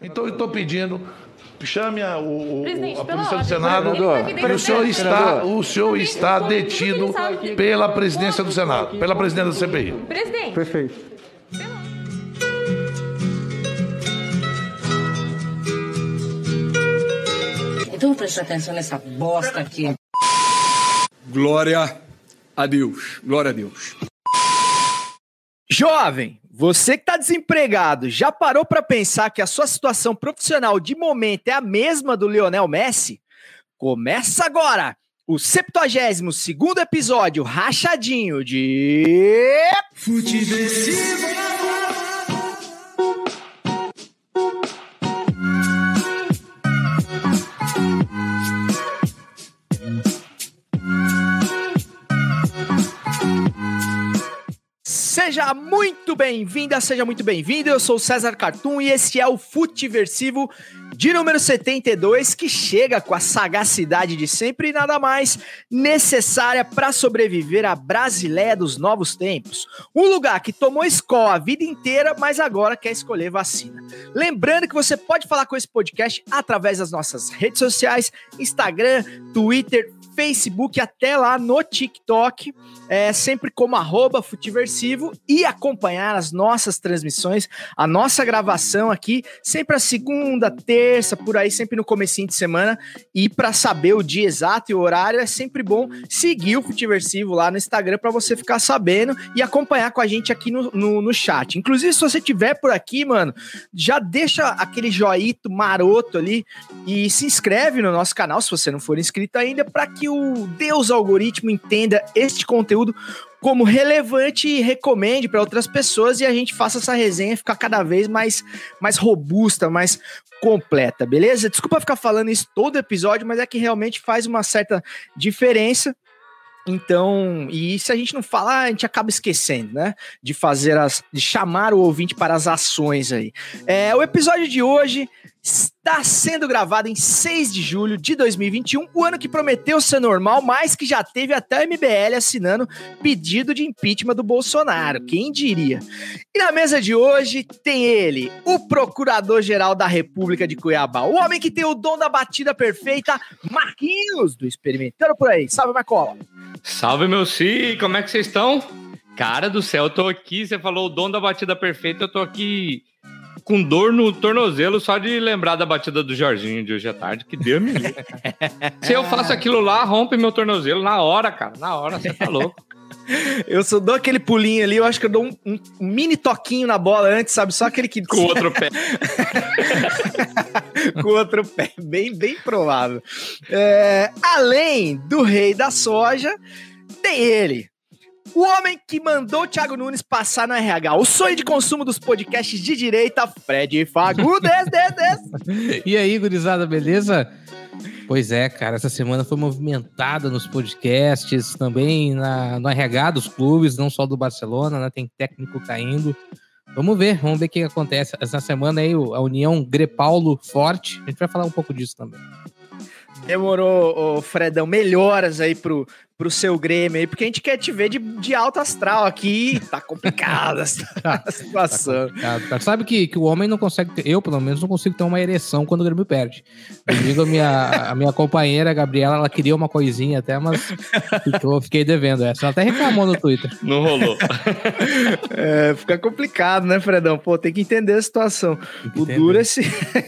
[0.00, 1.00] Então eu estou pedindo,
[1.62, 5.96] chame a, o, o- Presidente, a polícia do Senado, tá o senhor está, o senhor
[5.96, 7.12] está detido
[7.56, 9.92] pela presidência do Senado, pela presidência da CPI.
[10.06, 10.52] Presidente.
[10.54, 10.94] Perfeito.
[17.92, 19.92] Então presta atenção nessa bosta aqui.
[21.26, 21.96] Glória
[22.56, 23.20] a Deus.
[23.24, 23.96] Glória a Deus.
[25.70, 30.96] Jovem, você que está desempregado, já parou para pensar que a sua situação profissional de
[30.96, 33.20] momento é a mesma do Lionel Messi?
[33.76, 34.96] Começa agora
[35.26, 39.04] o 72º episódio rachadinho de
[55.28, 57.68] Seja muito bem-vinda, seja muito bem-vindo.
[57.68, 60.50] Eu sou César Cartoon e esse é o Futiversivo
[60.96, 65.38] de número 72, que chega com a sagacidade de sempre e nada mais
[65.70, 69.66] necessária para sobreviver à Brasileia dos novos tempos.
[69.94, 73.82] Um lugar que tomou escola a vida inteira, mas agora quer escolher vacina.
[74.14, 79.92] Lembrando que você pode falar com esse podcast através das nossas redes sociais, Instagram, Twitter,
[80.18, 82.52] Facebook, até lá no TikTok,
[82.88, 89.76] é, sempre como arroba Futiversivo e acompanhar as nossas transmissões, a nossa gravação aqui, sempre
[89.76, 92.76] a segunda, terça, por aí, sempre no comecinho de semana.
[93.14, 97.32] E para saber o dia exato e o horário, é sempre bom seguir o Futiversivo
[97.32, 101.00] lá no Instagram para você ficar sabendo e acompanhar com a gente aqui no, no,
[101.00, 101.56] no chat.
[101.56, 103.32] Inclusive, se você tiver por aqui, mano,
[103.72, 106.44] já deixa aquele joito maroto ali
[106.84, 110.46] e se inscreve no nosso canal, se você não for inscrito ainda, para que o
[110.56, 112.94] Deus algoritmo entenda este conteúdo
[113.40, 117.82] como relevante e recomende para outras pessoas e a gente faça essa resenha ficar cada
[117.82, 118.44] vez mais,
[118.80, 120.00] mais robusta, mais
[120.40, 121.48] completa, beleza?
[121.50, 124.82] Desculpa ficar falando isso todo episódio, mas é que realmente faz uma certa
[125.16, 125.94] diferença.
[126.68, 129.94] Então, e se a gente não falar, a gente acaba esquecendo, né?
[130.22, 131.02] De fazer as.
[131.12, 133.32] de chamar o ouvinte para as ações aí.
[133.66, 135.08] É, o episódio de hoje
[135.42, 140.42] está sendo gravado em 6 de julho de 2021, o ano que prometeu ser normal,
[140.42, 142.68] mas que já teve até o MBL assinando
[143.00, 145.04] pedido de impeachment do Bolsonaro.
[145.04, 145.80] Quem diria?
[146.34, 151.40] E na mesa de hoje tem ele, o Procurador-Geral da República de Cuiabá, o homem
[151.40, 153.18] que tem o dom da batida perfeita,
[153.50, 155.48] Marquinhos, do Experimentando por aí.
[155.48, 156.16] Salve, Marcola.
[156.62, 158.62] Salve, meu Si, como é que vocês estão?
[159.16, 162.20] Cara do céu, eu tô aqui, você falou o dom da batida perfeita, eu tô
[162.20, 162.84] aqui
[163.44, 167.24] com dor no tornozelo só de lembrar da batida do Jorginho de hoje à tarde,
[167.24, 167.94] que deu me livre.
[168.82, 172.28] Se eu faço aquilo lá, rompe meu tornozelo na hora, cara, na hora, você tá
[172.28, 172.67] louco.
[173.46, 176.66] Eu só dou aquele pulinho ali, eu acho que eu dou um, um mini toquinho
[176.66, 177.54] na bola antes, sabe?
[177.54, 178.04] Só aquele que.
[178.04, 178.68] Com o outro pé.
[181.02, 183.02] com o outro pé, bem, bem provável.
[183.50, 186.34] É, além do rei da soja,
[187.02, 187.68] tem ele.
[188.34, 191.98] O homem que mandou o Thiago Nunes passar no RH, o sonho de consumo dos
[191.98, 194.40] podcasts de direita, Fred Fagundes.
[194.70, 195.18] des, des.
[195.86, 197.26] E aí, gurizada, beleza?
[198.08, 203.76] Pois é, cara, essa semana foi movimentada nos podcasts, também na, no RH dos clubes,
[203.76, 204.88] não só do Barcelona, né?
[204.88, 206.16] Tem técnico caindo.
[206.74, 208.16] Vamos ver, vamos ver o que acontece.
[208.18, 211.02] Essa semana aí, a União Grepaulo forte.
[211.06, 212.18] A gente vai falar um pouco disso também.
[213.26, 215.86] Demorou, ô, Fredão, melhoras aí pro,
[216.18, 219.60] pro seu Grêmio aí, porque a gente quer te ver de, de alto astral aqui.
[219.70, 220.66] Tá complicada a
[221.30, 222.08] situação.
[222.20, 222.58] Tá, tá.
[222.58, 225.20] Sabe que, que o homem não consegue ter, eu pelo menos não consigo ter uma
[225.20, 226.42] ereção quando o Grêmio perde.
[226.88, 230.60] Eu digo a minha, a minha companheira, a Gabriela, ela queria uma coisinha até, mas
[231.22, 232.46] ficou, fiquei devendo essa.
[232.46, 233.56] Ela até reclamou no Twitter.
[233.62, 234.18] Não rolou.
[235.30, 237.18] É, fica complicado, né, Fredão?
[237.18, 238.58] Pô, tem que entender a situação.
[238.96, 239.60] O duro é se.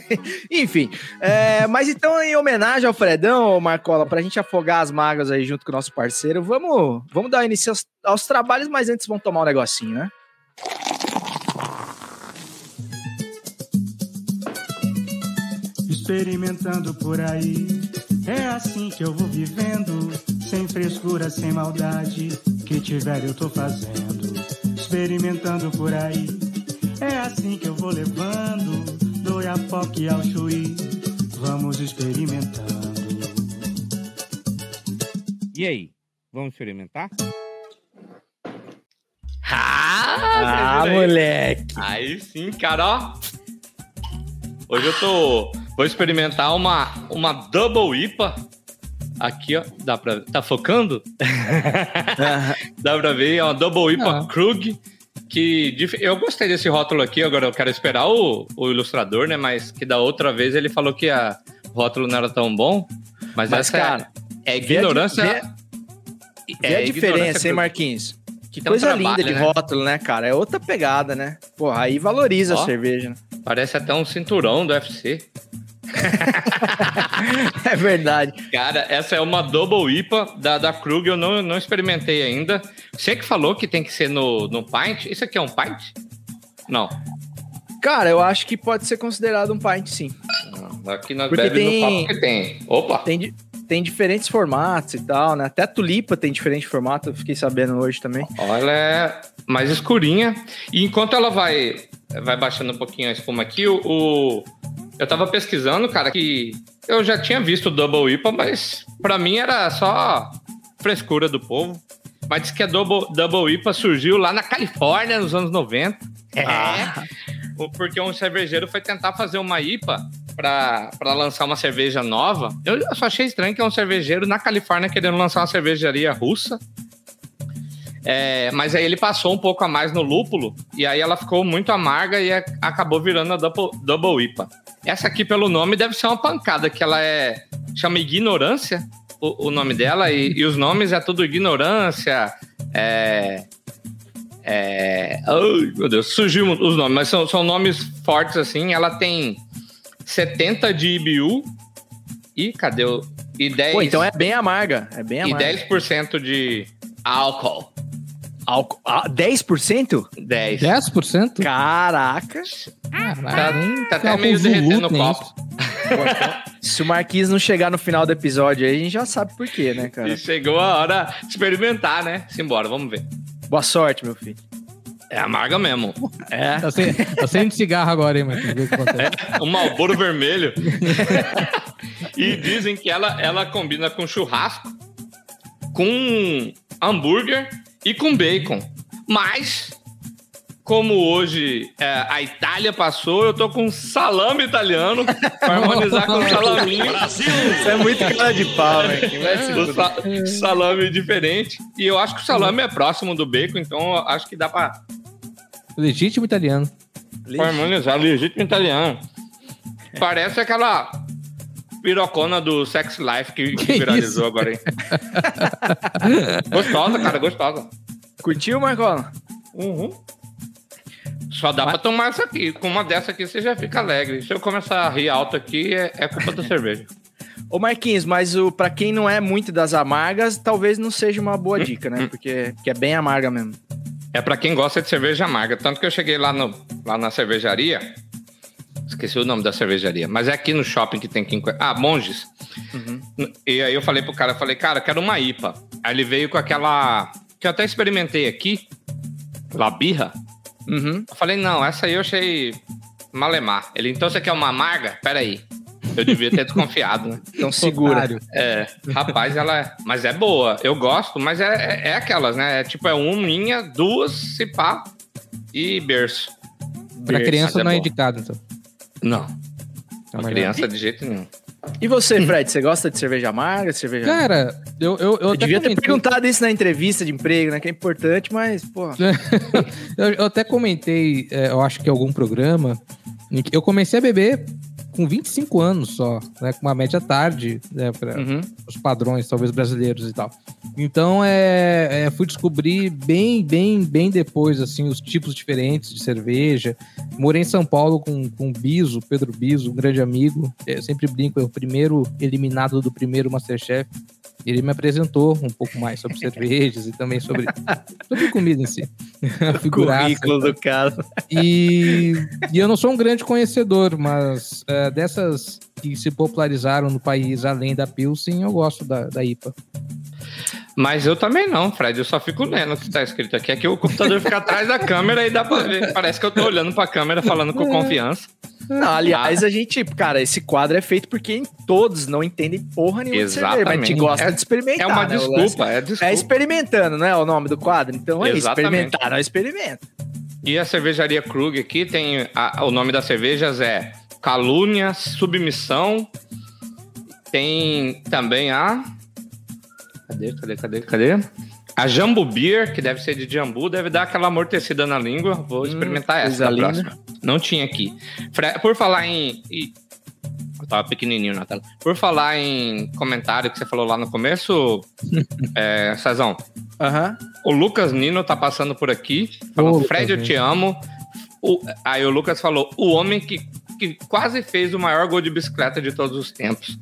[0.51, 0.91] Enfim.
[1.21, 5.65] é, mas então, em homenagem ao Fredão, Marcola, pra gente afogar as mágoas aí junto
[5.65, 9.43] com o nosso parceiro, vamos, vamos dar início aos, aos trabalhos, mas antes vamos tomar
[9.43, 10.09] um negocinho, né?
[15.89, 17.69] experimentando por aí.
[18.27, 20.11] É assim que eu vou vivendo,
[20.49, 22.31] sem frescura, sem maldade.
[22.67, 24.35] Que tiver eu tô fazendo,
[24.75, 26.27] experimentando por aí.
[27.01, 28.85] É assim que eu vou levando,
[29.23, 30.75] do Iapoque ao Chuí.
[31.39, 32.81] Vamos experimentando.
[35.61, 35.91] E aí,
[36.33, 37.09] vamos experimentar?
[39.53, 41.75] Ah, Ah, moleque.
[41.77, 43.13] Aí sim, cara, ó.
[44.69, 45.53] Hoje eu tô.
[45.77, 48.35] Vou experimentar uma, uma Double IPA.
[49.19, 49.65] Aqui, ó.
[49.85, 50.21] Dá pra.
[50.21, 51.03] Tá focando?
[52.79, 54.27] Dá pra ver, é uma Double IPA Ah.
[54.27, 54.79] Krug.
[55.29, 59.37] que eu gostei desse rótulo aqui, agora eu quero esperar o, o ilustrador, né?
[59.37, 61.37] Mas que da outra vez ele falou que a,
[61.75, 62.87] o rótulo não era tão bom.
[63.37, 64.11] Mas, Mas, essa cara,
[64.45, 65.43] é, é vê a ignorância.
[66.61, 68.19] Vê- é a diferença, hein, Marquinhos?
[68.51, 69.41] Que um coisa trabalho, linda de né?
[69.47, 70.27] rótulo, né, cara?
[70.27, 71.39] É outra pegada, né?
[71.57, 72.63] Porra, aí valoriza Ó.
[72.63, 73.11] a cerveja.
[73.11, 73.15] né?
[73.45, 75.21] Parece até um cinturão do UFC.
[77.71, 78.33] É verdade.
[78.51, 82.61] Cara, essa é uma Double IPA da, da Krug, eu não, não experimentei ainda.
[82.93, 85.07] Você que falou que tem que ser no, no pint.
[85.07, 85.93] Isso aqui é um pint?
[86.69, 86.89] Não.
[87.83, 90.11] Cara, eu acho que pode ser considerado um pint, sim.
[90.53, 92.59] Não, Aqui nós Porque tem- no copo que tem.
[92.67, 92.99] Opa!
[92.99, 93.35] Tem,
[93.71, 95.45] tem diferentes formatos e tal, né?
[95.45, 98.27] Até a tulipa tem diferente formato, eu fiquei sabendo hoje também.
[98.37, 100.35] Olha, é mais escurinha.
[100.73, 101.77] E enquanto ela vai,
[102.25, 104.45] vai baixando um pouquinho a espuma aqui, o, o-
[104.99, 106.51] eu tava pesquisando, cara, que
[106.89, 110.29] eu já tinha visto o Double IPA, mas pra mim era só
[110.83, 111.81] frescura do povo.
[112.29, 115.97] Mas diz que a Double, Double IPA surgiu lá na Califórnia nos anos 90.
[116.35, 116.43] É.
[116.45, 122.49] O- Porque um cervejeiro foi tentar fazer uma IPA para lançar uma cerveja nova.
[122.65, 126.59] Eu só achei estranho que é um cervejeiro na Califórnia querendo lançar uma cervejaria russa.
[128.05, 131.45] É, mas aí ele passou um pouco a mais no lúpulo e aí ela ficou
[131.45, 134.49] muito amarga e acabou virando a Double, double IPA.
[134.87, 137.45] Essa aqui, pelo nome, deve ser uma pancada, que ela é.
[137.77, 138.83] chama Ignorância,
[139.21, 142.33] o, o nome dela, e, e os nomes é tudo Ignorância.
[142.73, 143.45] É.
[144.43, 145.21] É.
[145.27, 148.73] Ai, meu Deus, surgiu os nomes, mas são, são nomes fortes assim.
[148.73, 149.37] Ela tem
[150.05, 151.45] 70 de IBU
[152.37, 153.01] e cadê o.
[153.39, 154.89] E 10, Pô, então é bem amarga.
[154.95, 155.67] É bem e amarga.
[155.69, 156.67] 10% de
[157.03, 157.73] álcool.
[158.47, 158.81] Álcool.
[158.85, 160.07] Ah, 10%?
[160.19, 160.61] 10.
[160.61, 161.43] 10%?
[161.43, 162.43] Caraca.
[162.91, 165.35] Caralho, Tá, nem tá até álcool meio derretendo o copo.
[166.61, 169.47] se o Marquinhos não chegar no final do episódio aí, a gente já sabe por
[169.47, 170.09] quê, né, cara?
[170.09, 172.27] E chegou a hora de experimentar, né?
[172.29, 173.03] Simbora, vamos ver.
[173.51, 174.37] Boa sorte, meu filho.
[175.11, 175.93] É amarga mesmo.
[176.31, 176.61] É.
[176.61, 178.55] Tá sem, tá sem cigarro agora, hein, Marquinhos?
[178.55, 179.11] Vê o que acontece.
[179.43, 180.55] Um malboro vermelho.
[182.17, 184.71] e dizem que ela, ela combina com churrasco,
[185.75, 187.51] com hambúrguer
[187.85, 188.61] e com bacon.
[189.09, 189.73] Mas,
[190.71, 196.29] como hoje é, a Itália passou, eu tô com salame italiano pra harmonizar com o
[196.29, 196.85] salaminho.
[197.07, 199.01] Isso é muito cara de pau, né?
[199.21, 199.95] Vai se O sa-
[200.39, 201.59] salame diferente.
[201.77, 204.49] E eu acho que o salame é próximo do bacon, então eu acho que dá
[204.49, 204.81] pra
[205.77, 206.71] Legítimo italiano.
[207.37, 207.99] pra harmonizar.
[207.99, 208.97] Legítimo italiano.
[209.99, 210.89] Parece aquela
[211.83, 214.59] pirocona do Sex Life que, que Que viralizou agora, hein?
[216.49, 217.69] gostosa, cara, gostosa.
[218.23, 219.11] Curtiu, Marcola?
[219.53, 219.91] Uhum.
[221.41, 222.53] Só dá pra tomar essa aqui.
[222.53, 224.21] Com uma dessa aqui você já fica alegre.
[224.23, 226.87] Se eu começar a rir alto aqui, é, é culpa da cerveja.
[227.49, 231.37] Ô Marquinhos, mas o, pra quem não é muito das amargas, talvez não seja uma
[231.37, 232.07] boa dica, né?
[232.07, 233.53] Porque, porque é bem amarga mesmo.
[234.13, 235.57] É pra quem gosta de cerveja amarga.
[235.57, 236.55] Tanto que eu cheguei lá, no,
[236.85, 237.81] lá na cervejaria.
[238.87, 240.07] Esqueci o nome da cervejaria.
[240.07, 241.37] Mas é aqui no shopping que tem que.
[241.37, 242.27] enco- Ah, Monges.
[243.47, 245.55] E aí eu falei pro cara, eu falei, cara, eu quero uma IPA.
[245.83, 247.11] Aí ele veio com aquela.
[247.39, 248.67] Que eu até experimentei aqui.
[249.55, 250.13] Labirra.
[250.69, 251.05] Uhum.
[251.09, 252.55] Eu falei, não, essa aí eu achei
[253.13, 253.71] malemar.
[253.75, 254.99] Ele, então você quer uma amarga?
[255.03, 255.41] Peraí.
[255.97, 257.21] Eu devia ter desconfiado, né?
[257.35, 258.07] Então segura.
[258.33, 259.77] É, rapaz, ela é.
[259.85, 262.61] Mas é boa, eu gosto, mas é, é, é aquelas, né?
[262.61, 264.85] É tipo, é uma linha, duas, se pá
[265.53, 266.31] e berço.
[267.05, 267.79] Pra Berço, criança mas não é boa.
[267.79, 268.37] indicado, então.
[269.03, 270.31] Não, É pra melhor.
[270.33, 271.27] criança de jeito nenhum.
[271.81, 275.37] E você, Fred, você gosta de cerveja amarga, de cerveja Cara, eu, eu, eu, Eu
[275.37, 277.61] devia ter comentei- perguntado isso na entrevista de emprego, né?
[277.61, 278.91] Que é importante, mas, pô.
[279.99, 282.81] eu, eu até comentei, é, eu acho que em algum programa,
[283.31, 284.45] em que eu comecei a beber
[284.93, 286.53] com 25 anos só, né?
[286.53, 287.93] Com uma média tarde, né?
[287.93, 288.41] Pra, Uhum.
[288.67, 290.31] os padrões, talvez brasileiros e tal.
[290.77, 296.77] Então, é, é, fui descobrir bem, bem, bem depois, assim, os tipos diferentes de cerveja.
[297.19, 300.53] Morei em São Paulo com, com o Biso, Pedro Biso, um grande amigo.
[300.67, 303.89] Eu sempre brinco, é o primeiro eliminado do primeiro Masterchef.
[304.47, 307.45] Ele me apresentou um pouco mais sobre cervejas e também sobre,
[308.09, 308.89] sobre comida em si.
[309.71, 310.97] Currículo do cara.
[311.31, 312.15] E,
[312.51, 317.45] e eu não sou um grande conhecedor, mas é, dessas que se popularizaram no país
[317.45, 319.53] além da Pilsen, eu gosto da, da IPA.
[320.77, 321.99] Mas eu também não, Fred.
[321.99, 323.53] Eu só fico lendo o que tá escrito aqui.
[323.53, 325.93] É que o computador fica atrás da câmera e dá pra ver.
[325.93, 328.29] Parece que eu tô olhando pra câmera falando com confiança.
[328.69, 333.25] Não, aliás, a gente, cara, esse quadro é feito porque todos não entendem porra nenhuma
[333.25, 333.95] de cerveja, mas a gente Exatamente.
[334.01, 334.89] gosta É- de experimentar.
[334.89, 335.17] É uma né?
[335.17, 336.05] Desculpa, é desculpa.
[336.07, 337.17] É experimentando, né?
[337.17, 337.97] O nome do quadro.
[337.97, 338.67] Então é Exatamente.
[338.69, 339.89] experimentar, não experimenta.
[340.45, 342.29] E a cervejaria Krug aqui tem.
[342.35, 346.07] a- o nome das cervejas é Calúnia, Submissão.
[347.31, 348.85] Tem também a.
[350.09, 351.25] Cadê, cadê, cadê, cadê?
[351.77, 355.35] A Jambu Beer, que deve ser de jambu, deve dar aquela amortecida na língua.
[355.35, 356.83] Vou experimentar essa coisa da linda.
[356.83, 356.99] próxima.
[357.23, 357.95] Não tinha aqui.
[358.61, 359.43] Por falar em.
[360.61, 361.63] Eu tava pequenininho na tela.
[361.81, 364.81] Por falar em comentário que você falou lá no começo,
[365.57, 366.37] é, Cezão,
[367.45, 369.31] o Lucas Nino tá passando por aqui.
[369.55, 370.79] Falou, Fred, eu te amo.
[371.41, 373.39] O- aí o Lucas falou, o homem que,
[373.81, 376.79] que quase fez o maior gol de bicicleta de todos os tempos.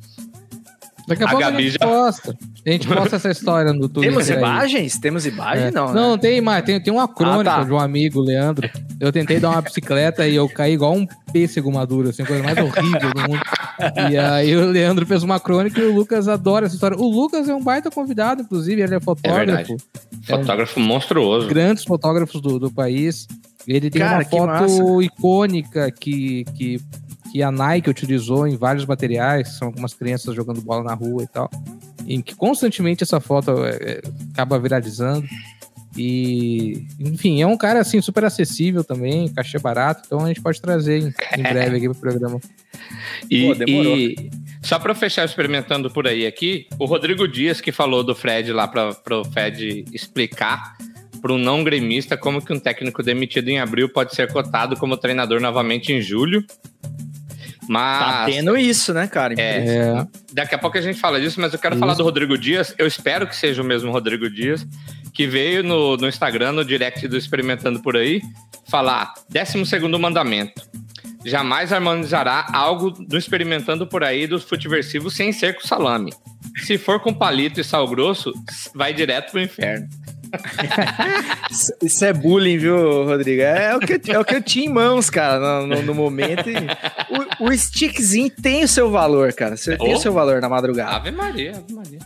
[1.07, 2.37] Daqui a, A pouco a Gabi gente já- posta.
[2.67, 4.11] A gente posta essa história no Twitter.
[4.11, 4.37] Temos aí.
[4.37, 4.99] imagens?
[4.99, 5.65] Temos imagem?
[5.65, 5.71] É.
[5.71, 6.17] Não, não, né?
[6.21, 6.63] tem mais.
[6.63, 7.63] Tem, tem uma crônica Ah, tá.
[7.63, 8.69] de um amigo, Leandro.
[8.99, 12.43] Eu tentei dar uma bicicleta e eu caí igual um pêssego maduro, assim, a coisa
[12.43, 13.41] mais horrível do mundo.
[14.11, 16.95] E aí o Leandro fez uma crônica e o Lucas adora essa história.
[16.95, 19.45] O Lucas é um baita convidado, inclusive, ele é fotógrafo.
[19.47, 19.77] verdade.
[20.27, 21.47] Fotógrafo monstruoso.
[21.47, 23.25] grandes fotógrafos do, do país.
[23.67, 25.03] Ele tem Cara, uma que foto massa.
[25.03, 26.81] icônica que, que,
[27.31, 31.27] que a Nike utilizou em vários materiais, são algumas crianças jogando bola na rua e
[31.27, 31.49] tal,
[32.07, 34.01] em que constantemente essa foto é, é,
[34.31, 35.27] acaba viralizando.
[35.97, 40.61] E, enfim, é um cara assim super acessível também, cachê barato, então a gente pode
[40.61, 42.39] trazer em, em breve aqui pro programa.
[43.29, 43.97] E, Pô, demorou.
[43.97, 44.29] e
[44.61, 48.67] só para fechar experimentando por aí aqui, o Rodrigo Dias que falou do Fred lá
[48.67, 50.77] para o Fred explicar
[51.21, 54.97] para um não gremista como que um técnico demitido em abril pode ser cotado como
[54.97, 56.45] treinador novamente em julho.
[57.69, 59.35] Mas Tá tendo isso, né, cara?
[59.37, 60.03] É.
[60.33, 61.79] Daqui a pouco a gente fala disso, mas eu quero Isso.
[61.79, 62.73] falar do Rodrigo Dias.
[62.79, 64.65] Eu espero que seja o mesmo Rodrigo Dias,
[65.13, 68.23] que veio no, no Instagram, no direct do Experimentando por aí,
[68.67, 70.67] falar: 12 mandamento.
[71.23, 76.11] Jamais harmonizará algo do Experimentando por aí do Futiversivo sem ser com salame.
[76.65, 78.33] Se for com palito e sal grosso,
[78.73, 79.87] vai direto pro inferno.
[81.83, 83.41] Isso- é bullying, viu, Rodrigo?
[83.41, 85.95] É o que, eu- é o que eu tinha em mãos, cara, no, no- no
[85.95, 86.45] momento.
[87.39, 89.57] o, o stickzinho tem o seu valor, cara.
[89.57, 89.97] Você tem Oh.
[89.97, 90.95] o seu valor na madrugada.
[90.95, 91.99] Ave Maria, Ave Maria.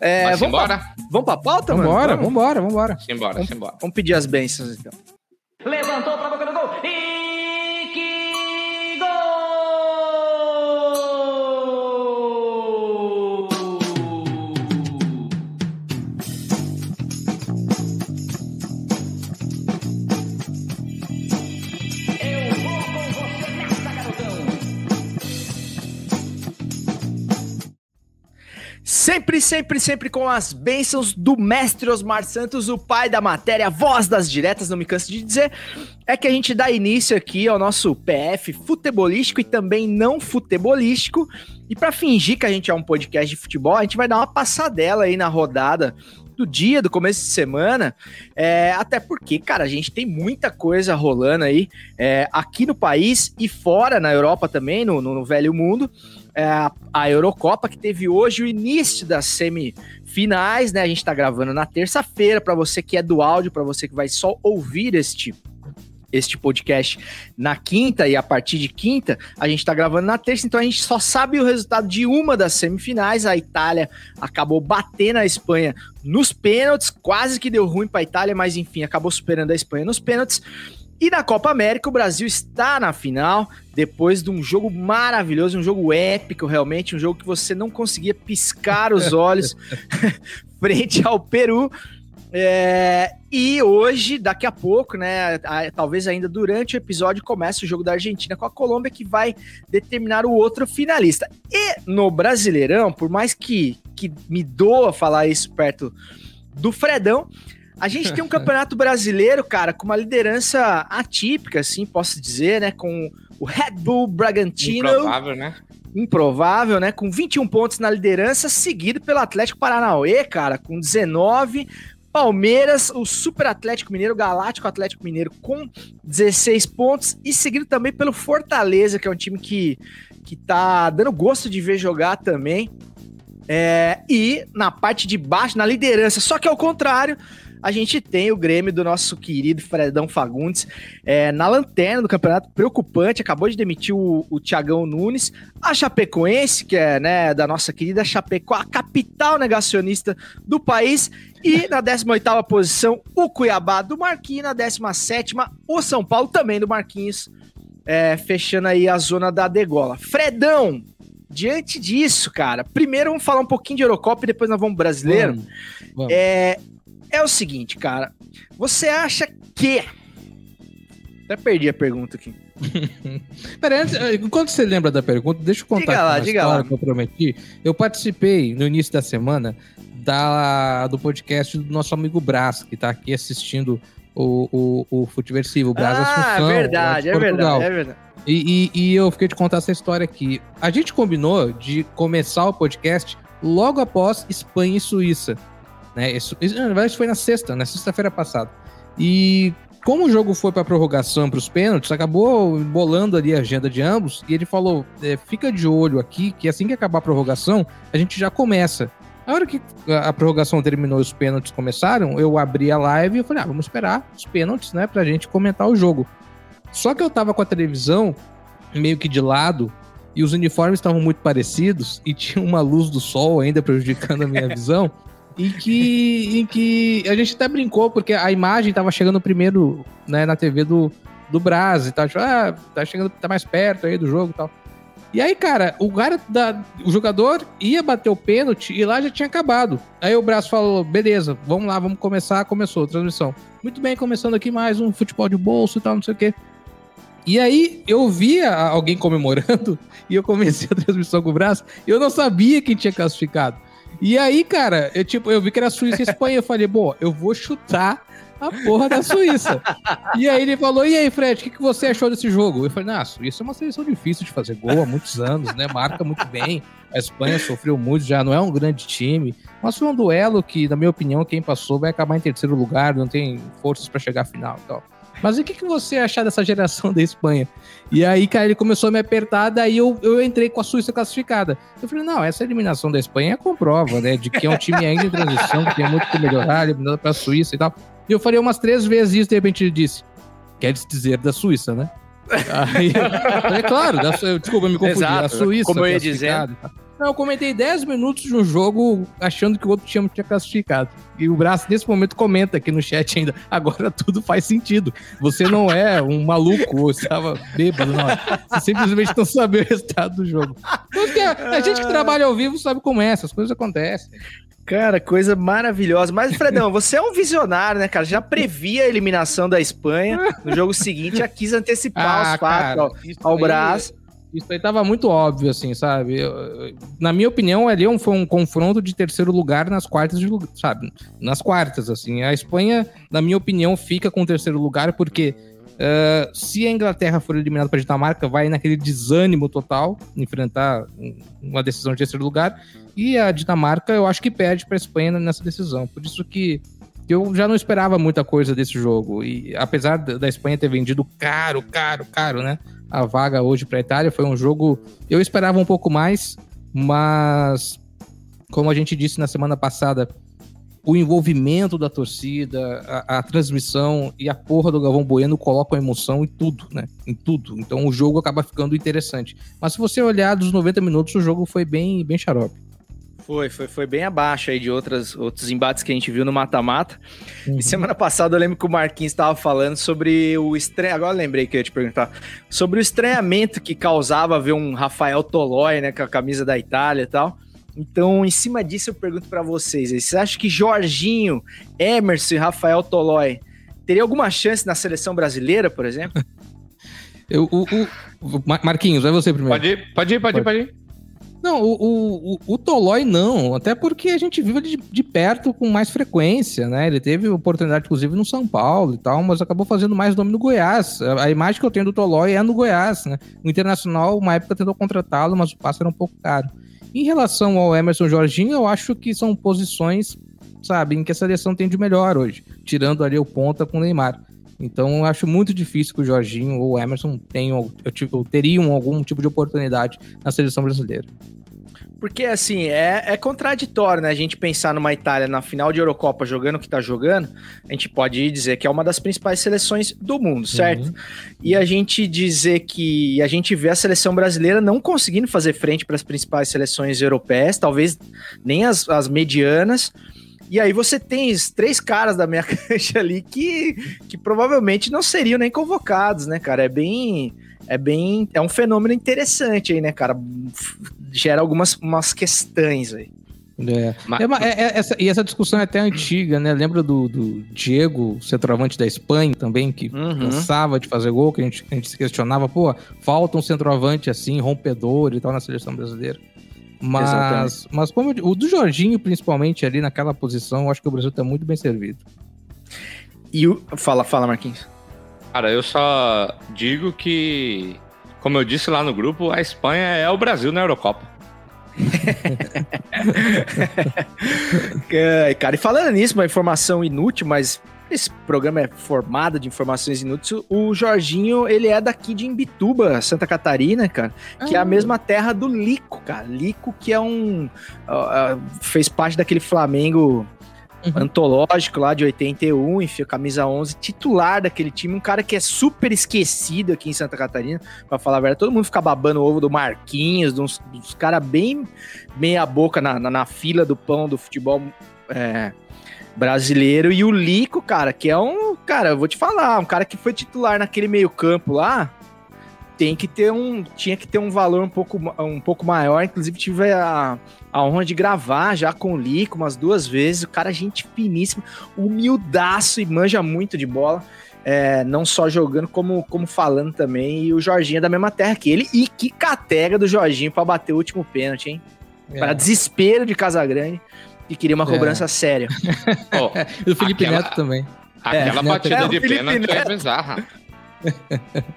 [0.00, 0.78] É, Mas vamos, simbora?
[0.78, 1.88] pra, vamos pra pauta, mano?
[1.88, 2.24] vambora, Vamos?
[2.32, 2.98] vambora, vambora.
[3.00, 3.74] Simbora, simbora.
[3.80, 4.92] Vamos pedir as bênçãos, então.
[5.64, 6.46] Levantou pra boca
[28.92, 33.70] Sempre, sempre, sempre com as bênçãos do mestre Osmar Santos, o pai da matéria, a
[33.70, 35.52] voz das diretas, não me canso de dizer,
[36.04, 41.28] é que a gente dá início aqui ao nosso PF futebolístico e também não futebolístico.
[41.68, 44.16] E para fingir que a gente é um podcast de futebol, a gente vai dar
[44.16, 45.94] uma passadela aí na rodada
[46.36, 47.94] do dia, do começo de semana,
[48.34, 53.32] é, até porque, cara, a gente tem muita coisa rolando aí é, aqui no país
[53.38, 55.88] e fora, na Europa também, no, no- no velho mundo.
[56.34, 60.82] É, a, a Eurocopa, que teve hoje o início das semifinais, né?
[60.82, 63.94] A gente tá gravando na terça-feira, para você que é do áudio, para você que
[63.94, 65.34] vai só ouvir este
[66.12, 66.98] este podcast
[67.36, 70.62] na quinta e a partir de quinta a gente tá gravando na terça, então a
[70.62, 73.26] gente só sabe o resultado de uma das semifinais.
[73.26, 73.88] A Itália
[74.20, 78.82] acabou batendo a Espanha nos pênaltis, quase que deu ruim para a Itália, mas enfim,
[78.82, 80.42] acabou superando a Espanha nos pênaltis.
[81.00, 85.62] E na Copa América, o Brasil está na final, depois de um jogo maravilhoso, um
[85.62, 89.56] jogo épico, realmente, um jogo que você não conseguia piscar os olhos
[90.60, 91.72] frente ao Peru.
[92.32, 95.38] É, e hoje, daqui a pouco, né?
[95.74, 99.34] talvez ainda durante o episódio, começa o jogo da Argentina com a Colômbia, que vai
[99.68, 101.28] determinar o outro finalista.
[101.50, 105.92] E no Brasileirão, por mais que, que me doa falar isso perto
[106.54, 107.26] do Fredão,
[107.80, 112.70] a gente tem um campeonato brasileiro, cara, com uma liderança atípica, assim, posso dizer, né?
[112.70, 115.54] Com o Red Bull Bragantino Improvável, né?
[115.94, 116.92] improvável, né?
[116.92, 121.66] Com 21 pontos na liderança, seguido pelo Atlético Paranauê, cara, com 19.
[122.12, 125.68] Palmeiras, o Super Atlético Mineiro, o Galáctico Atlético Mineiro com
[126.02, 129.78] 16 pontos e seguido também pelo Fortaleza, que é um time que,
[130.24, 132.68] que tá dando gosto de ver jogar também.
[133.46, 137.16] É, e na parte de baixo, na liderança, só que ao contrário,
[137.62, 140.66] a gente tem o Grêmio do nosso querido Fredão Fagundes
[141.04, 146.64] é, na lanterna do campeonato, preocupante, acabou de demitir o, o Thiagão Nunes, a Chapecoense,
[146.64, 151.10] que é né, da nossa querida Chapecó, a capital negacionista do país,
[151.42, 156.68] e na 18ª posição, o Cuiabá do Marquinhos, na 17ª, o São Paulo também do
[156.68, 157.30] Marquinhos,
[157.86, 159.96] é, fechando aí a zona da degola.
[159.96, 160.82] Fredão,
[161.30, 165.34] diante disso, cara, primeiro vamos falar um pouquinho de Eurocopa e depois nós vamos brasileiro.
[165.34, 165.48] Vamos,
[165.94, 166.12] vamos.
[166.12, 166.58] É,
[167.10, 168.12] é o seguinte, cara.
[168.58, 169.82] Você acha que.
[171.24, 172.34] Até perdi a pergunta aqui.
[173.60, 176.40] Pera, antes, eh, enquanto você lembra da pergunta, deixa eu contar Diga lá, uma diga
[176.40, 176.64] história lá.
[176.64, 177.36] que eu prometi.
[177.64, 179.56] Eu participei no início da semana
[179.96, 183.80] da, do podcast do nosso amigo Brás, que tá aqui assistindo
[184.14, 185.08] o, o, o.
[185.08, 187.98] O Brás ah, Assunção, é verdade, é verdade, é verdade.
[188.26, 190.40] E, e- e eu fiquei de contar essa história aqui.
[190.60, 195.36] A gente combinou de começar o podcast logo após Espanha e Suíça.
[195.94, 196.12] Né?
[196.12, 198.50] Isso, isso, na verdade, foi na sexta, na sexta-feira passada.
[198.98, 199.52] E
[199.84, 203.80] como o jogo foi para prorrogação para os pênaltis, acabou bolando ali a agenda de
[203.80, 204.22] ambos.
[204.28, 207.98] E ele falou: é, fica de olho aqui, que assim que acabar a prorrogação, a
[207.98, 208.90] gente já começa.
[209.26, 213.18] A hora que a a prorrogação terminou e os pênaltis começaram, eu abri a live
[213.18, 216.06] e falei: ah, vamos esperar os pênaltis, né, pra gente comentar o jogo.
[216.72, 218.14] Só que eu tava com a televisão
[218.74, 219.72] meio que de lado
[220.14, 224.26] e os uniformes estavam muito parecidos e tinha uma luz do sol ainda prejudicando a
[224.26, 224.90] minha visão.
[225.38, 230.26] E que, em que a gente até brincou, porque a imagem tava chegando primeiro né,
[230.26, 230.92] na TV do,
[231.30, 232.06] do Brás e tal.
[232.06, 234.50] Tipo, ah, tá chegando, tá mais perto aí do jogo e tal.
[235.12, 239.10] E aí, cara, o cara da, o jogador ia bater o pênalti e lá já
[239.10, 239.80] tinha acabado.
[240.00, 242.44] Aí o Brás falou: beleza, vamos lá, vamos começar.
[242.44, 243.34] Começou a transmissão.
[243.62, 246.34] Muito bem, começando aqui mais um futebol de bolso e tal, não sei o quê.
[247.26, 251.90] E aí eu via alguém comemorando e eu comecei a transmissão com o braço e
[251.90, 253.56] eu não sabia quem tinha classificado.
[254.00, 256.96] E aí, cara, eu tipo, eu vi que era Suíça e Espanha, eu falei, pô,
[257.00, 258.02] eu vou chutar
[258.40, 259.60] a porra da Suíça.
[260.16, 262.64] e aí ele falou, e aí, Fred, o que, que você achou desse jogo?
[262.64, 265.54] Eu falei, não, a Suíça é uma seleção difícil de fazer gol há muitos anos,
[265.54, 265.66] né?
[265.72, 266.62] Marca muito bem.
[266.92, 269.34] A Espanha sofreu muito, já não é um grande time.
[269.62, 272.94] Mas foi um duelo que, na minha opinião, quem passou vai acabar em terceiro lugar,
[272.94, 274.82] não tem forças pra chegar à final e tal.
[275.22, 277.46] Mas o que, que você achar dessa geração da Espanha?
[277.90, 280.92] E aí, cara, ele começou a me apertar, daí eu, eu entrei com a Suíça
[280.92, 281.58] classificada.
[281.82, 284.16] Eu falei, não, essa eliminação da Espanha comprova, né?
[284.16, 287.12] De que é um time ainda em transição, que tem muito que melhorar, eliminado pra
[287.12, 287.74] Suíça e tal.
[288.08, 290.02] E eu falei umas três vezes isso, de repente ele disse,
[290.58, 291.90] quer dizer da Suíça, né?
[292.74, 292.92] Aí,
[293.42, 295.64] falei, claro, da, desculpa, eu me confundi, Exato, a Suíça.
[295.64, 295.98] como eu ia
[296.56, 296.70] tal.
[297.00, 300.90] Não, eu comentei 10 minutos de um jogo achando que o outro time tinha classificado.
[301.18, 303.34] E o Braço, nesse momento, comenta aqui no chat ainda.
[303.50, 304.92] Agora tudo faz sentido.
[305.18, 308.04] Você não é um maluco ou estava bêbado, não.
[308.50, 310.54] Você simplesmente não sabe o resultado do jogo.
[310.92, 314.10] Porque a, a gente que trabalha ao vivo sabe como é, essas coisas acontecem.
[314.66, 316.12] Cara, coisa maravilhosa.
[316.12, 318.04] Mas, Fredão, você é um visionário, né, cara?
[318.04, 322.86] Já previa a eliminação da Espanha no jogo seguinte, já quis antecipar os fatos ao,
[322.94, 323.92] Ah, ao Brás.
[324.32, 326.20] Isso aí tava muito óbvio, assim, sabe?
[326.20, 330.92] Eu- na minha opinião, ali foi um confronto de terceiro lugar nas quartas de sabe?
[331.20, 332.22] Nas quartas, assim.
[332.22, 335.34] A Espanha, na minha opinião, fica com o terceiro lugar porque
[335.82, 341.16] eh, se a Inglaterra for eliminada para a Dinamarca, vai naquele desânimo total enfrentar um-
[341.42, 342.60] uma decisão de terceiro lugar.
[342.94, 345.86] E a Dinamarca, eu acho que perde para a Espanha nessa decisão.
[345.86, 346.60] Por isso que
[347.12, 349.24] eu já não esperava muita coisa desse jogo.
[349.24, 352.58] E apesar da Espanha ter vendido caro, caro, caro, né?
[352.90, 354.78] A vaga hoje para a Itália foi um jogo.
[355.08, 356.36] Eu esperava um pouco mais,
[356.72, 357.78] mas
[358.50, 360.08] como a gente disse na semana passada,
[360.82, 366.24] o envolvimento da torcida, a, a transmissão e a porra do Galvão Bueno colocam emoção
[366.24, 366.86] em tudo, né?
[367.06, 367.58] Em tudo.
[367.58, 369.36] Então o jogo acaba ficando interessante.
[369.60, 372.69] Mas se você olhar dos 90 minutos, o jogo foi bem, bem xarope.
[373.32, 376.32] Foi, foi, foi bem abaixo aí de outras, outros embates que a gente viu no
[376.32, 376.98] mata-mata.
[377.46, 377.60] Uhum.
[377.60, 380.96] E semana passada eu lembro que o Marquinhos estava falando sobre o estranho.
[380.96, 382.10] Agora eu lembrei que eu ia te perguntar.
[382.50, 387.04] Sobre o estranhamento que causava ver um Rafael Tolói, né, com a camisa da Itália
[387.04, 387.38] e tal.
[387.76, 391.40] Então, em cima disso, eu pergunto pra vocês: aí, vocês acham que Jorginho,
[391.78, 393.38] Emerson e Rafael Tolói
[393.86, 396.20] teria alguma chance na seleção brasileira, por exemplo?
[397.30, 397.86] Eu, o, o-
[398.38, 399.54] o- Mar- Marquinhos, vai você primeiro.
[399.56, 400.74] Pode ir, pode ir, pode ir, pode ir.
[401.42, 405.54] Não, o, o, o, o Tolói não, até porque a gente vive de, de perto
[405.54, 406.86] com mais frequência, né?
[406.86, 410.38] Ele teve oportunidade, inclusive, no São Paulo e tal, mas acabou fazendo mais nome no
[410.38, 411.00] Goiás.
[411.00, 413.18] A, a imagem que eu tenho do Tolói é no Goiás, né?
[413.42, 416.48] O Internacional, uma época, tentou contratá-lo, mas o passe era um pouco caro.
[416.94, 420.18] Em relação ao Emerson Jorginho, eu acho que são posições,
[420.62, 423.80] sabe, em que a seleção tem de melhor hoje, tirando ali o ponta com o
[423.80, 424.20] Neymar.
[424.60, 429.02] Então, eu acho muito difícil que o Jorginho ou o Emerson tenham, eu, teriam algum
[429.02, 431.06] tipo de oportunidade na seleção brasileira.
[432.00, 434.08] Porque, assim, é, é contraditório, né?
[434.08, 437.28] A gente pensar numa Itália na final de Eurocopa jogando o que tá jogando,
[437.68, 440.86] a gente pode dizer que é uma das principais seleções do mundo, certo?
[440.86, 440.94] Uhum.
[441.42, 445.84] E a gente dizer que a gente vê a seleção brasileira não conseguindo fazer frente
[445.84, 447.98] para as principais seleções europeias, talvez
[448.42, 449.92] nem as, as medianas.
[450.50, 453.74] E aí você tem os três caras da minha cancha ali que,
[454.08, 456.64] que provavelmente não seriam nem convocados, né, cara?
[456.64, 457.32] É bem.
[457.68, 458.28] É bem.
[458.34, 460.18] É um fenômeno interessante aí, né, cara?
[461.12, 463.08] Gera algumas umas questões aí.
[463.60, 463.94] É.
[464.06, 466.52] Mas- É é- é- essa, e essa discussão é até antiga, né?
[466.54, 470.18] Lembra do, do Diego, centroavante da Espanha também, que Uhum.
[470.18, 474.08] cansava de fazer gol, que a gente, a gente se questionava, pô, falta um centroavante
[474.08, 476.18] assim, rompedor e tal na seleção brasileira.
[476.80, 477.68] Mas, Exatamente.
[477.70, 481.12] mas como eu o do Jorginho, principalmente, ali naquela posição, eu acho que o Brasil
[481.12, 481.98] tá muito bem servido.
[483.32, 483.62] E o...
[483.76, 484.66] Fala, fala, Marquinhos.
[485.32, 487.76] Cara, eu só digo que,
[488.20, 491.08] como eu disse lá no grupo, a Espanha é o Brasil na Eurocopa.
[494.92, 497.60] É, cara, e falando nisso, uma informação inútil, mas
[497.90, 500.42] esse programa é formado de informações inúteis.
[500.48, 504.14] O Jorginho, ele é daqui de Imbituba, Santa Catarina, cara,
[504.46, 506.26] que é a mesma terra do Lico, cara.
[506.26, 507.48] Lico que é um
[507.86, 510.26] ah, ah, fez parte daquele Flamengo
[510.94, 515.92] antológico lá de 81, enfim, camisa 11, titular daquele time, um cara que é super
[515.92, 519.40] esquecido aqui em Santa Catarina, pra falar a verdade, todo mundo fica babando o ovo
[519.40, 521.68] do Marquinhos, dos, dos caras bem
[522.16, 524.62] meia boca na, na, na fila do pão do futebol
[525.10, 525.52] é,
[526.20, 529.86] brasileiro, e o Lico, cara, que é um, cara, eu vou te falar, um cara
[529.86, 531.90] que foi titular naquele meio campo lá,
[532.76, 536.36] tem que ter um, tinha que ter um valor um pouco, um pouco maior, inclusive
[536.36, 537.18] tive a,
[537.50, 540.86] a honra de gravar já com o Lico umas duas vezes, o cara é gente
[540.94, 541.42] finíssimo,
[541.74, 544.04] humildaço e manja muito de bola,
[544.44, 548.36] é, não só jogando como, como falando também, e o Jorginho é da mesma terra
[548.36, 551.62] que ele, e que catega do Jorginho pra bater o último pênalti, hein?
[552.18, 553.80] Para desespero de Casagrande,
[554.30, 554.66] que queria uma É.
[554.66, 555.48] cobrança séria.
[556.10, 556.30] Pô,
[556.66, 557.66] E o Felipe Aquela- Neto também.
[558.02, 560.24] aquela né, batida é, de pênalti é bizarra.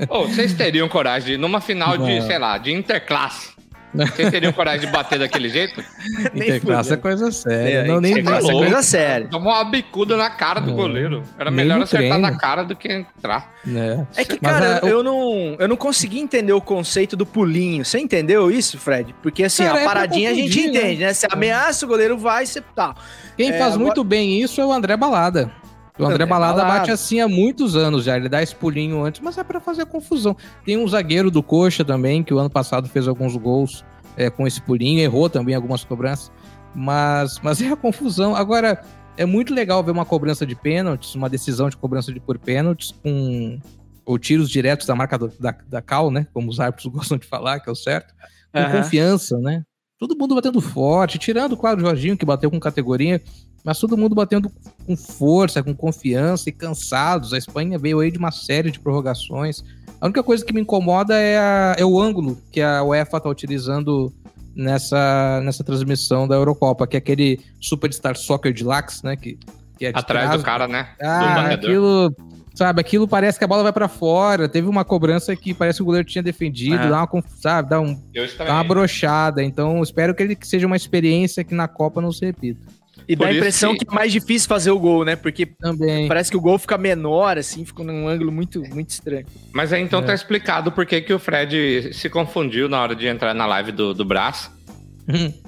[0.09, 2.27] Ô, vocês teriam coragem de, numa final de, Não.
[2.27, 3.51] sei lá, de interclasse,
[3.93, 5.84] vocês teriam coragem de bater daquele jeito?
[6.34, 7.77] Nem Interclasse é coisa séria.
[7.79, 9.27] É, não, nem é coisa séria.
[9.27, 10.75] Tomou uma bicuda na cara do Não.
[10.75, 11.23] goleiro.
[11.38, 12.19] Era Nem melhor acertar treino.
[12.19, 13.51] na cara do que entrar.
[13.65, 14.06] né?
[14.15, 17.86] É que, Mas cara, a- eu, não, eu não consegui entender o conceito do pulinho.
[17.86, 19.13] Você entendeu isso, Fred?
[19.21, 20.67] Porque assim, Cara, a é paradinha a gente né?
[20.67, 21.13] entende, né?
[21.13, 22.95] Você ameaça o goleiro, vai, você tá.
[23.38, 25.51] Quem É, faz agora- muito bem isso é o André Balada.
[25.97, 26.79] O André Balada, Balada.
[26.79, 28.17] bate assim há muitos anos já.
[28.17, 30.36] Ele dá esse pulinho antes, mas é pra fazer confusão.
[30.65, 33.86] Tem um zagueiro do Coxa também, que o ano passado fez alguns gols
[34.17, 36.32] é, com esse pulinho, errou também algumas cobranças.
[36.73, 38.36] Mas, mas é a confusão.
[38.36, 38.82] Agora,
[39.17, 42.91] é muito legal ver uma cobrança de pênaltis, uma decisão de cobrança de por pênaltis,
[43.03, 43.60] com
[44.06, 46.27] ou tiros diretos da marca do- da, da Cal, né?
[46.34, 48.13] Como os árbitros gostam de falar, que é o certo.
[48.51, 48.82] Com Aham.
[48.82, 49.63] confiança, né?
[50.06, 53.22] Todo mundo batendo forte, tirando, claro, o Jorginho, que bateu com categoria,
[53.63, 54.52] mas todo mundo batendo
[54.86, 57.32] com força, com confiança e cansados.
[57.32, 59.63] A Espanha veio aí de uma série de prorrogações.
[60.02, 63.30] A única coisa que me incomoda é, a- é o ângulo que a UEFA tá
[63.30, 64.12] utilizando
[64.54, 69.16] nessa, nessa transmissão da Eurocopa, que é aquele Superstar Soccer Deluxe, né?
[69.16, 69.38] Que,
[69.84, 70.88] que é de Atrás trás, do cara, né?
[71.00, 71.54] do ah, batedor.
[71.69, 72.15] aquilo,
[72.56, 74.48] sabe, aquilo parece que a bola vai pra fora.
[74.48, 76.89] Teve uma cobrança que parece que o goleiro tinha defendido, É.
[76.89, 78.00] dá uma, sabe, dá, um,
[78.38, 79.43] dá uma brochada.
[79.43, 82.62] Então, espero que ele que seja uma experiência que na Copa não se repita.
[83.06, 83.91] E dá Por a isso impressão que- que...
[83.91, 85.17] é mais difícil fazer o gol, né?
[85.17, 86.08] Porque Também.
[86.08, 89.26] parece que o gol fica menor, assim, fica num ângulo muito, muito estranho.
[89.52, 90.04] Mas aí então É.
[90.04, 93.74] tá explicado por que que o Fred se confundiu na hora de entrar na live
[93.74, 94.50] do, do Brás.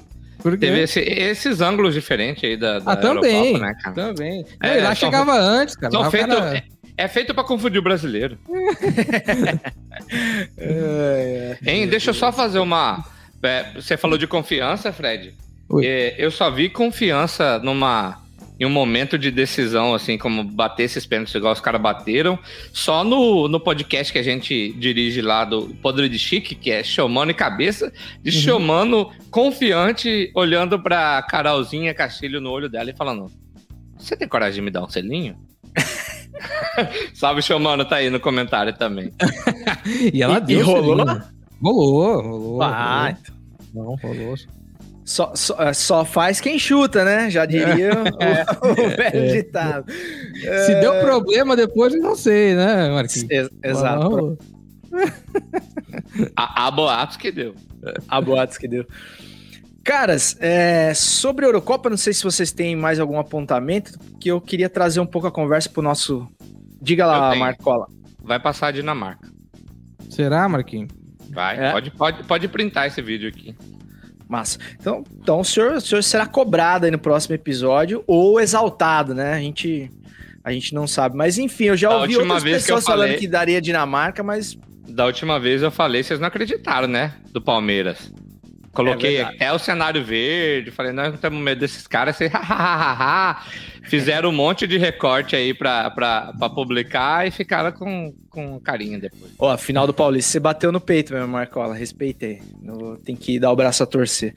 [0.46, 3.58] Porque Teve esse- esses ângulos diferentes aí da, da Ah, também.
[3.58, 3.96] Né, cara?
[3.96, 4.46] Também.
[4.62, 5.98] É, Não, e lá chegava antes, cara.
[6.00, 6.64] O feito, cara- é,
[7.06, 8.38] é feito pra confundir o brasileiro.
[11.66, 13.04] Hein, deixa eu só fazer uma.
[13.42, 15.34] é, você falou de confiança, Fred.
[15.84, 18.22] É, eu só vi confiança numa.
[18.58, 22.40] Em um momento de decisão, assim, como bater esses pênaltis igual os caras bateram,
[22.72, 26.82] só no, no podcast que a gente dirige lá do Podre de Chique, que é
[26.82, 27.92] Showmano e Cabeça,
[28.24, 28.42] de Uhum.
[28.44, 33.30] Showmano confiante, olhando pra Carolzinha Castilho no olho dela e falando:
[33.98, 35.36] Você tem coragem de me dar um selinho?
[37.14, 39.12] Salve, Showmano, tá aí no comentário também.
[40.14, 40.60] E ela E- deu.
[40.60, 41.06] e rolou?
[41.62, 42.62] Rolou, rolou.
[42.62, 43.16] Ah,
[43.74, 43.96] rolou.
[44.04, 44.36] Não, rolou.
[45.06, 47.30] Só, só, é, só faz quem chuta, né?
[47.30, 49.86] Já diria o, o velho ditado.
[50.66, 53.30] Se deu problema depois, eu não sei, né, Marquinhos?
[53.30, 54.36] Ex- Exato.
[56.36, 57.54] A boatos que deu.
[58.08, 58.86] A boatos que deu.
[59.84, 64.42] Caras, é, sobre a Eurocopa, não sei se vocês têm mais algum apontamento, que eu
[64.42, 66.28] queria trazer um pouco a conversa pro nosso.
[66.82, 67.36] Diga lá.
[67.36, 67.86] Marcola.
[68.24, 69.30] Vai passar a Dinamarca.
[70.10, 70.90] Será, Marquinhos?
[71.30, 71.72] Vai, É?
[71.72, 73.56] pode, pode, pode printar esse vídeo aqui.
[74.28, 74.58] Massa.
[74.80, 79.34] Então, então o, senhor, o senhor será cobrado aí no próximo episódio ou exaltado, né?
[79.34, 79.92] A gente,
[80.44, 81.16] a gente não sabe.
[81.16, 84.24] Mas enfim, eu já Da ouvi outras vez que pessoas falando falei- que daria Dinamarca,
[84.24, 84.58] mas
[84.88, 87.14] Da última vez eu falei, vocês não acreditaram, né?
[87.32, 88.12] Do Palmeiras.
[88.76, 92.20] Coloquei É até o cenário verde, falei, nós não temos medo desses caras.
[92.20, 93.42] Hahaha.
[93.84, 99.00] Fizeram um monte de recorte aí pra, pra, pra publicar e ficaram com, com carinho
[99.00, 99.32] depois.
[99.38, 101.76] Ó, a final do Paulista, você bateu no peito mesmo, Marcola.
[101.76, 102.42] Respeitei.
[103.04, 104.34] Tem que dar o braço a torcer.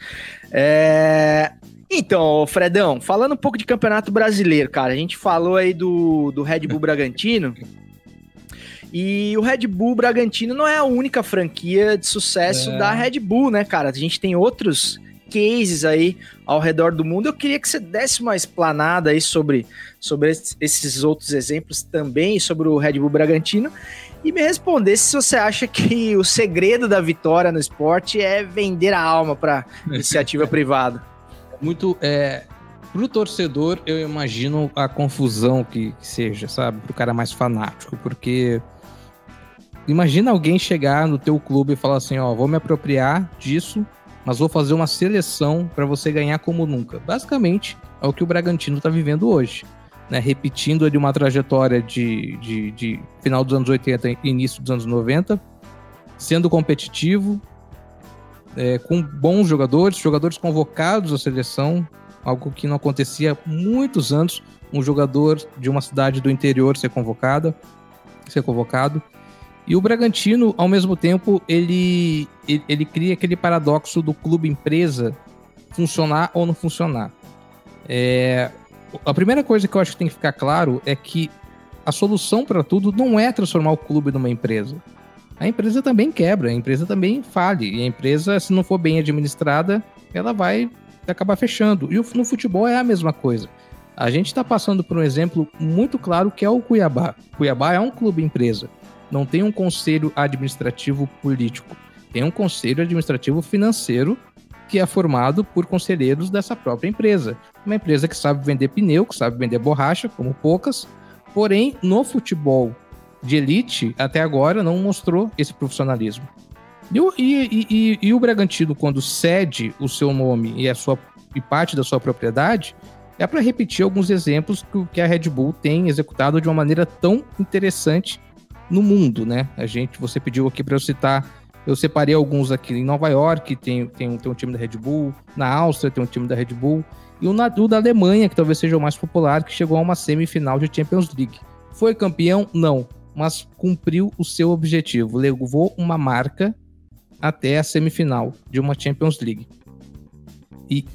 [0.53, 1.53] É,
[1.90, 6.42] Então, Fredão, falando um pouco de campeonato brasileiro, cara, a gente falou aí do, do
[6.42, 7.55] Red Bull Bragantino.
[8.92, 12.79] E o Red Bull Bragantino não é a única franquia de sucesso É.
[12.79, 13.90] da Red Bull, né, cara?
[13.90, 14.98] A gente tem outros
[15.31, 17.27] cases aí ao redor do mundo.
[17.27, 19.66] Eu queria que você desse uma explanada aí sobre,
[20.01, 23.70] sobre esses outros exemplos também, sobre o Red Bull Bragantino,
[24.24, 28.92] e me respondesse se você acha que o segredo da vitória no esporte é vender
[28.94, 31.03] a alma para iniciativa privada.
[31.61, 31.96] Muito.
[32.01, 32.44] É,
[32.92, 36.81] pro torcedor, eu imagino a confusão que, que seja, sabe?
[36.81, 38.62] Pro cara mais fanático, porque.
[39.88, 43.85] Imagina alguém chegar no teu clube e falar assim, ó, vou me apropriar disso,
[44.24, 47.01] mas vou fazer uma seleção para você ganhar como nunca.
[47.01, 49.64] Basicamente, é o que o Bragantino tá vivendo hoje
[50.11, 54.70] né, repetindo ali uma trajetória de, de, de, final dos anos 80 e início dos
[54.70, 55.40] anos 90,
[56.16, 57.40] sendo competitivo,
[58.57, 61.87] é, com bons jogadores, jogadores convocados à seleção,
[62.24, 66.90] algo que não acontecia há muitos anos, um jogador de uma cidade do interior ser
[66.90, 67.55] convocada,
[68.29, 69.03] ser convocado.
[69.69, 75.15] E o Bragantino, ao mesmo tempo, ele, ele, ele cria aquele paradoxo do clube empresa
[75.73, 77.13] funcionar ou não funcionar.
[77.87, 78.51] É,
[79.05, 81.31] a primeira coisa que eu acho que tem que ficar claro é que
[81.85, 84.77] a solução para tudo não é transformar o clube numa empresa.
[85.39, 87.77] A empresa também quebra, a empresa também fale.
[87.77, 90.71] E a empresa, se não for bem administrada, ela vai
[91.07, 91.93] acabar fechando.
[91.93, 93.49] E no futebol é a mesma coisa.
[93.95, 97.15] A gente está passando por um exemplo muito claro que é o Cuiabá.
[97.37, 98.71] Cuiabá é um clube empresa.
[99.11, 101.77] Não tem um conselho administrativo político.
[102.12, 104.16] Tem um conselho administrativo financeiro
[104.68, 107.37] que é formado por conselheiros dessa própria empresa.
[107.64, 110.87] Uma empresa que sabe vender pneu, que sabe vender borracha, como poucas,
[111.33, 112.75] porém, no futebol
[113.23, 116.29] de elite, até agora, não mostrou esse profissionalismo.
[116.92, 120.99] E, e, e, e o Bragantino, quando cede o seu nome e, a sua,
[121.35, 122.77] e parte da sua propriedade,
[123.18, 126.87] é para repetir alguns exemplos que, que a Red Bull tem executado de uma maneira
[126.87, 128.21] tão interessante
[128.71, 129.49] no mundo, né?
[129.57, 131.25] A gente, você pediu aqui para eu citar
[131.69, 132.73] eu separei alguns aqui.
[132.73, 136.07] Em Nova York tem, tem, tem um time da Red Bull, na Áustria tem um
[136.07, 136.83] time da Red Bull,
[137.21, 139.95] e o, o da Alemanha, que talvez seja o mais popular, que chegou a uma
[139.95, 141.39] semifinal de Champions League.
[141.73, 142.49] Foi campeão?
[142.55, 146.55] Não, mas cumpriu o seu objetivo, levou uma marca
[147.21, 149.47] até a semifinal de uma Champions League.
[150.71, 150.87] E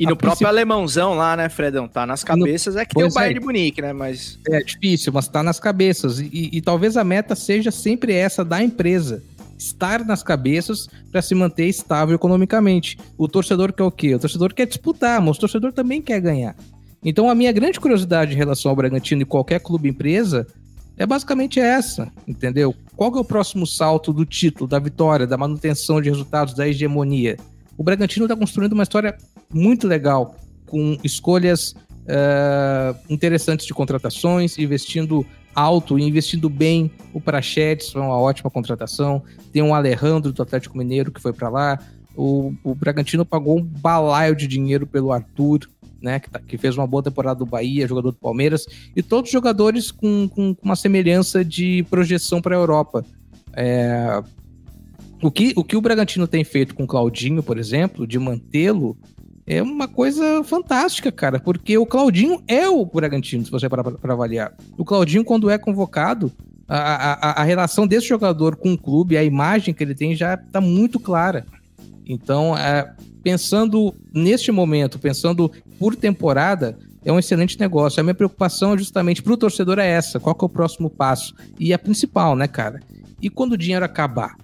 [0.00, 1.86] e no próprio alemãozão lá, né, Fredão?
[1.86, 2.80] Tá nas cabeças, no...
[2.80, 3.38] é que pois tem o Bayern é.
[3.38, 3.92] de Munique, né?
[3.92, 4.38] Mas...
[4.48, 6.18] É difícil, mas tá nas cabeças.
[6.18, 9.22] E, e, talvez a meta seja sempre essa da empresa
[9.58, 12.98] estar nas cabeças para se manter estável economicamente.
[13.18, 14.14] O torcedor quer o quê?
[14.14, 16.56] O torcedor quer disputar, mas o torcedor também quer ganhar.
[17.04, 20.46] Então a minha grande curiosidade em relação ao Bragantino e qualquer clube empresa
[20.96, 22.74] é basicamente essa, entendeu?
[22.96, 27.36] Qual é o próximo salto do título, da vitória, da manutenção de resultados, da hegemonia?
[27.80, 29.16] O Bragantino está construindo uma história
[29.52, 30.36] muito legal,
[30.66, 36.90] com escolhas uh, interessantes de contratações, investindo alto e investindo bem.
[37.12, 39.22] O Prachetes foi uma ótima contratação.
[39.52, 41.78] Tem um Alejandro do Atlético Mineiro que foi para lá.
[42.16, 45.60] O, o Bragantino pagou um balaio de dinheiro pelo Arthur,
[46.02, 49.30] né, que, tá, que, fez uma boa temporada do Bahia, jogador do Palmeiras, e todos
[49.30, 53.04] jogadores com, com, com uma semelhança de projeção para a Europa.
[53.52, 54.22] É,
[55.22, 58.96] o, que, o que o Bragantino tem feito com o Claudinho, por exemplo, de mantê-lo,
[59.46, 64.12] é uma coisa fantástica, cara, porque o Claudinho é o Bragantino, se você parar para
[64.12, 64.54] avaliar.
[64.76, 66.32] O Claudinho, quando é convocado,
[66.68, 70.34] a, a, a, relação desse jogador com o clube, a imagem que ele tem já
[70.34, 71.44] está muito clara.
[72.06, 78.00] Então, é, pensando neste momento, pensando por temporada, é um excelente negócio.
[78.00, 81.34] A minha preocupação justamente para o torcedor é essa: qual é o próximo passo?
[81.58, 82.80] E a principal, né, cara?
[83.20, 84.36] E quando o dinheiro acabar?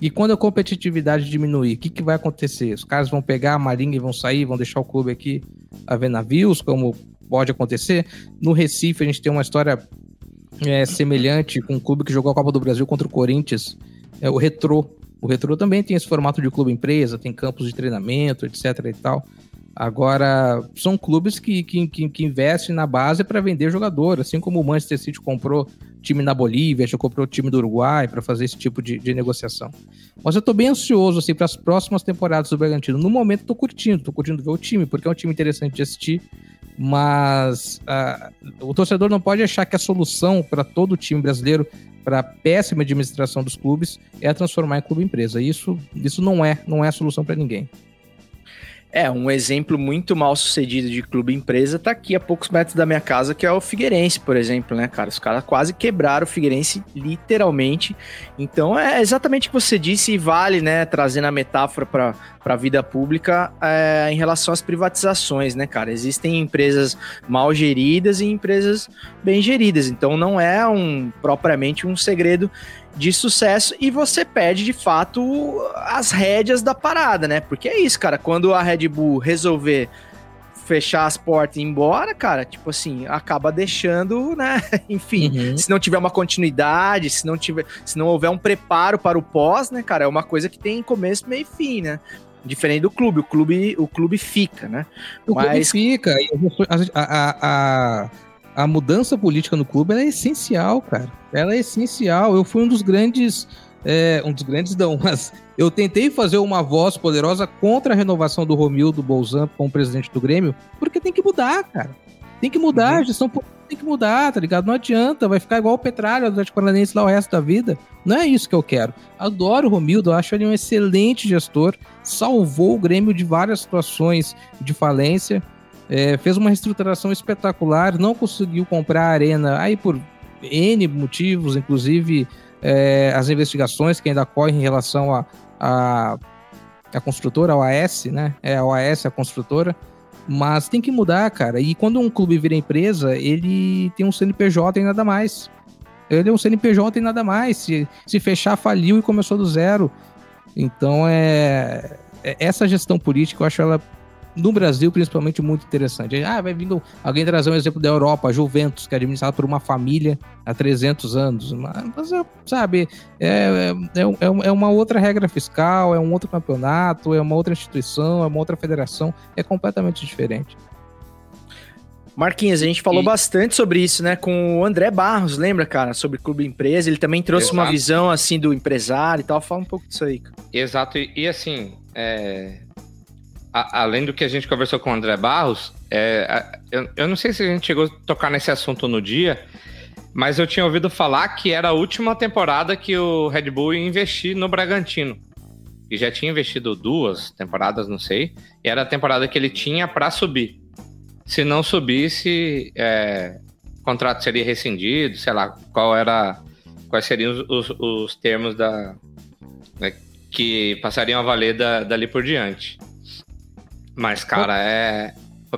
[0.00, 2.74] E quando a competitividade diminuir, o que, que vai acontecer?
[2.74, 5.42] Os caras vão pegar a marinha e vão sair, vão deixar o clube aqui
[5.86, 6.94] a ver navios, como
[7.28, 8.06] pode acontecer.
[8.40, 9.78] No Recife, a gente tem uma história
[10.64, 13.76] é, semelhante com um clube que jogou a Copa do Brasil contra o Corinthians,
[14.20, 14.86] é o Retrô.
[15.20, 18.92] O Retrô também tem esse formato de clube empresa, tem campos de treinamento, etc e
[18.92, 19.24] tal.
[19.74, 24.64] Agora, são clubes que, que, que investem na base para vender jogador, assim como o
[24.64, 25.68] Manchester City comprou
[26.04, 29.14] time na Bolívia, já comprou o time do Uruguai para fazer esse tipo de, de,
[29.14, 29.70] negociação.
[30.22, 32.98] Mas eu tô bem ansioso assim, para as próximas temporadas do Bragantino.
[32.98, 35.82] No momento, tô curtindo, tô curtindo ver o time, porque é um time interessante de
[35.82, 36.20] assistir.
[36.78, 41.66] Mas uh, o torcedor não pode achar que a solução para todo o time brasileiro,
[42.04, 45.40] para péssima administração dos clubes, é transformar em clube empresa.
[45.40, 47.68] Isso, isso não é, não é solução para ninguém.
[48.96, 52.86] É, um exemplo muito mal sucedido de clube empresa tá aqui a poucos metros da
[52.86, 55.08] minha casa, que é o Figueirense, por exemplo, né, cara?
[55.08, 57.96] Os caras quase quebraram o Figueirense, literalmente.
[58.38, 62.56] Então é exatamente o que você disse e vale, né, trazendo a metáfora para a
[62.56, 65.90] vida pública é, em relação às privatizações, né, cara?
[65.90, 68.88] Existem empresas mal geridas e empresas
[69.24, 69.88] bem geridas.
[69.88, 72.48] Então não é um propriamente um segredo
[72.96, 77.40] de sucesso e você perde de fato as rédeas da parada, né?
[77.40, 78.16] Porque é isso, cara.
[78.18, 79.88] Quando a Red Bull resolver
[80.66, 84.62] fechar as portas e ir embora, cara, tipo assim, acaba deixando, né?
[84.88, 85.58] Enfim, Uhum.
[85.58, 89.22] se não tiver uma continuidade, se não tiver, se não houver um preparo para o
[89.22, 92.00] pós, né, cara, é uma coisa que tem começo, meio e fim, né?
[92.46, 94.86] Diferente do clube, o clube, o clube fica, né?
[95.26, 96.14] O clube Mas- fica.
[96.18, 96.28] e
[96.94, 97.36] A, a,
[98.04, 98.10] a,
[98.54, 101.10] a mudança política no clube é essencial, cara.
[101.32, 102.34] Ela é essencial.
[102.34, 103.48] Eu fui um dos grandes.
[103.84, 108.46] é, um dos grandes não, mas eu tentei fazer uma voz poderosa contra a renovação
[108.46, 111.90] do Romildo Bolzan como presidente do Grêmio, porque tem que mudar, cara.
[112.40, 114.66] Tem que mudar, a gestão política tem que mudar, tá ligado?
[114.66, 117.78] Não adianta, vai ficar igual o Petralha, o Atlético Paranaense lá o resto da vida.
[118.04, 118.92] Não é isso que eu quero.
[119.18, 124.74] Adoro o Romildo, acho ele um excelente gestor, salvou o Grêmio de várias situações de
[124.74, 125.42] falência,
[125.88, 130.00] é, fez uma reestruturação espetacular, não conseguiu comprar a arena aí por
[130.42, 132.26] N motivos, inclusive
[132.62, 135.26] é, as investigações que ainda correm em relação a,
[135.60, 136.18] a,
[136.92, 138.34] a construtora, a OAS, né?
[138.42, 139.76] É a OAS, a construtora.
[140.26, 141.60] Mas tem que mudar, cara.
[141.60, 145.50] E quando um clube vira empresa, ele tem um CNPJ e nada mais.
[146.08, 147.58] Ele é um CNPJ e nada mais.
[147.58, 149.90] Se, se fechar, faliu e começou do zero.
[150.56, 153.80] Então, é, é- essa gestão política, eu acho ela,
[154.36, 156.22] no Brasil, principalmente, muito interessante.
[156.24, 159.44] Ah, vai vindo alguém trazer um exemplo da Europa, a Juventus, que é administrada por
[159.44, 161.52] uma família há 300 anos.
[161.52, 162.88] Mas, é, sabe,
[163.20, 167.52] é, é, é, é uma outra regra fiscal, é um outro campeonato, é uma outra
[167.52, 169.14] instituição, é uma outra federação.
[169.36, 170.56] É completamente diferente.
[172.16, 175.92] Marquinhos, a gente falou E- bastante sobre isso, né, com o André Barros, lembra, cara,
[175.94, 176.88] sobre clube empresa.
[176.88, 177.72] Ele também trouxe uma Exato.
[177.72, 179.40] visão assim do empresário e tal.
[179.40, 180.34] Fala um pouco disso aí, cara.
[180.52, 182.60] Exato, e, e assim, é,
[183.54, 187.08] a- além do que a gente conversou com o André Barros, é, a- eu, eu
[187.08, 189.42] não sei se a gente chegou a tocar nesse assunto no dia,
[190.12, 193.86] mas eu tinha ouvido falar que era a última temporada que o Red Bull ia
[193.86, 195.16] investir no Bragantino.
[195.90, 198.32] E já tinha investido duas temporadas, não sei,
[198.64, 200.60] e era a temporada que ele tinha para subir.
[201.24, 203.38] Se não subisse, é,
[203.80, 206.40] o contrato seria rescindido, sei lá, qual era,
[206.88, 208.94] quais seriam os, os- os termos da,
[209.78, 209.92] né,
[210.30, 212.78] que passariam a valer da- dali por diante.
[213.96, 215.14] Mas, cara, é.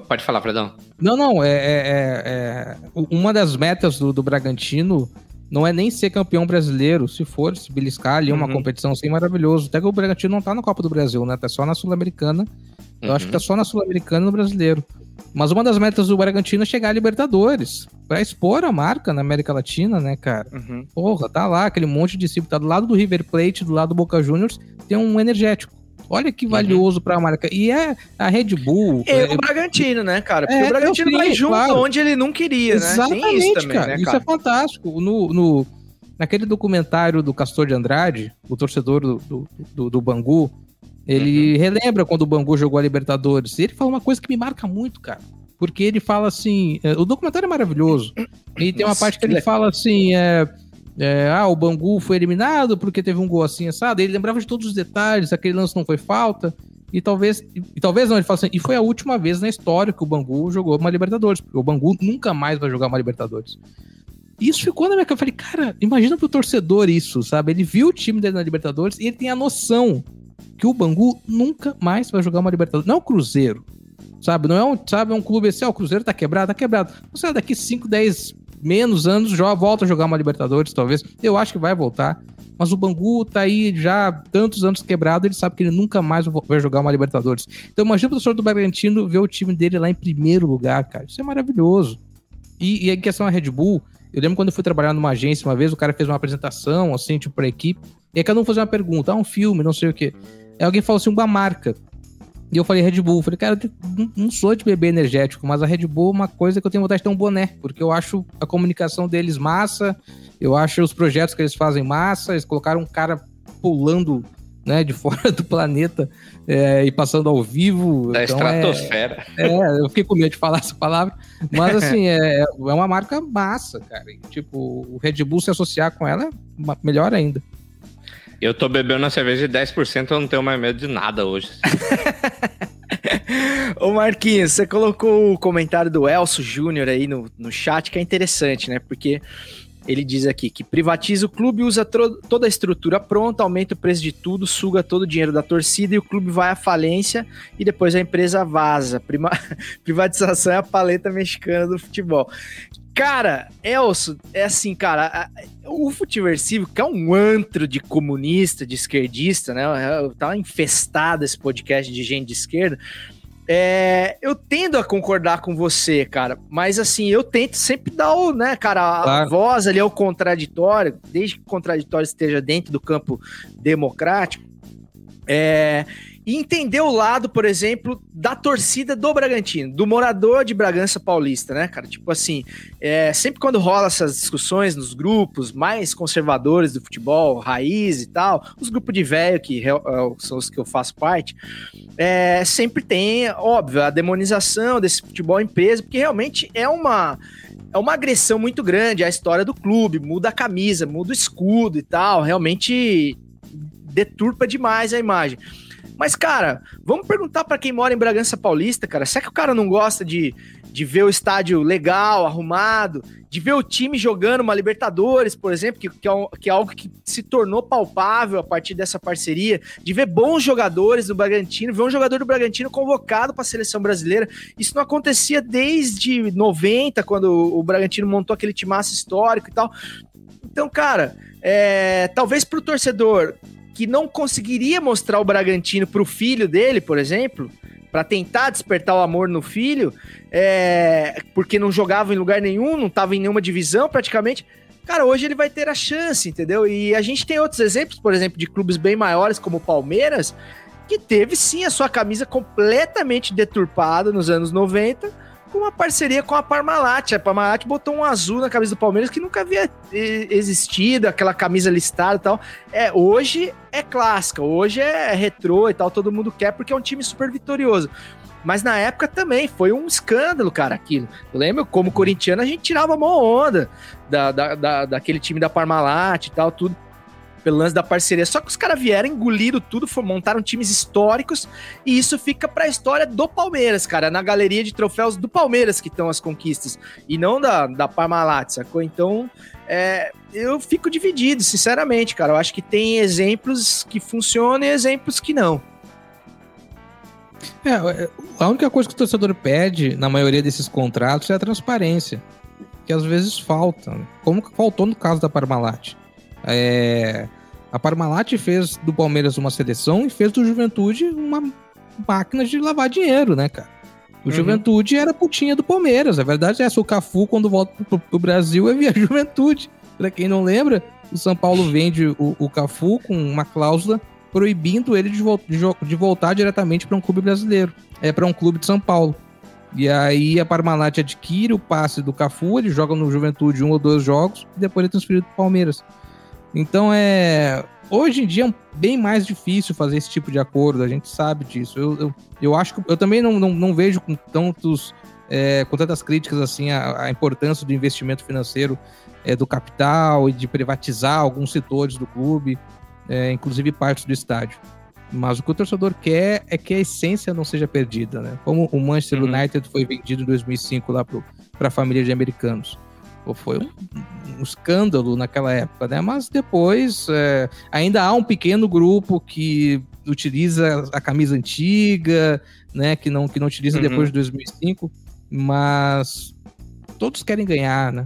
[0.08, 0.74] Pode falar, Fredão.
[1.00, 2.76] Não, não, é, é- é- é-
[3.10, 5.08] uma das metas do, do Bragantino
[5.50, 7.08] não é nem ser campeão brasileiro.
[7.08, 8.52] Se for, se beliscar ali uma Uhum.
[8.52, 9.68] competição assim, maravilhoso.
[9.68, 11.36] Até que o Bragantino não tá na Copa do Brasil, né?
[11.36, 12.44] Tá só na Sul-Americana.
[13.00, 14.84] Eu acho que tá só na Sul-Americana e no brasileiro.
[15.32, 17.86] Mas uma das metas do Bragantino é chegar à Libertadores.
[18.08, 20.46] Pra expor a marca na América Latina, né, cara?
[20.94, 23.90] Porra, tá lá, aquele monte de discípulo, tá do lado do River Plate, do lado
[23.90, 25.74] do Boca Juniors, tem um energético.
[26.08, 27.48] Olha que valioso pra marca.
[27.52, 29.02] E é a Red Bull.
[29.06, 30.46] E é- o Bragantino, né, cara?
[30.46, 31.76] Porque É, o Bragantino eu vai junto claro.
[31.76, 32.80] onde ele não queria, né?
[32.80, 33.86] Exatamente, Tem isso também, cara.
[33.88, 34.18] né, Isso cara?
[34.18, 35.00] é fantástico.
[35.00, 35.66] No, no-
[36.18, 40.50] naquele documentário do Castor de Andrade, o torcedor do, do, do- do Bangu,
[41.06, 41.58] ele Uhum.
[41.60, 43.58] relembra quando o Bangu jogou a Libertadores.
[43.58, 45.20] E ele fala uma coisa que me marca muito, cara.
[45.58, 46.78] Porque ele fala assim.
[46.82, 48.12] é, O documentário é maravilhoso.
[48.58, 50.46] E tem uma Nossa, parte que ele fala assim: é,
[50.98, 54.00] é, ah, o Bangu foi eliminado porque teve um gol assim, assado.
[54.00, 56.54] Ele lembrava de todos os detalhes, aquele lance não foi falta.
[56.92, 59.92] E talvez, e talvez não, ele fala assim, e foi a última vez na história
[59.92, 63.58] que o Bangu jogou uma Libertadores, porque o Bangu nunca mais vai jogar uma Libertadores.
[64.40, 65.24] Isso ficou na minha cabeça.
[65.24, 67.52] Eu falei, cara, imagina pro torcedor isso, sabe?
[67.52, 70.04] Ele viu o time dele na Libertadores e ele tem a noção
[70.56, 72.86] que o Bangu nunca mais vai jogar uma Libertadores.
[72.86, 73.64] Não é o Cruzeiro,
[74.20, 74.48] sabe?
[74.48, 76.92] Não é um, sabe, é um clube assim, ó, o Cruzeiro tá quebrado, tá quebrado.
[77.02, 81.02] Não sei, daqui 5, 10 menos anos já volta a jogar uma Libertadores, talvez.
[81.22, 82.20] Eu acho que vai voltar.
[82.58, 86.24] Mas o Bangu tá aí já tantos anos quebrado, ele sabe que ele nunca mais
[86.26, 87.46] vai jogar uma Libertadores.
[87.70, 91.04] Então imagina o professor do Bragantino ver o time dele lá em primeiro lugar, cara.
[91.04, 91.98] Isso é maravilhoso.
[92.58, 95.46] E, e em questão a Red Bull, eu lembro quando eu fui trabalhar numa agência
[95.46, 97.80] uma vez, o cara fez uma apresentação, assim, tipo, pra equipe,
[98.14, 100.14] e aí cada um fazia uma pergunta, ah, um filme, não sei o quê.
[100.58, 101.74] Aí alguém falou assim, uma marca.
[102.52, 103.18] E eu falei Red Bull.
[103.18, 103.70] Eu falei, cara, eu
[104.16, 106.82] não- sou de beber energético, mas a Red Bull é uma coisa que eu tenho
[106.82, 109.96] vontade de ter um boné, porque eu acho a comunicação deles massa,
[110.40, 113.20] eu acho os projetos que eles fazem massa, eles colocaram um cara
[113.60, 114.24] pulando
[114.64, 116.08] né, de fora do planeta
[116.46, 118.12] é, e passando ao vivo.
[118.12, 119.26] Da Então, é- estratosfera.
[119.36, 121.14] é, eu fiquei com medo de falar essa palavra,
[121.52, 124.04] mas assim, é, é uma marca massa, cara.
[124.10, 124.58] E, tipo,
[124.88, 126.30] o Red Bull se associar com ela é
[126.82, 127.42] melhor ainda.
[128.40, 131.48] Eu tô bebendo uma cerveja de 10%, eu não tenho mais medo de nada hoje.
[133.80, 138.02] Ô Marquinhos, você colocou o comentário do Elcio Júnior aí no, no chat, que é
[138.02, 138.78] interessante, né?
[138.78, 139.20] Porque
[139.88, 144.02] ele diz aqui que privatiza o clube, usa toda a estrutura pronta, aumenta o preço
[144.02, 147.26] de tudo, suga todo o dinheiro da torcida e o clube vai à falência
[147.58, 149.00] e depois a empresa vaza.
[149.00, 149.30] Prima-
[149.84, 152.28] Privatização é a paleta mexicana do futebol.
[152.96, 155.30] Cara, Elso, é assim, cara, a-
[155.70, 159.64] o Futiversivo, que é um antro de comunista, de esquerdista, né?
[160.18, 162.78] Tá infestado esse podcast de gente de esquerda.
[163.46, 168.32] É, eu tendo a concordar com você, cara, mas assim, eu tento sempre dar o,
[168.32, 169.30] né, cara, a Claro.
[169.30, 173.20] voz ali ao contraditório, desde que o contraditório esteja dentro do campo
[173.60, 174.42] democrático.
[175.28, 175.84] É,
[176.26, 181.54] e entender o lado, por exemplo, da torcida do Bragantino, do morador de Bragança Paulista,
[181.54, 181.86] né, cara?
[181.86, 182.44] Tipo assim,
[182.80, 188.44] é, sempre quando rola essas discussões nos grupos mais conservadores do futebol, raiz e tal,
[188.60, 189.70] os grupos de velho, que é,
[190.18, 191.36] são os que eu faço parte,
[191.96, 197.16] é, sempre tem, óbvio, a demonização desse futebol em peso, porque realmente é uma.
[197.72, 201.78] É uma agressão muito grande à história do clube, muda a camisa, muda o escudo
[201.78, 203.18] e tal, realmente
[203.92, 205.36] deturpa demais a imagem.
[205.96, 209.06] Mas, cara, vamos perguntar pra quem mora em Bragança Paulista, cara.
[209.06, 210.34] Será que o cara não gosta de,
[210.64, 215.80] de ver o estádio legal, arrumado, de ver o time jogando uma Libertadores, por exemplo,
[215.80, 219.92] que, que, é, que é algo que se tornou palpável a partir dessa parceria, de
[219.94, 224.28] ver bons jogadores do Bragantino, ver um jogador do Bragantino convocado para a seleção brasileira.
[224.58, 229.72] Isso não acontecia desde 90, quando o Bragantino montou aquele timaço histórico e tal.
[230.44, 233.34] Então, cara, é, talvez para o torcedor
[233.76, 237.50] que não conseguiria mostrar o Bragantino pro filho dele, por exemplo,
[237.92, 239.92] para tentar despertar o amor no filho,
[240.32, 244.46] é, porque não jogava em lugar nenhum, não tava em nenhuma divisão praticamente.
[244.86, 246.66] Cara, hoje ele vai ter a chance, entendeu?
[246.66, 250.34] E a gente tem outros exemplos, por exemplo, de clubes bem maiores como o Palmeiras,
[250.88, 255.12] que teve sim a sua camisa completamente deturpada nos anos 90,
[255.50, 257.12] com uma parceria com a Parmalat.
[257.12, 261.32] A Parmalat botou um azul na camisa do Palmeiras que nunca havia eh, existido, aquela
[261.34, 262.40] camisa listada e tal.
[262.72, 266.80] É, hoje é clássica, hoje é retrô e tal, todo mundo quer porque é um
[266.80, 267.88] time super vitorioso.
[268.44, 271.08] Mas na época também foi um escândalo, cara, aquilo.
[271.34, 273.68] Eu lembro, como corintiano, a gente tirava uma onda
[274.08, 276.76] da, da, da- daquele time da Parmalat e tal, tudo
[277.46, 278.26] pelo lance da parceria.
[278.26, 281.48] Só que os caras vieram, engoliram tudo, montaram times históricos
[281.86, 284.10] e isso fica pra história do Palmeiras, cara.
[284.10, 286.76] Na galeria de troféus do Palmeiras que estão as conquistas
[287.08, 288.82] e não da, da Parmalat, sacou?
[288.82, 289.30] Então,
[289.68, 292.32] é, eu fico dividido, sinceramente, cara.
[292.32, 295.62] Eu acho que tem exemplos que funcionam e exemplos que não.
[297.64, 301.38] É, é, a única coisa que o torcedor pede na maioria desses contratos é a
[301.38, 302.20] transparência,
[302.84, 305.94] que às vezes falta, como faltou no caso da Parmalat.
[306.42, 307.28] É,
[307.72, 311.42] a Parmalat fez do Palmeiras uma seleção e fez do Juventude uma
[312.06, 313.68] máquina de lavar dinheiro, né, cara?
[314.24, 314.34] O Uhum.
[314.34, 316.18] Juventude era putinha do Palmeiras.
[316.18, 319.70] A verdade é essa, o Cafu, quando volta pro, pro Brasil, é via Juventude.
[319.96, 324.00] Pra quem não lembra, o São Paulo vende o, o Cafu com uma cláusula
[324.32, 325.40] proibindo ele de, vol-
[325.80, 329.14] de voltar diretamente para um clube brasileiro, é para um clube de São Paulo.
[329.74, 333.78] E aí a Parmalat adquire o passe do Cafu, ele joga no Juventude um ou
[333.78, 335.82] dois jogos e depois ele é transferido para Palmeiras.
[336.56, 340.88] Então é hoje em dia é bem mais difícil fazer esse tipo de acordo, a
[340.88, 341.78] gente sabe disso.
[341.78, 344.94] Eu, eu, eu acho que eu também não, não, não vejo com tantos
[345.28, 348.78] é, com tantas críticas assim a, a importância do investimento financeiro
[349.22, 352.58] é, do capital e de privatizar alguns setores do clube
[353.06, 354.58] é, inclusive partes do estádio.
[355.12, 358.38] Mas o que o torcedor quer é que a essência não seja perdida, né?
[358.44, 359.32] Como o Manchester Uhum.
[359.32, 362.76] United foi vendido em 2005 lá para a família de americanos.
[363.34, 363.68] Foi um,
[364.38, 366.00] um escândalo naquela época, né?
[366.00, 372.40] Mas depois é, ainda há um pequeno grupo que utiliza a camisa antiga,
[372.74, 372.96] né?
[372.96, 373.82] Que não, que não utiliza Uhum.
[373.88, 374.90] depois de 2005,
[375.30, 376.34] mas
[376.98, 378.04] todos querem ganhar, né?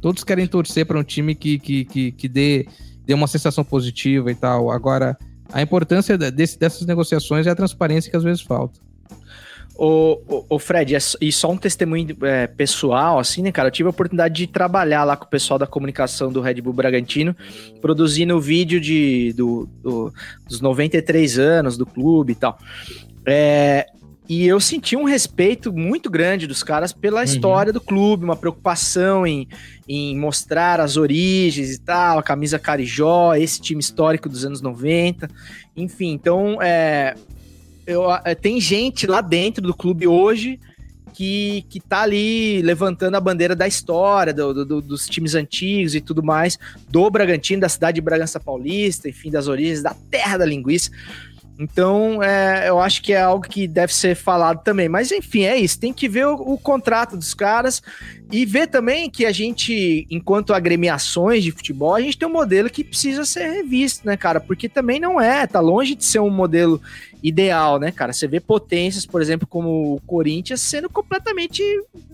[0.00, 2.66] Todos querem torcer para um time que, que, que, que dê
[3.04, 4.70] dê uma sensação positiva e tal.
[4.70, 5.16] Agora,
[5.50, 8.78] a importância desse- dessas negociações é a transparência que às vezes falta.
[9.80, 13.68] Ô, ô, ô, Fred, é e só um testemunho é, pessoal, assim, né, cara?
[13.68, 16.72] Eu tive a oportunidade de trabalhar lá com o pessoal da comunicação do Red Bull
[16.72, 17.34] Bragantino,
[17.80, 20.12] produzindo o vídeo de, do, do-
[20.48, 22.58] dos 93 anos do clube e tal.
[23.24, 23.86] É,
[24.28, 29.24] e eu senti um respeito muito grande dos caras pela história do clube, uma preocupação
[29.24, 29.46] em,
[29.88, 35.30] em mostrar as origens e tal, a camisa Carijó, esse time histórico dos anos 90.
[35.76, 37.14] Enfim, então, é,
[37.88, 40.60] eu, é, tem gente lá dentro do clube hoje
[41.14, 46.00] que, que tá ali levantando a bandeira da história, do- do- dos times antigos e
[46.00, 46.58] tudo mais,
[46.88, 50.90] do Bragantino, da cidade de Bragança Paulista, enfim, das origens, da terra da linguiça.
[51.60, 54.88] Então, é, eu acho que é algo que deve ser falado também.
[54.88, 55.80] Mas, enfim, é isso.
[55.80, 57.82] Tem que ver o, o contrato dos caras
[58.30, 62.70] e ver também que a gente, enquanto agremiações de futebol, a gente tem um modelo
[62.70, 64.38] que precisa ser revisto, né, cara?
[64.38, 66.80] Porque também não é, tá longe de ser um modelo
[67.22, 68.12] ideal, né, cara?
[68.12, 71.62] Você vê potências, por exemplo, como o Corinthians, sendo completamente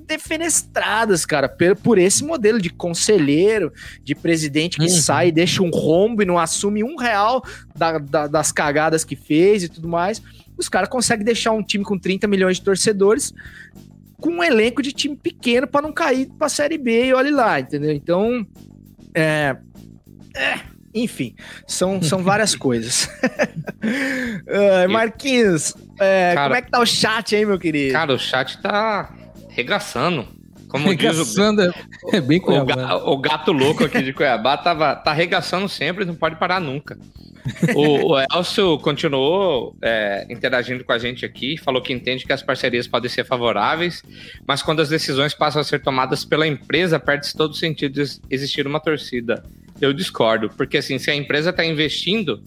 [0.06, 4.88] defenestradas, cara, por, por esse modelo de conselheiro, de presidente que Uhum.
[4.88, 7.44] sai, deixa um rombo e não assume um real
[7.76, 10.22] da- da- das cagadas que fez e tudo mais.
[10.56, 13.32] Os caras conseguem deixar um time com 30 milhões de torcedores
[14.20, 17.60] com um elenco de time pequeno para não cair pra Série B e olhe lá,
[17.60, 17.92] entendeu?
[17.92, 18.46] Então,
[19.14, 19.56] é.
[20.34, 20.60] é,
[20.94, 21.34] enfim,
[21.66, 23.08] são, são várias coisas.
[24.80, 27.92] Ai, Marquinhos, é, Cara- como é que tá o chat aí, meu querido?
[27.92, 29.12] Cara, o chat tá
[29.48, 30.26] regaçando.
[30.68, 31.72] Como diz o, Regaçando
[32.12, 32.74] é bem o, Cuiabá.
[32.74, 36.98] ga- o gato louco aqui de Cuiabá, tava, tá arregaçando sempre, não pode parar nunca.
[37.76, 42.42] O, o Elcio continuou é, interagindo com a gente aqui, falou que entende que as
[42.42, 44.02] parcerias podem ser favoráveis,
[44.48, 48.18] mas quando as decisões passam a ser tomadas pela empresa, perde-se todo o sentido de
[48.30, 49.44] existir uma torcida.
[49.80, 52.42] Eu discordo, porque assim, se a empresa está investindo,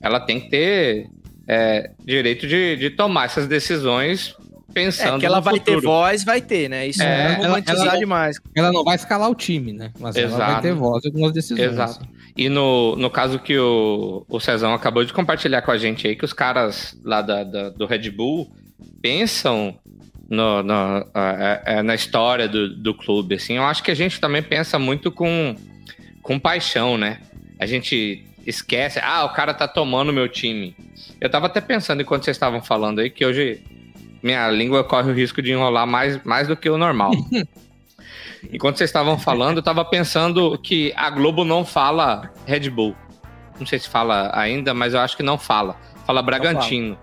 [0.00, 1.06] ela tem que ter
[1.46, 4.34] é, direito de, de tomar essas decisões
[4.72, 5.82] pensando É, que ela no vai ter futuro.
[5.82, 6.88] voz, vai ter, né?
[6.88, 8.38] Isso É, é, ela- ela- demais.
[8.56, 9.92] Ela não vai escalar o time, né?
[10.00, 10.62] Mas ela vai Exato.
[10.62, 11.60] ter voz em algumas decisões.
[11.72, 12.08] Exato.
[12.36, 16.16] E no, no caso que o, o Cezão acabou de compartilhar com a gente aí,
[16.16, 18.50] que os caras lá da, da- do Red Bull
[19.00, 19.76] pensam
[20.28, 23.36] no, no- é, na história do, do clube.
[23.36, 25.54] Assim, eu acho que a gente também pensa muito com,
[26.24, 27.18] com paixão, né?
[27.60, 30.74] A gente esquece, ah, o cara tá tomando meu time.
[31.20, 33.62] Eu tava até pensando enquanto vocês estavam falando aí que hoje
[34.22, 37.12] minha língua corre o risco de enrolar mais, mais do que o normal.
[38.52, 42.94] Enquanto vocês estavam falando, eu tava pensando que a Globo não fala Red Bull.
[43.58, 45.76] Não sei se fala ainda, mas eu acho que não fala.
[46.06, 46.98] Fala Bragantino.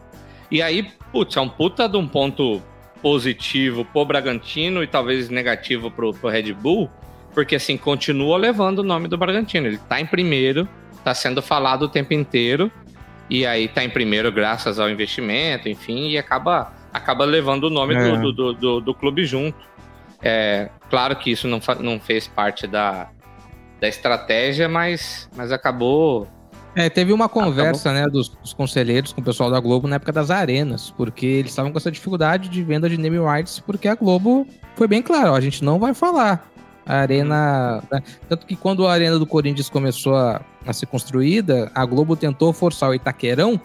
[0.51, 2.61] E aí, putz, é um puta de um ponto
[3.01, 6.89] positivo pro Bragantino e talvez negativo pro, pro Red Bull,
[7.33, 9.67] porque assim, continua levando o nome do Bragantino.
[9.67, 10.67] Ele tá em primeiro,
[11.03, 12.71] tá sendo falado o tempo inteiro,
[13.29, 17.95] e aí tá em primeiro graças ao investimento, enfim, e acaba, acaba levando o nome
[17.95, 18.17] É.
[18.17, 19.57] do, do, do, do clube junto.
[20.21, 23.09] É, claro que isso não, não fez parte da,
[23.79, 26.27] da estratégia, mas, mas acabou.
[26.75, 30.11] É, teve uma conversa, né, dos, dos conselheiros com o pessoal da Globo na época
[30.11, 33.95] das arenas, porque eles estavam com essa dificuldade de venda de name rights, porque a
[33.95, 36.49] Globo foi bem claro, ó, a gente não vai falar.
[36.85, 37.83] A arena.
[37.91, 42.15] né, Tanto que quando a arena do Corinthians começou a, a ser construída, a Globo
[42.15, 43.59] tentou forçar o Itaquerão.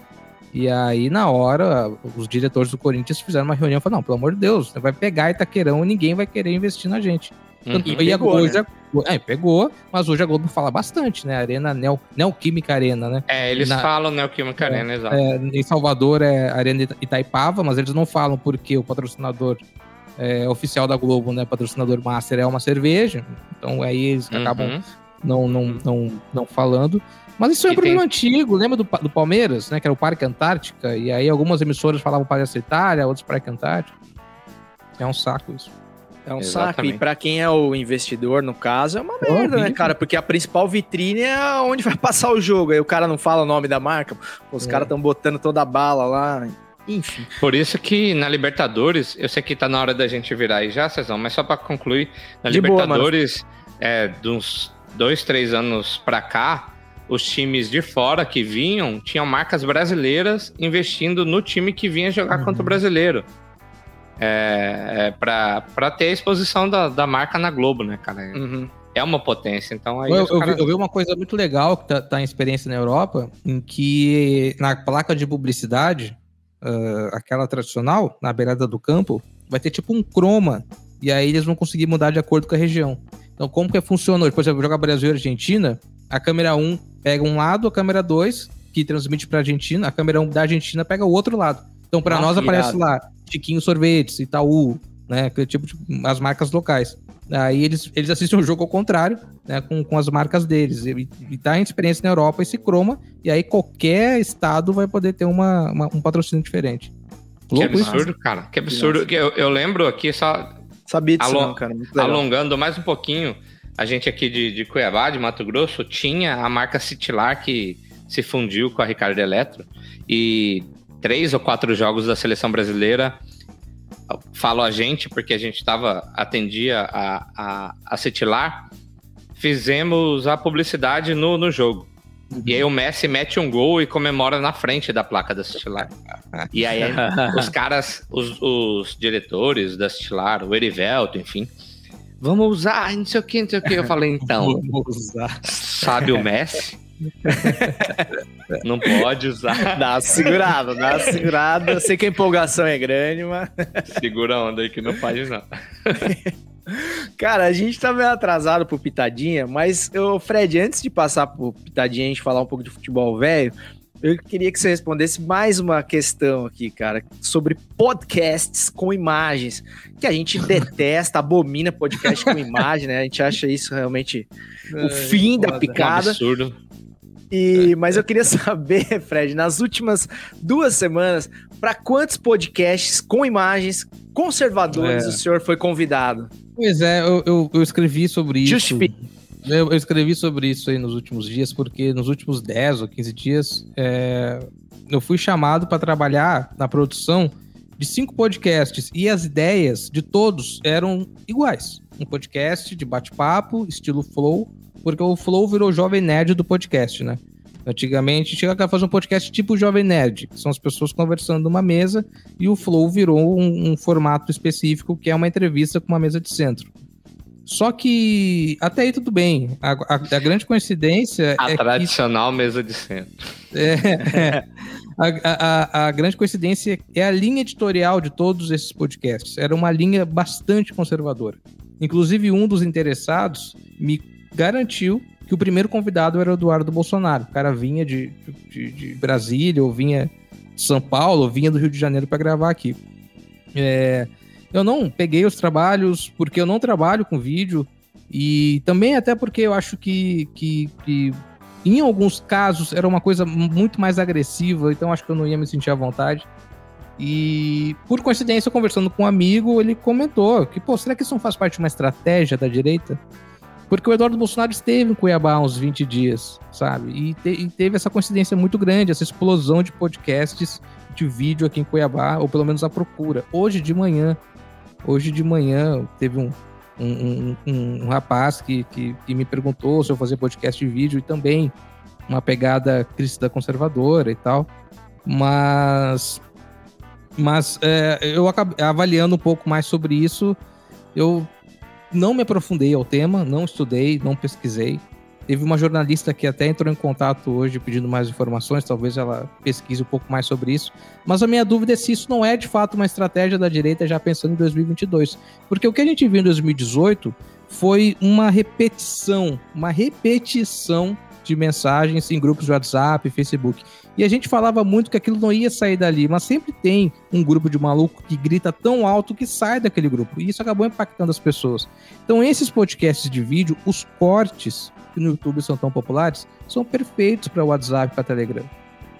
[0.55, 4.17] E aí, na hora, os diretores do Corinthians fizeram uma reunião e falaram: não, pelo
[4.19, 7.33] amor de Deus, você vai pegar Itaquerão e ninguém vai querer investir na gente.
[7.65, 7.97] Tanto Uhum.
[7.97, 8.67] que a- pegou, hoje a-
[9.07, 11.37] é, pegou, mas hoje a Globo fala bastante, né?
[11.37, 13.25] Arena Neo, Neoquímica Arena, né?
[13.27, 15.15] É, eles Na- falam Neoquímica Arena, exato.
[15.17, 19.59] É, em Salvador é Arena Ita- Itaipava, mas eles não falam porque o patrocinador
[20.19, 21.45] é, oficial da Globo, né?
[21.45, 23.25] Patrocinador master é uma cerveja.
[23.59, 24.83] Então aí eles acabam Uhum.
[25.25, 27.01] não, não, não, não falando.
[27.39, 29.79] Mas isso é um E problema tem- antigo, lembra do, do Palmeiras, né?
[29.79, 33.97] Que era o Parque Antártica, e aí algumas emissoras falavam Parque Itália, outros Parque Antártica.
[34.99, 35.71] É um saco isso.
[36.27, 36.67] É um saco.
[36.71, 36.95] Exatamente.
[36.95, 39.75] E pra quem é o investidor, no caso, é uma merda, né, horrível.
[39.75, 39.95] cara?
[39.95, 42.73] Porque a principal vitrine é onde vai passar o jogo.
[42.73, 44.17] Aí o cara não fala o nome da marca.
[44.51, 44.71] Pô, os É.
[44.71, 46.49] caras estão botando toda a bala lá.
[46.89, 47.27] Enfim.
[47.41, 50.71] Por isso que na Libertadores, eu sei que tá na hora da gente virar aí
[50.71, 52.09] já, Cezão, mas só pra concluir,
[52.43, 53.45] na De boa, Libertadores,
[53.81, 56.73] é, de uns dois, três anos pra cá,
[57.09, 62.45] os times de fora que vinham tinham marcas brasileiras investindo no time que vinha jogar
[62.45, 63.25] contra o brasileiro.
[64.19, 68.23] É, é pra, pra ter a exposição da, da marca na Globo, né, cara?
[68.35, 68.69] Uhum.
[68.95, 71.37] É uma potência, então aí Eu, os eu caras- vi, eu vi uma coisa muito
[71.37, 76.17] legal que tá, tá em experiência na Europa, em que na placa de publicidade,
[76.63, 80.65] ah, aquela tradicional, na beirada do campo, vai ter tipo um croma,
[81.01, 82.99] e aí eles vão conseguir mudar de acordo com a região.
[83.35, 84.31] Então, como que funcionou?
[84.33, 85.79] Por exemplo, jogar Brasil e Argentina,
[86.09, 90.21] a câmera 1 pega um lado, a câmera 2, que transmite pra Argentina, a câmera
[90.21, 91.63] 1 da Argentina pega o outro lado.
[91.87, 92.99] Então, Nossa, nós aparece lá
[93.31, 94.79] Chiquinho Sorvetes, Itaú,
[95.09, 95.27] né?
[95.27, 96.97] Aquele tipo de, as marcas locais.
[97.31, 99.61] Aí eles, eles assistem o jogo ao contrário, né?
[99.61, 100.87] Com, com as marcas deles.
[100.87, 105.13] E, e tá em experiência na Europa esse croma, e aí qualquer estado vai poder
[105.13, 106.93] ter uma, uma- um patrocínio diferente.
[107.49, 107.91] Que Louco isso?
[107.91, 108.43] absurdo, cara.
[108.43, 109.05] Que absurdo.
[109.07, 110.55] Que Eu, eu lembro aqui, só
[110.87, 111.75] Sabia disso, não, cara.
[111.75, 112.11] Muito legal.
[112.11, 113.35] alongando mais um pouquinho,
[113.77, 117.77] a gente aqui de, de Cuiabá, de Mato Grosso, tinha a marca Citilar que
[118.09, 119.65] se fundiu com a Ricardo Eletro
[120.09, 120.63] e
[121.01, 123.15] três ou quatro jogos da seleção brasileira
[124.33, 128.69] falo a gente porque a gente estava atendia a, a, a Citilar
[129.35, 131.87] fizemos a publicidade no, no jogo
[132.45, 135.89] E aí o Messi mete um gol e comemora na frente da placa da Cistilar.
[136.53, 136.83] E aí
[137.39, 141.49] os caras, os, os diretores da Cistilar, o Erivelto, enfim,
[142.21, 143.75] vamos usar, não sei o que, não sei o que.
[143.75, 145.41] Eu falei, então, Vamos usar.
[145.45, 146.79] sabe o Messi?
[148.65, 149.79] não pode usar.
[149.79, 151.73] Dá uma segurada, dá uma segurada.
[151.73, 153.51] Eu sei que a empolgação é grande, mas.
[154.01, 155.43] Segura a onda aí que não pode não.
[157.17, 161.53] Cara, a gente tá meio atrasado pro Pitadinha, mas, eu, Fred, antes de passar pro
[161.53, 163.53] Pitadinha e a gente falar um pouco de futebol velho,
[164.03, 169.63] eu queria que você respondesse mais uma questão aqui, cara, sobre podcasts com imagens,
[170.01, 172.99] que a gente detesta, abomina podcast com imagem, né?
[172.99, 174.27] A gente acha isso realmente
[174.75, 175.57] o fim da foda.
[175.57, 176.11] Um picada.
[176.11, 176.55] absurdo.
[177.31, 180.09] E, mas eu queria saber, Fred, nas últimas
[180.41, 181.29] duas semanas,
[181.61, 185.09] para quantos podcasts com imagens conservadores É.
[185.09, 186.29] o senhor foi convidado?
[186.55, 188.53] Pois é, eu, eu, eu escrevi sobre isso.
[188.53, 188.97] Justifique.
[189.47, 193.13] Eu, eu escrevi sobre isso aí nos últimos dias, porque nos últimos 10 ou 15
[193.13, 194.41] dias é,
[194.89, 197.31] eu fui chamado para trabalhar na produção
[197.79, 201.81] de cinco podcasts e as ideias de todos eram iguais.
[202.01, 204.51] Um podcast de bate-papo, estilo Flow,
[204.87, 207.19] porque o Flow virou jovem nerd do podcast, né?
[207.67, 211.61] Antigamente tinha que fazer um podcast tipo Jovem Nerd, que são as pessoas conversando numa
[211.61, 212.07] mesa,
[212.39, 216.21] e o Flow virou um, um formato específico que é uma entrevista com uma mesa
[216.21, 216.71] de centro.
[217.45, 219.59] Só que até aí tudo bem.
[219.61, 223.27] A, a- a grande coincidência A é que tradicional mesa de centro.
[223.53, 224.45] é,
[224.97, 229.37] a, a- a- a grande coincidência é a linha editorial de todos esses podcasts.
[229.39, 231.37] Era uma linha bastante conservadora.
[231.81, 234.01] Inclusive, um dos interessados me
[234.37, 237.25] garantiu que o primeiro convidado era o Eduardo Bolsonaro.
[237.25, 238.13] O cara vinha de,
[238.51, 240.09] de- de Brasília, ou vinha
[240.55, 242.77] de São Paulo, ou vinha do Rio de Janeiro para gravar aqui.
[243.55, 244.07] É,
[244.53, 247.67] eu não peguei os trabalhos porque eu não trabalho com vídeo
[248.11, 251.13] e também até porque eu acho que, que, que
[251.65, 255.37] em alguns casos era uma coisa muito mais agressiva, então acho que eu não ia
[255.37, 256.25] me sentir à vontade.
[256.99, 261.21] E por coincidência, conversando com um amigo, ele comentou que, pô, será que isso não
[261.21, 262.99] faz parte de uma estratégia da direita?
[263.69, 266.91] Porque o Eduardo Bolsonaro esteve em Cuiabá há uns 20 dias, sabe?
[266.93, 270.61] E, te- e teve essa coincidência muito grande, essa explosão de podcasts
[270.95, 273.25] de vídeo aqui em Cuiabá, ou pelo menos a procura.
[273.33, 274.17] Hoje de manhã,
[274.87, 276.31] hoje de manhã, teve um,
[276.79, 280.99] um, um- um- rapaz que, que, que me perguntou se eu fazia podcast de vídeo
[280.99, 281.53] e também
[282.09, 284.47] uma pegada cristã conservadora e tal.
[285.05, 286.21] Mas,
[287.19, 290.37] mas é, eu acabei avaliando um pouco mais sobre isso.
[290.95, 291.27] Eu
[291.93, 294.81] não me aprofundei ao tema, não estudei, não pesquisei.
[295.27, 299.83] Teve uma jornalista que até entrou em contato hoje pedindo mais informações, talvez ela pesquise
[299.83, 300.73] um pouco mais sobre isso.
[301.05, 303.87] Mas a minha dúvida é se isso não é de fato uma estratégia da direita
[303.89, 305.19] já pensando em 2022.
[305.49, 307.13] Porque o que a gente viu em 2018
[307.49, 310.97] foi uma repetição, uma repetição
[311.27, 313.63] de mensagens em grupos de WhatsApp, Facebook.
[313.99, 317.23] E a gente falava muito que aquilo não ia sair dali, mas sempre tem um
[317.25, 320.21] grupo de maluco que grita tão alto que sai daquele grupo.
[320.21, 321.69] E isso acabou impactando as pessoas.
[322.05, 327.29] Então, esses podcasts de vídeo, os cortes que no YouTube são tão populares, são perfeitos
[327.29, 328.45] para WhatsApp e para Telegram.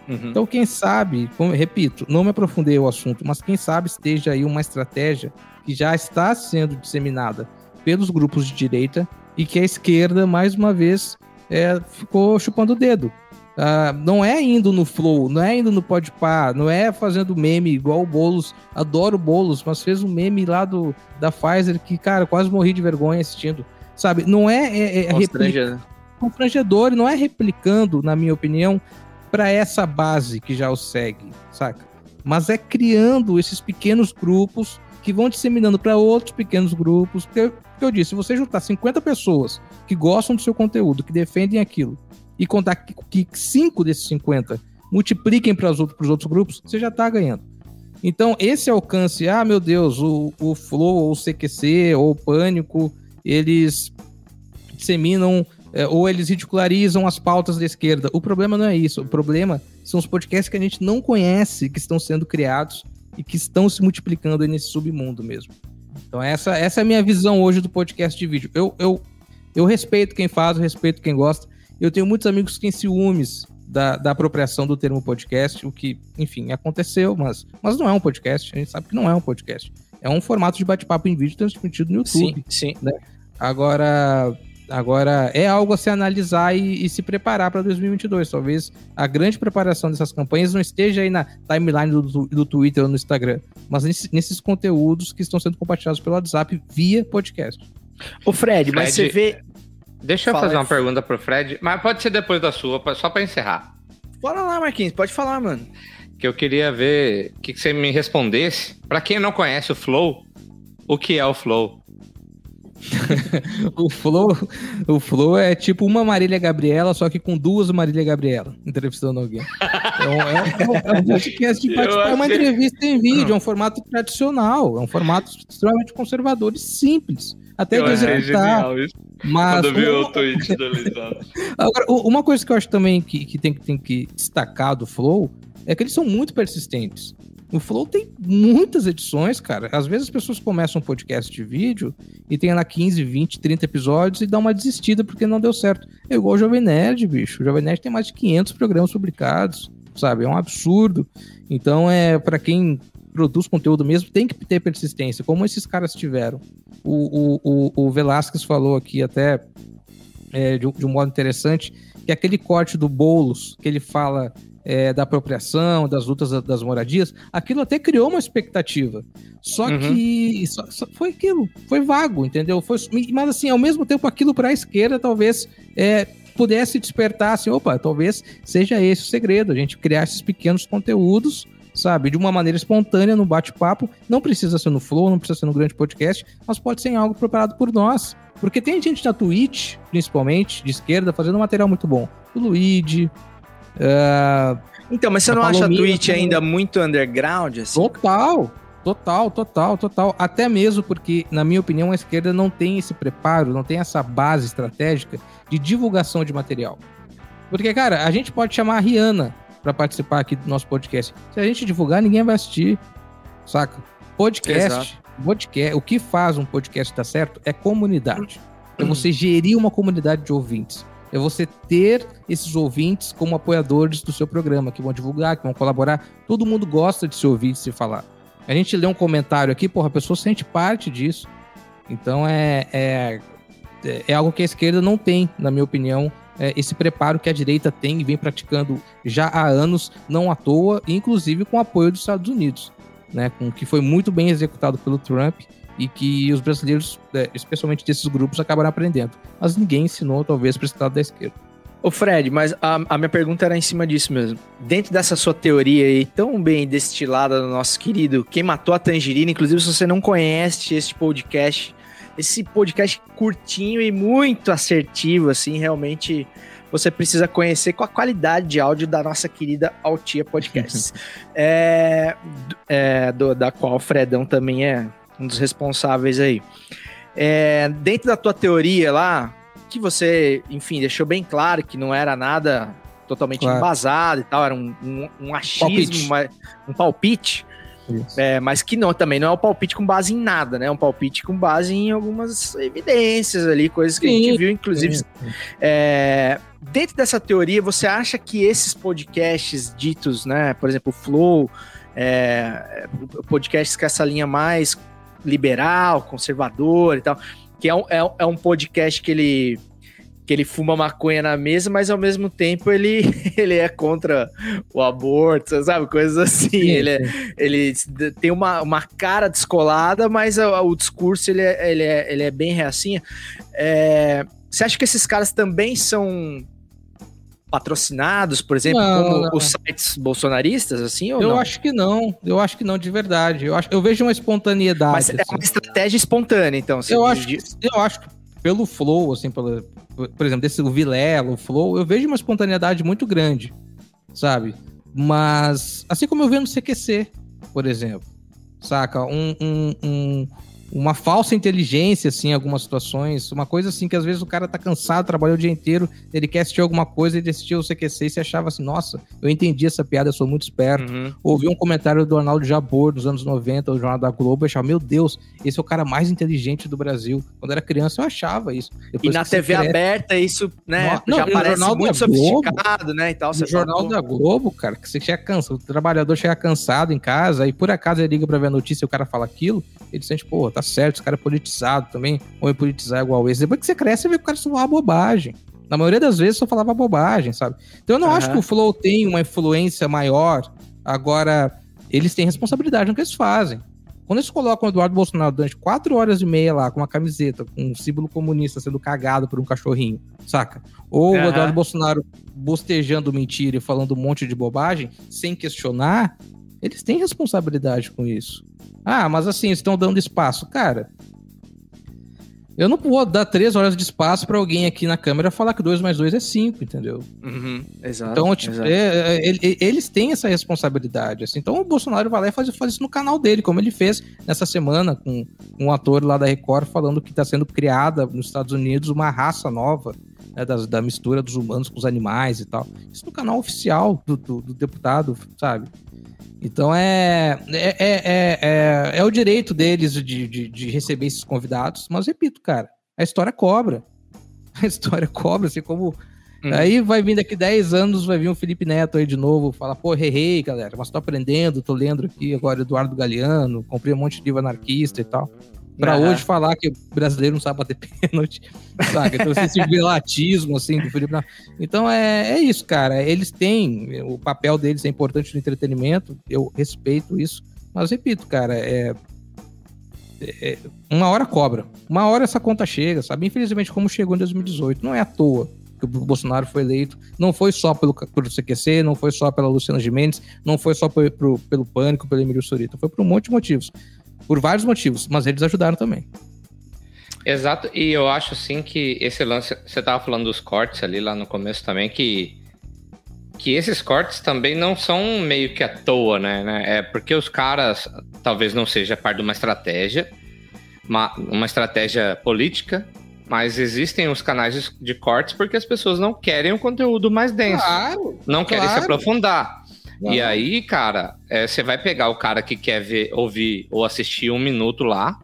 [0.09, 4.45] Então, quem sabe, como- repito, não me aprofundei o assunto, mas quem sabe esteja aí
[4.45, 5.33] uma estratégia
[5.65, 7.49] que já está sendo disseminada
[7.85, 9.07] pelos grupos de direita
[9.37, 11.17] e que a esquerda, mais uma vez,
[11.51, 13.13] é, ficou chupando o dedo.
[13.59, 17.71] Ah, não é indo no Flow, não é indo no Podpah, não é fazendo meme
[17.71, 18.55] igual o Boulos.
[18.75, 22.75] Adoro o Boulos, mas fez um meme lá do, da Pfizer que, cara, quase morri
[22.75, 23.65] de vergonha assistindo.
[23.95, 25.13] Sabe, não é, é, é
[26.93, 28.79] e não é replicando, na minha opinião,
[29.31, 31.87] para essa base que já o segue, saca?
[32.23, 37.25] Mas é criando esses pequenos grupos que vão disseminando para outros pequenos grupos.
[37.25, 41.13] Porque, porque eu disse, se você juntar 50 pessoas que gostam do seu conteúdo, que
[41.13, 41.97] defendem aquilo,
[42.37, 46.89] e contar que, que cinco desses 50 multipliquem para os outros, outros grupos, você já
[46.89, 47.45] está ganhando.
[48.03, 52.93] Então, esse alcance, ah, meu Deus, o, o Flow, ou o CQC, ou o Pânico,
[53.25, 53.93] eles
[54.75, 58.11] disseminam é, ou eles ridicularizam as pautas da esquerda.
[58.13, 59.03] O problema não é isso.
[59.03, 62.83] O problema são os podcasts que a gente não conhece, que estão sendo criados
[63.17, 65.53] e que estão se multiplicando aí nesse submundo mesmo.
[66.07, 68.51] Então, essa, essa é a minha visão hoje do podcast de vídeo.
[68.55, 69.01] Eu, eu,
[69.55, 71.49] eu respeito quem faz, eu respeito quem gosta.
[71.81, 75.99] Eu tenho muitos amigos que têm ciúmes da, da apropriação do termo podcast, o que,
[76.17, 78.51] enfim, aconteceu, mas, mas não é um podcast.
[78.55, 79.73] A gente sabe que não é um podcast.
[80.01, 82.45] É um formato de bate-papo em vídeo transmitido no YouTube.
[82.49, 82.75] Sim, sim.
[83.39, 84.37] Agora,
[84.69, 88.31] agora é algo a se analisar e, e se preparar para 2022.
[88.31, 92.89] Talvez a grande preparação dessas campanhas não esteja aí na timeline do, do- Twitter ou
[92.89, 97.63] no Instagram, mas nesse- nesses conteúdos que estão sendo compartilhados pelo WhatsApp via podcast.
[98.25, 99.43] Ô, Fred, mas você Fred- vê.
[100.03, 100.61] Deixa eu Fala fazer aí.
[100.63, 103.75] uma pergunta pro Fred, mas pode ser depois da sua, só pra encerrar.
[104.21, 105.67] Bora lá, Marquinhos, pode falar, mano.
[106.19, 108.77] Que eu queria ver o que, que você me respondesse.
[108.89, 110.25] Pra quem não conhece o Flow,
[110.87, 111.83] o que é o Flow?
[113.77, 114.29] O Flow,
[114.87, 119.41] o Flow é tipo uma Marília Gabriela, só que com duas Marília Gabriela entrevistando alguém.
[119.41, 123.37] Então, é, um- é um podcast de Eu bate-papo, é uma entrevista em vídeo, é
[123.37, 127.37] um formato tradicional, é um formato extremamente conservador e simples.
[127.59, 128.79] Até de executar.
[128.79, 128.95] isso.
[129.25, 130.65] Mas um- tweet do.
[131.57, 134.87] Agora, uma coisa que eu acho também que, que tem, que tem que destacar do
[134.87, 135.31] Flow
[135.65, 137.15] é que eles são muito persistentes.
[137.53, 139.69] O Flow tem muitas edições, cara.
[139.71, 141.95] Às vezes as pessoas começam um podcast de vídeo
[142.29, 145.87] e tem lá 15, 20, 30 episódios e dá uma desistida porque não deu certo.
[146.11, 147.43] É igual o Jovem Nerd, bicho.
[147.43, 150.25] O Jovem Nerd tem mais de 500 programas publicados, sabe?
[150.25, 151.07] É um absurdo.
[151.49, 152.81] Então, é para quem
[153.13, 156.39] produz conteúdo mesmo, tem que ter persistência, como esses caras tiveram.
[156.85, 159.43] O, o, o, o Velasquez falou aqui até
[160.33, 161.73] é, de, de um modo interessante,
[162.05, 164.35] que aquele corte do Boulos, que ele fala
[164.69, 169.05] é, da apropriação, das lutas da- das moradias, aquilo até criou uma expectativa.
[169.41, 169.79] Só Uhum.
[169.79, 172.61] que só- só foi aquilo, foi vago, entendeu?
[172.61, 172.77] Foi,
[173.13, 176.05] mas assim, ao mesmo tempo, aquilo para a esquerda talvez é,
[176.37, 181.47] pudesse despertar assim, opa, talvez seja esse o segredo, a gente criar esses pequenos conteúdos,
[181.73, 185.47] sabe, de uma maneira espontânea no bate-papo, não precisa ser no Flow, não precisa ser
[185.47, 188.17] no grande podcast, mas pode ser em algo preparado por nós.
[188.41, 192.07] Porque tem gente na Twitch, principalmente, de esquerda, fazendo material muito bom.
[192.35, 193.11] O Luigi,
[193.81, 194.57] ah,
[194.91, 196.23] Então, mas você não acha a Twitch também.
[196.23, 197.81] ainda muito underground, assim?
[197.81, 198.51] Total,
[198.85, 200.15] total, total, total.
[200.19, 204.03] Até mesmo porque, na minha opinião, a esquerda não tem esse preparo, não tem essa
[204.03, 205.19] base estratégica
[205.51, 206.79] de divulgação de material.
[207.51, 211.15] Porque, cara, a gente pode chamar a Rihanna pra participar aqui do nosso podcast.
[211.33, 212.79] Se a gente divulgar, ninguém vai assistir,
[213.45, 213.77] saca?
[214.17, 218.41] Podcast, podcast, o que faz um podcast dar certo é comunidade.
[218.79, 220.87] É você gerir uma comunidade de ouvintes.
[221.13, 225.55] É você ter esses ouvintes como apoiadores do seu programa, que vão divulgar, que vão
[225.55, 226.05] colaborar.
[226.27, 228.05] Todo mundo gosta de se ouvir, de se falar.
[228.47, 231.29] A gente lê um comentário aqui, porra, a pessoa sente parte disso.
[231.89, 233.21] Então é, é,
[234.09, 237.33] é algo que a esquerda não tem, na minha opinião, é esse preparo que a
[237.33, 241.91] direita tem e vem praticando já há anos, não à toa, inclusive com o apoio
[241.91, 242.73] dos Estados Unidos,
[243.13, 243.31] né?
[243.31, 245.41] Com que foi muito bem executado pelo Trump
[245.79, 249.13] e que os brasileiros, é, especialmente desses grupos, acabaram aprendendo.
[249.41, 251.35] Mas ninguém ensinou, talvez, para esse lado da esquerda.
[251.83, 254.39] Ô Fred, mas a, a minha pergunta era em cima disso mesmo.
[254.61, 259.31] Dentro dessa sua teoria aí, tão bem destilada do nosso querido Quem Matou a Tangerina,
[259.31, 261.75] inclusive se você não conhece este podcast,
[262.19, 266.27] esse podcast curtinho e muito assertivo, assim, realmente
[266.73, 270.93] você precisa conhecer com a qualidade de áudio da nossa querida Altia Podcasts.
[271.35, 272.17] é,
[272.69, 274.89] é, do- da qual o Fredão também é
[275.19, 276.43] um dos responsáveis aí.
[277.17, 279.35] É, dentro da tua teoria lá,
[279.71, 282.75] que você, enfim, deixou bem claro que não era nada
[283.09, 283.59] totalmente Claro.
[283.59, 286.09] embasado e tal, era um, um, um achismo, Palpite.
[286.09, 286.31] mas-
[286.69, 287.47] um palpite,
[288.17, 290.67] é, mas que não, também não é um palpite com base em nada, né?
[290.67, 294.51] É um palpite com base em algumas evidências ali, coisas que a gente Sim, viu,
[294.51, 295.03] inclusive.
[295.61, 300.53] é, dentro dessa teoria, você acha que esses podcasts ditos, né?
[300.55, 301.49] Por exemplo, o Flow,
[301.95, 302.89] é,
[303.29, 304.77] podcasts com essa linha mais
[305.27, 307.19] liberal, conservador e tal,
[307.61, 309.59] que é um, é, é um podcast que ele
[310.27, 313.03] que ele fuma maconha na mesa, mas ao mesmo tempo ele,
[313.39, 314.29] ele é contra
[314.75, 315.87] o aborto, sabe?
[315.87, 316.51] Coisas assim.
[316.51, 317.01] Sim, ele, é,
[317.39, 317.73] ele
[318.21, 322.31] tem uma, uma cara descolada, mas o, o discurso ele é, ele, é, ele é
[322.33, 323.01] bem reacinha.
[323.55, 326.45] É, você acha que esses caras também são
[327.51, 329.31] patrocinados, por exemplo, Não, como não.
[329.33, 331.39] os sites bolsonaristas, assim, ou Eu não?
[331.39, 333.47] acho que não, eu acho que não, de verdade.
[333.47, 334.93] Eu, acho, eu vejo uma espontaneidade.
[334.93, 335.35] Mas é assim.
[335.35, 336.83] uma estratégia espontânea, então.
[336.83, 337.29] você eu, acho
[337.63, 338.09] eu acho que
[338.43, 339.63] pelo flow, assim, pelo,
[340.17, 343.53] por exemplo, desse o Vilela, o flow, eu vejo uma espontaneidade muito grande,
[344.13, 344.55] sabe?
[344.95, 347.09] Mas, assim como eu vejo no CQC,
[347.53, 348.09] por exemplo,
[348.61, 349.05] saca?
[349.05, 350.29] Um, um- um-
[350.73, 354.49] uma falsa inteligência, assim, em algumas situações, uma coisa assim que às vezes o cara
[354.49, 358.07] tá cansado, trabalhou o dia inteiro, ele quer assistir alguma coisa, ele assistiu o CQC
[358.07, 360.93] e se achava assim, nossa, eu entendi essa piada, eu sou muito esperto.
[360.93, 361.13] Uhum.
[361.23, 364.67] Ouvi um comentário do Arnaldo Jabor nos anos 90, do Jornal da Globo, eu achava,
[364.67, 367.25] meu Deus, esse é o cara mais inteligente do Brasil.
[367.39, 368.71] Quando era criança, eu achava isso.
[368.89, 371.61] E Depois na que você TV cresce- aberta, isso, né, Não, já e no parece
[371.61, 373.31] Jornal muito Globo, sofisticado, né, e tal.
[373.31, 376.93] No Você Jornal fala, da Globo, cara, que você chega cansado, o trabalhador chega cansado
[376.93, 379.25] em casa, aí por acaso ele liga pra ver a notícia e o cara fala
[379.25, 379.63] aquilo,
[379.93, 383.41] ele sente, pô, tá certo, esse cara é politizado também, ou é politizar igual esse.
[383.41, 385.35] Depois que você cresce, você vê que o cara só falava bobagem.
[385.69, 387.57] Na maioria das vezes só falava bobagem, sabe?
[387.85, 388.33] Então eu não acho Aham.
[388.35, 390.51] que o Flow tem uma influência maior.
[390.83, 393.61] Agora, eles têm responsabilidade no que eles fazem.
[394.07, 397.45] Quando eles colocam o Eduardo Bolsonaro durante quatro horas e meia lá, com uma camiseta,
[397.45, 400.63] com um símbolo comunista sendo cagado por um cachorrinho, saca?
[400.89, 401.29] Ou o Aham.
[401.29, 406.17] Eduardo Bolsonaro bostejando mentira e falando um monte de bobagem, sem questionar,
[406.63, 408.47] eles têm responsabilidade com isso.
[408.89, 410.47] Ah, mas assim, estão dando espaço.
[410.47, 410.89] Cara,
[412.57, 415.63] eu não vou dar três horas de espaço pra alguém aqui na câmera falar que
[415.63, 417.03] 2 mais 2 é 5, entendeu?
[417.23, 418.13] Uhum, exato.
[418.13, 418.69] Então, tipo, exato.
[418.71, 421.23] é, é, ele- eles têm essa responsabilidade.
[421.25, 421.39] Assim.
[421.39, 424.03] Então, o Bolsonaro vai lá e faz, faz isso no canal dele, como ele fez
[424.27, 425.27] nessa semana com
[425.61, 429.51] um ator lá da Record falando que está sendo criada nos Estados Unidos uma raça
[429.51, 429.93] nova
[430.35, 432.67] né, das- da, mistura dos humanos com os animais e tal.
[432.91, 435.69] Isso no canal oficial do, do- do deputado, sabe?
[436.41, 441.25] Então é é, é, é, é, é o direito deles de, de, de receber esses
[441.25, 443.83] convidados, mas repito, cara, a história cobra.
[444.63, 445.95] A história cobra, assim como
[446.45, 446.55] Uhum.
[446.55, 449.75] Aí vai vir daqui 10 anos, vai vir um Felipe Neto aí de novo, falar,
[449.75, 454.19] pô, errei, galera, mas tô aprendendo, tô lendo aqui agora Eduardo Galeano, comprei um monte
[454.19, 455.31] de livro anarquista e tal.
[455.79, 456.11] Pra Aham.
[456.13, 458.41] hoje falar que o brasileiro não sabe bater pênalti,
[458.93, 459.15] saca?
[459.17, 461.13] Então esse velatismo, assim, do Felipe.
[461.61, 463.03] Então é, é isso, cara.
[463.03, 467.43] Eles têm, o papel deles é importante no entretenimento, eu respeito isso,
[467.75, 468.95] mas repito, cara, é,
[470.21, 470.59] é-
[470.91, 471.67] uma hora cobra.
[471.89, 473.27] Uma hora essa conta chega, sabe?
[473.27, 475.49] Infelizmente, como chegou em 2018, não é à toa
[475.79, 476.99] que o Bolsonaro foi eleito.
[477.19, 480.89] Não foi só pelo, pelo CQC, não foi só pela Luciana Gimenez, não foi só
[480.89, 482.79] por- pro- pelo Pânico, pelo Emílio Surita.
[482.79, 483.71] Foi por um monte de motivos.
[484.27, 486.07] Por vários motivos, mas eles ajudaram também.
[487.25, 491.13] Exato, e eu acho assim que esse lance, você tava falando dos cortes ali lá
[491.13, 492.41] no começo também, que,
[493.37, 496.45] que esses cortes também não são meio que à toa, né?
[496.45, 496.79] né?
[496.79, 497.89] É porque os caras
[498.23, 500.09] talvez não seja parte de uma estratégia,
[500.89, 502.87] uma, uma estratégia política,
[503.29, 507.65] mas existem os canais de, cortes porque as pessoas não querem um conteúdo mais denso,
[507.65, 508.21] Claro!
[508.25, 508.87] não querem se claro.
[510.03, 514.31] E aí, cara, é, você vai pegar o cara que quer ver, ouvir ou assistir
[514.31, 515.19] um minuto lá,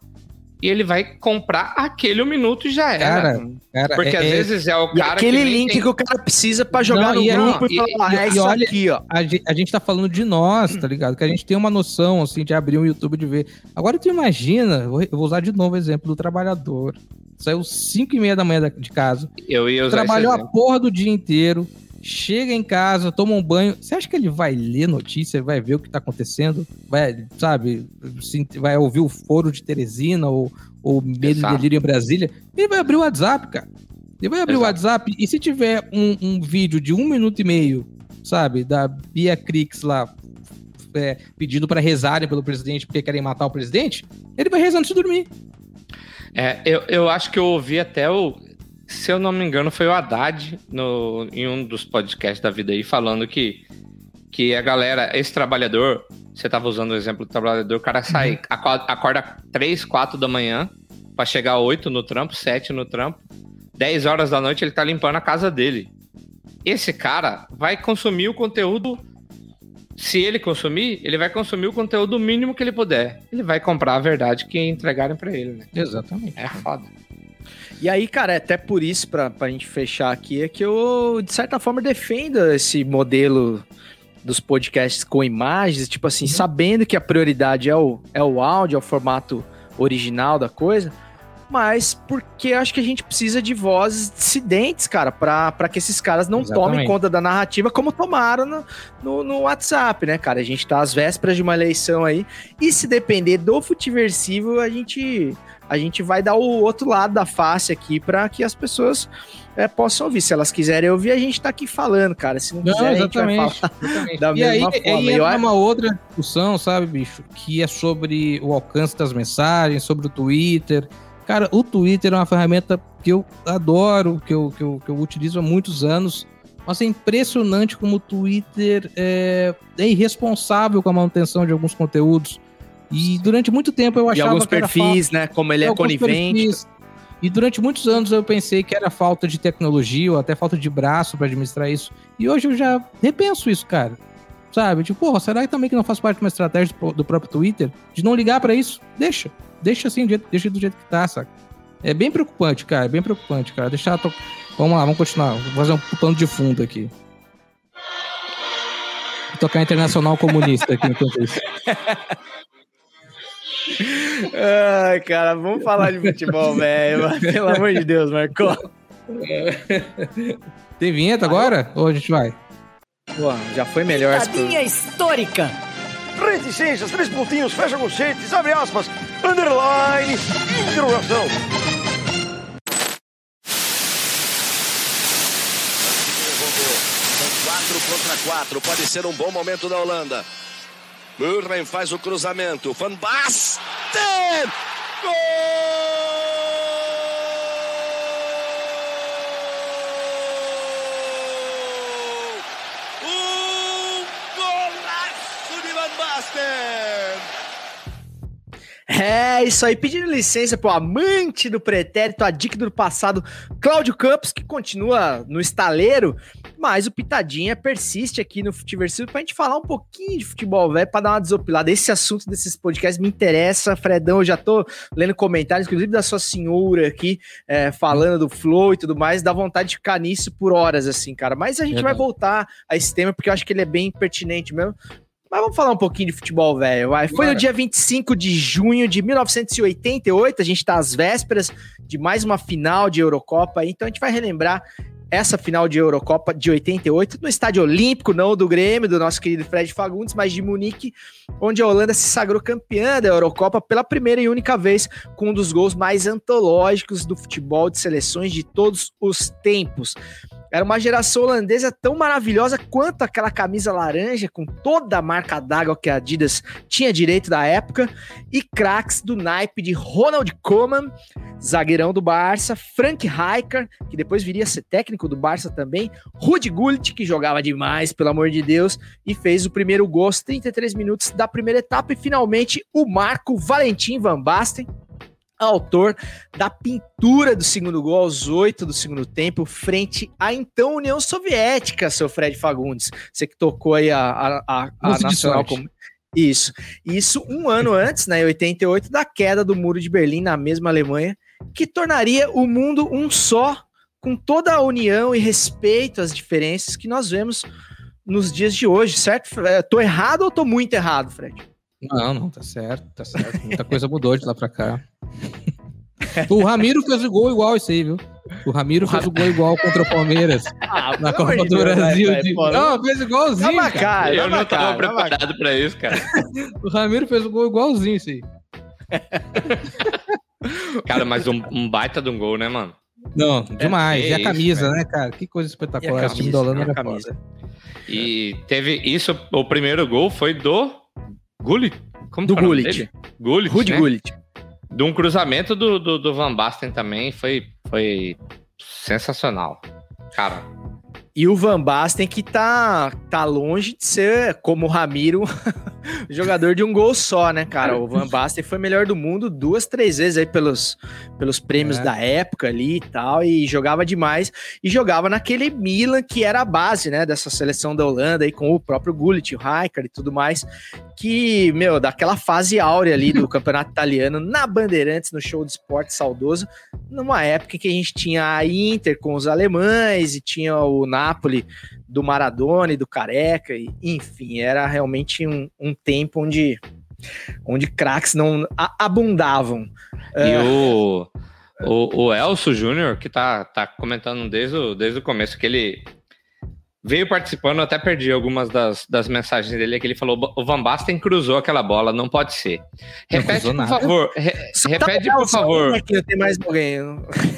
[0.62, 3.04] e ele vai comprar aquele um minuto e já era.
[3.22, 5.80] Cara, Cara, Porque é- às é- vezes é o E cara aquele que link tem-
[5.82, 8.16] que o cara precisa pra jogar Não, no e aí- grupo e, e- falar, e-
[8.18, 9.00] é e isso olha- aqui, ó.
[9.08, 11.16] a gente, a gente tá falando de nós, tá ligado?
[11.16, 13.46] Que a gente tem uma noção, assim, de abrir um YouTube de ver.
[13.74, 16.94] Agora tu imagina, eu vou- vou usar de novo o exemplo do trabalhador.
[17.38, 20.78] Saiu 5 e meia da manhã de casa, Eu ia usar trabalhou esse a porra
[20.78, 21.66] do dia inteiro,
[22.03, 23.76] chega em casa, toma um banho.
[23.80, 26.66] Você acha que ele vai ler notícia, vai ver o que tá acontecendo?
[26.88, 27.86] Vai, sabe,
[28.59, 31.57] vai ouvir o foro de Teresina ou, ou Medo e Exato.
[31.57, 32.30] Delírio em Brasília?
[32.57, 33.68] Ele vai abrir o WhatsApp, cara.
[34.20, 34.84] Ele vai abrir o Exato.
[34.84, 37.86] WhatsApp e se tiver um, um vídeo de um minuto e meio,
[38.24, 40.12] sabe, da Bia Crix lá,
[40.94, 44.05] é, pedindo pra rezarem pelo presidente porque querem matar o presidente,
[44.36, 45.26] ele vai rezando se dormir.
[46.34, 48.34] É, eu, eu acho que eu ouvi até o.
[48.86, 52.72] Se eu não me engano, foi o Haddad no, em um dos podcasts da vida
[52.72, 53.64] aí, falando que,
[54.30, 56.04] que a galera, esse trabalhador,
[56.34, 60.28] você tava usando o exemplo do trabalhador, o cara sai, acorda, acorda 3, 4 da
[60.28, 60.68] manhã
[61.16, 63.18] pra chegar 8 no trampo, 7 no trampo,
[63.74, 65.88] 10 horas da noite ele tá limpando a casa dele.
[66.64, 68.98] Esse cara vai consumir o conteúdo.
[69.96, 73.20] Se ele consumir, ele vai consumir o conteúdo mínimo que ele puder.
[73.32, 75.66] Ele vai comprar a verdade que entregarem pra ele, né?
[75.74, 76.38] Exatamente.
[76.38, 76.84] É foda.
[77.82, 81.20] E aí, cara, é até por isso, pra, pra gente fechar aqui, é que eu,
[81.20, 83.60] de certa forma, defendo esse modelo
[84.22, 88.76] dos podcasts com imagens, tipo assim, sabendo que a prioridade é o, é o áudio,
[88.76, 89.44] é o formato
[89.76, 90.92] original da coisa,
[91.50, 96.00] mas porque acho que a gente precisa de vozes dissidentes, cara, pra, pra que esses
[96.00, 96.86] caras não tomem Exatamente.
[96.86, 98.64] conta da narrativa como tomaram no,
[99.02, 100.38] no, no WhatsApp, né, cara?
[100.38, 102.24] A gente tá às vésperas de uma eleição aí,
[102.60, 105.36] e se depender do futiversivo, a gente
[105.68, 109.08] a gente vai dar o outro lado da face aqui para que as pessoas
[109.56, 110.20] é, possam ouvir.
[110.20, 112.38] Se elas quiserem ouvir, a gente tá aqui falando, cara.
[112.40, 113.60] Se não, Não, quiser, a gente vai exatamente.
[113.60, 113.72] falar.
[113.82, 114.20] exatamente.
[114.20, 115.00] da e mesma aí forma.
[115.02, 117.22] Eu entra acho- uma outra discussão, sabe, bicho?
[117.34, 120.88] Que é sobre o alcance das mensagens, sobre o Twitter.
[121.26, 124.98] Cara, o Twitter é uma ferramenta que eu adoro, que eu, que eu, que eu
[124.98, 126.26] utilizo há muitos anos.
[126.66, 132.40] Mas é impressionante como o Twitter é, é irresponsável com a manutenção de alguns conteúdos.
[132.93, 135.26] E durante muito tempo eu E achava alguns que era perfis, né?
[135.26, 136.43] Como ele é alguns conivente.
[136.45, 136.68] perfis.
[137.22, 140.68] E durante muitos anos eu pensei que era falta de tecnologia ou até falta de
[140.68, 141.93] braço para administrar isso.
[142.18, 143.97] E hoje eu já repenso isso, cara.
[144.51, 144.82] Sabe?
[144.82, 147.70] Tipo, porra, será que também que não faz parte de uma estratégia do, próprio Twitter
[147.95, 148.80] de não ligar para isso?
[148.99, 149.30] Deixa.
[149.62, 151.30] Deixa assim, deixa do jeito que tá, saca?
[151.82, 152.84] É bem preocupante, cara.
[152.84, 153.70] É bem preocupante, cara.
[153.70, 153.97] Deixar.
[153.99, 154.12] To...
[154.59, 155.34] Vamos lá, vamos continuar.
[155.34, 156.90] Vou fazer um pano de fundo aqui.
[159.30, 161.40] Vou tocar Internacional Comunista aqui enquanto isso.
[164.90, 167.20] Ai, cara, vamos falar de futebol, velho.
[167.20, 168.56] Pelo amor de Deus, Marcos.
[170.78, 171.70] Tem vinheta agora?
[171.74, 172.34] Ou a gente vai?
[173.16, 174.38] Pô, já foi melhor programa.
[174.48, 175.50] Piadinha histórica.
[176.18, 178.88] reticências, três pontinhos, fecha conchetes, abre aspas,
[179.24, 180.14] underline,
[180.70, 181.26] interrogação.
[187.18, 188.60] São quatro contra quatro.
[188.60, 190.24] Pode ser um bom momento da Holanda.
[191.22, 192.72] Murren faz o cruzamento.
[192.72, 193.62] Van Basten!
[195.02, 195.12] Gol!
[203.04, 204.04] Um
[204.34, 207.51] golaço de Van Basten!
[208.88, 213.22] É, isso aí, pedindo licença pro amante do pretérito, adicto do passado,
[213.60, 216.16] Cláudio Campos, que continua no estaleiro,
[216.58, 220.90] mas o Pitadinha persiste aqui no Futiversivo pra gente falar um pouquinho de futebol, velho,
[220.90, 221.70] pra dar uma desopilada.
[221.70, 224.64] Esse assunto desses podcasts me interessa, Fredão, eu já tô
[224.94, 229.32] lendo comentários, inclusive da sua senhora aqui, é, falando do Flow e tudo mais, dá
[229.32, 231.36] vontade de ficar nisso por horas, assim, cara.
[231.36, 231.98] Mas a gente vai Verdade.
[231.98, 234.74] voltar a esse tema, porque eu acho que ele é bem pertinente mesmo.
[235.32, 236.90] Mas vamos falar um pouquinho de futebol, velho.
[236.90, 237.34] Foi no Bora.
[237.34, 242.90] dia 25 de junho de 1988, a gente tá às vésperas de mais uma final
[242.90, 244.62] de Eurocopa, então a gente vai relembrar
[245.10, 249.42] essa final de Eurocopa de 88 no Estádio Olímpico, não do Grêmio, do nosso querido
[249.42, 250.92] Fred Fagundes, mas de Munique,
[251.40, 255.34] onde a Holanda se sagrou campeã da Eurocopa pela primeira e única vez, com um
[255.34, 259.94] dos gols mais antológicos do futebol de seleções de todos os tempos.
[260.53, 265.74] Era uma geração holandesa tão maravilhosa quanto aquela camisa laranja com toda a marca d'água
[265.74, 267.88] que a Adidas tinha direito da época
[268.30, 270.92] e craques do naipe de Ronald Koeman,
[271.42, 276.50] zagueirão do Barça, Frank Rijkaard, que depois viria a ser técnico do Barça também, Rudi
[276.50, 280.74] Gullit, que jogava demais, pelo amor de Deus, e fez o primeiro gol aos 33
[280.74, 284.66] minutos da primeira etapa e finalmente o Marco Valentim Van Basten,
[285.45, 285.97] autor
[286.36, 291.90] da pintura do segundo gol aos oito do segundo tempo, frente à então União Soviética,
[291.90, 292.90] seu Fred Fagundes.
[293.12, 295.68] Você que tocou aí a, a, a, a Nacional como.
[296.14, 296.53] Isso.
[296.84, 300.68] Isso um ano antes, né, em 88, da queda do Muro de Berlim na mesma
[300.68, 301.16] Alemanha,
[301.55, 303.64] que tornaria o mundo um só,
[304.01, 307.45] com toda a união e respeito às diferenças que nós vemos
[308.05, 309.30] nos dias de hoje, certo?
[309.70, 311.51] Tô errado ou tô muito errado, Fred?
[311.90, 313.40] Não, não, tá certo, tá certo.
[313.44, 314.80] Muita coisa mudou de lá pra cá.
[316.28, 317.96] O Ramiro fez o gol igual esse aí, viu?
[318.46, 322.06] O Ramiro fez o gol igual contra o Palmeiras Ah, na Copa do Brasil.
[322.08, 323.70] vai, vai, de- Não, fez igualzinho, cara.
[323.72, 325.96] cara, Eu não tava cara, uma preparado pra isso, cara.
[326.62, 328.20] O Ramiro fez o gol igualzinho esse aí.
[330.86, 332.74] Cara, mas um, um baita de um gol, né, mano?
[333.16, 334.04] Não, demais.
[334.04, 334.72] é e a isso, camisa, velho.
[334.74, 335.10] né, cara?
[335.10, 336.04] Que coisa E a espetacular.
[336.04, 337.08] Esse time camisa, da Holanda e a camisa.
[337.08, 337.20] foda.
[337.88, 340.70] E teve isso, o primeiro gol foi do
[341.43, 341.74] Gullit.
[342.11, 342.90] Como Do é Gullit.
[343.20, 343.78] Gullit, Rudi né?
[343.78, 344.14] Gullit.
[344.70, 348.16] De um cruzamento do, do, do Van Basten também, foi, foi
[348.59, 349.61] sensacional.
[350.14, 350.43] Cara,
[351.14, 355.24] E o Van Basten que tá, tá longe de ser, como o Ramiro,
[356.08, 357.76] jogador de um gol só, né, cara?
[357.76, 360.76] O Van Basten foi melhor do mundo duas, três vezes aí pelos,
[361.18, 361.82] pelos prêmios É.
[361.82, 364.32] da época ali e tal, e jogava demais.
[364.62, 368.50] E jogava naquele Milan que era a base, né, dessa seleção da Holanda aí com
[368.54, 370.44] o próprio Gullit, o Rijkaard e tudo mais,
[370.96, 375.92] que, meu, daquela fase áurea ali do campeonato italiano na Bandeirantes, no show de esporte
[375.92, 376.46] saudoso,
[376.90, 381.46] numa época que a gente tinha a Inter com os alemães e tinha o Napoli
[381.93, 386.59] do Maradona e do Careca, e, enfim, era realmente um, um tempo onde,
[387.47, 389.68] onde craques não a- abundavam.
[390.16, 391.07] e o,
[391.64, 395.84] o, o Elcio Júnior, que tá, tá comentando desde o, desde o começo, que ele
[396.84, 400.61] veio participando, eu até perdi algumas das, das mensagens dele, que ele falou, o Van
[400.62, 402.59] Basten cruzou aquela bola, não pode ser.
[402.59, 403.68] Não Repete, cruzou por nada.
[403.80, 405.74] favor, re- repete, tá- por favor.
[405.76, 406.78] Aqui, tem mais alguém.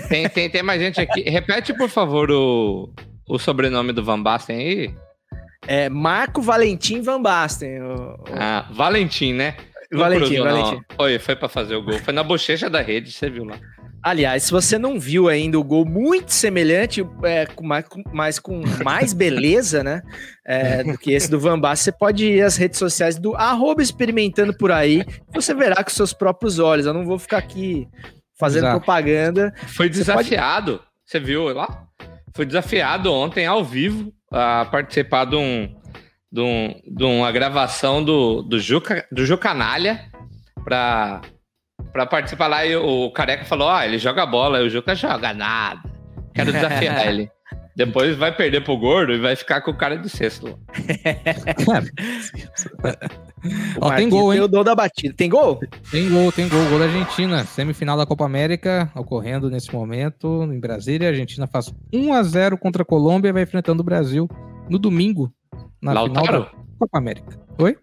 [0.08, 1.22] Tem, tem, tem mais gente aqui.
[1.28, 2.90] Repete, por favor, o,
[3.28, 4.94] o sobrenome do Van Basten aí.
[5.66, 7.80] É Marco Valentim Van Basten.
[7.82, 9.56] o- o- Ah, Valentim, né?
[9.90, 10.62] Não Valentim, cruzou, não.
[10.62, 10.84] Valentim.
[10.96, 11.98] Foi, foi pra fazer o gol.
[12.00, 13.56] Foi na bochecha da rede, você viu lá.
[14.02, 18.62] Aliás, se você não viu ainda o gol muito semelhante, é, com mais, mas com
[18.84, 20.02] mais beleza, né?
[20.46, 23.80] é, do que esse do Van Basten, você pode ir às redes sociais do arroba
[23.82, 25.02] experimentando por aí.
[25.32, 26.84] Você verá com seus próprios olhos.
[26.84, 27.88] Eu não vou ficar aqui
[28.38, 28.80] fazendo Exato.
[28.80, 29.54] propaganda.
[29.68, 30.80] Foi Você pode- desafiado.
[31.06, 31.84] Você viu lá?
[32.34, 35.72] Foi desafiado ontem, ao vivo, a participar de, um,
[36.30, 40.10] de, um, de uma gravação do, do, Juca, do Jucanalha
[40.64, 41.20] pra,
[41.92, 42.66] pra participar lá.
[42.66, 45.88] E o Careca falou: Ah, ele joga bola, e o Juca joga nada.
[46.34, 47.30] Quero desafiar ele.
[47.76, 50.58] Depois vai perder pro gordo e vai ficar com o cara de sexto.
[53.80, 54.40] Ó, tem gol, hein?
[54.40, 55.14] o dom da batida.
[55.14, 55.60] Tem gol?
[55.90, 56.64] Tem gol, tem gol.
[56.68, 57.44] Gol da Argentina.
[57.44, 61.08] Semifinal da Copa América ocorrendo nesse momento em Brasília.
[61.08, 64.28] A Argentina faz 1 a 0 contra a Colômbia e vai enfrentando o Brasil
[64.68, 65.32] no domingo
[65.82, 66.40] na final Lautaro?
[66.44, 67.40] da Copa América.
[67.58, 67.76] Oi?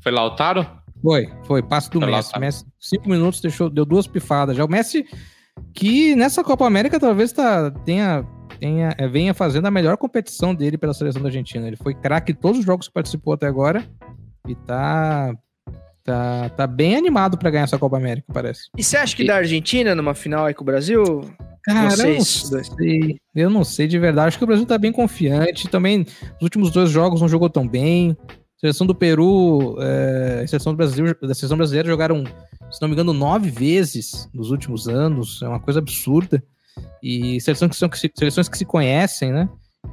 [0.00, 0.66] Foi Lautaro?
[1.02, 2.38] Foi, foi, passe do Foi Messi.
[2.38, 4.56] Messi, cinco minutos, deixou, deu duas pifadas.
[4.56, 5.04] Já o Messi,
[5.74, 8.24] que nessa Copa América talvez tá, tenha,
[8.60, 11.66] tenha, é, venha fazendo a melhor competição dele pela seleção da Argentina.
[11.66, 13.84] Ele foi craque em todos os jogos que participou até agora
[14.48, 15.34] e tá,
[16.04, 18.62] tá, tá bem animado pra ganhar essa Copa América, parece.
[18.76, 21.02] E você acha que da Argentina numa final aí com o Brasil?
[21.64, 23.16] Cara, eu não Vocês sei.
[23.34, 24.28] Eu não sei de verdade.
[24.28, 25.68] Acho que o Brasil tá bem confiante.
[25.68, 28.16] Também, nos últimos dois jogos não jogou tão bem.
[28.58, 32.24] Seleção do Peru, é, a seleção do Brasil, da seleção brasileira jogaram,
[32.70, 35.40] se não me engano, nove vezes nos últimos anos.
[35.42, 36.42] É uma coisa absurda.
[37.00, 39.48] E seleção que são, que se- seleções que se conhecem, né?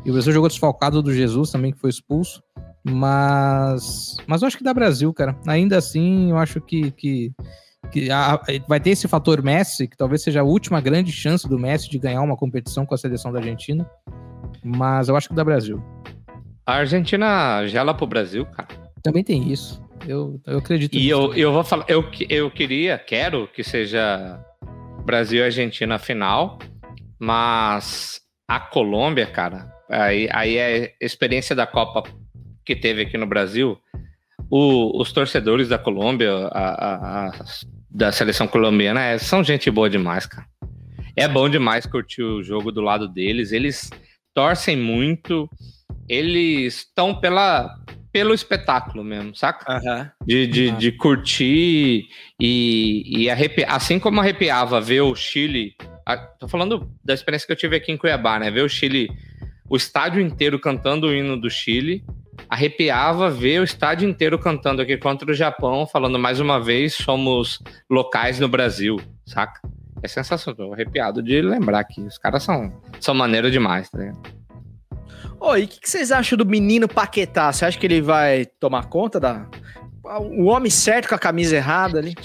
[0.06, 2.41] E o Brasil jogou desfalcado do Jesus também, que foi expulso.
[2.86, 5.36] Mas, mas eu acho que dá Brasil, cara.
[5.48, 7.32] Ainda assim, eu acho que, que,
[7.92, 11.60] que a- vai ter esse fator Messi, que talvez seja a última grande chance do
[11.60, 13.90] Messi de ganhar uma competição com a seleção da Argentina.
[14.64, 15.82] Mas eu acho que dá Brasil.
[16.66, 18.68] A Argentina gela pro Brasil, cara.
[19.02, 19.82] Também tem isso.
[20.08, 21.40] Eu, eu acredito E nisso eu, também.
[21.42, 24.40] eu vou falar, eu, eu queria, quero que seja
[25.06, 26.58] Brasil e Argentina final,
[27.20, 32.04] mas a Colômbia, cara, aí, aí é a experiência da Copa
[32.70, 33.78] que teve aqui no Brasil.
[34.49, 37.32] O- os torcedores da Colômbia, a- a- a-
[37.89, 40.45] da seleção colombiana, é- são gente boa demais, cara.
[41.15, 43.51] É bom demais curtir o jogo do lado deles.
[43.51, 43.89] Eles
[44.36, 45.49] torcem muito,
[46.07, 47.76] eles estão pela,
[48.13, 49.65] pelo espetáculo mesmo, saca?
[49.78, 50.11] Aham.
[50.26, 50.76] de, de, Ah.
[50.76, 52.05] de curtir
[52.39, 53.74] e, e arrepiar.
[53.76, 55.74] Assim como arrepiava ver o Chile.
[56.05, 58.49] a- tô falando da experiência que eu tive aqui em Cuiabá, né?
[58.49, 59.09] Ver o Chile,
[59.70, 62.03] o estádio inteiro cantando o hino do Chile.
[62.48, 67.60] Arrepiava ver o estádio inteiro cantando aqui contra o Japão, falando mais uma vez: somos
[67.90, 69.60] locais no Brasil, saca?
[70.02, 72.72] É sensacional, tô arrepiado de lembrar que os caras são,
[73.02, 74.20] são maneiro demais, tá ligado?
[75.40, 77.52] Ô, e o que, que vocês acham do menino Paquetá?
[77.52, 79.46] Você acha que ele vai tomar conta da.
[80.04, 82.16] O homem certo com a camisa errada ali?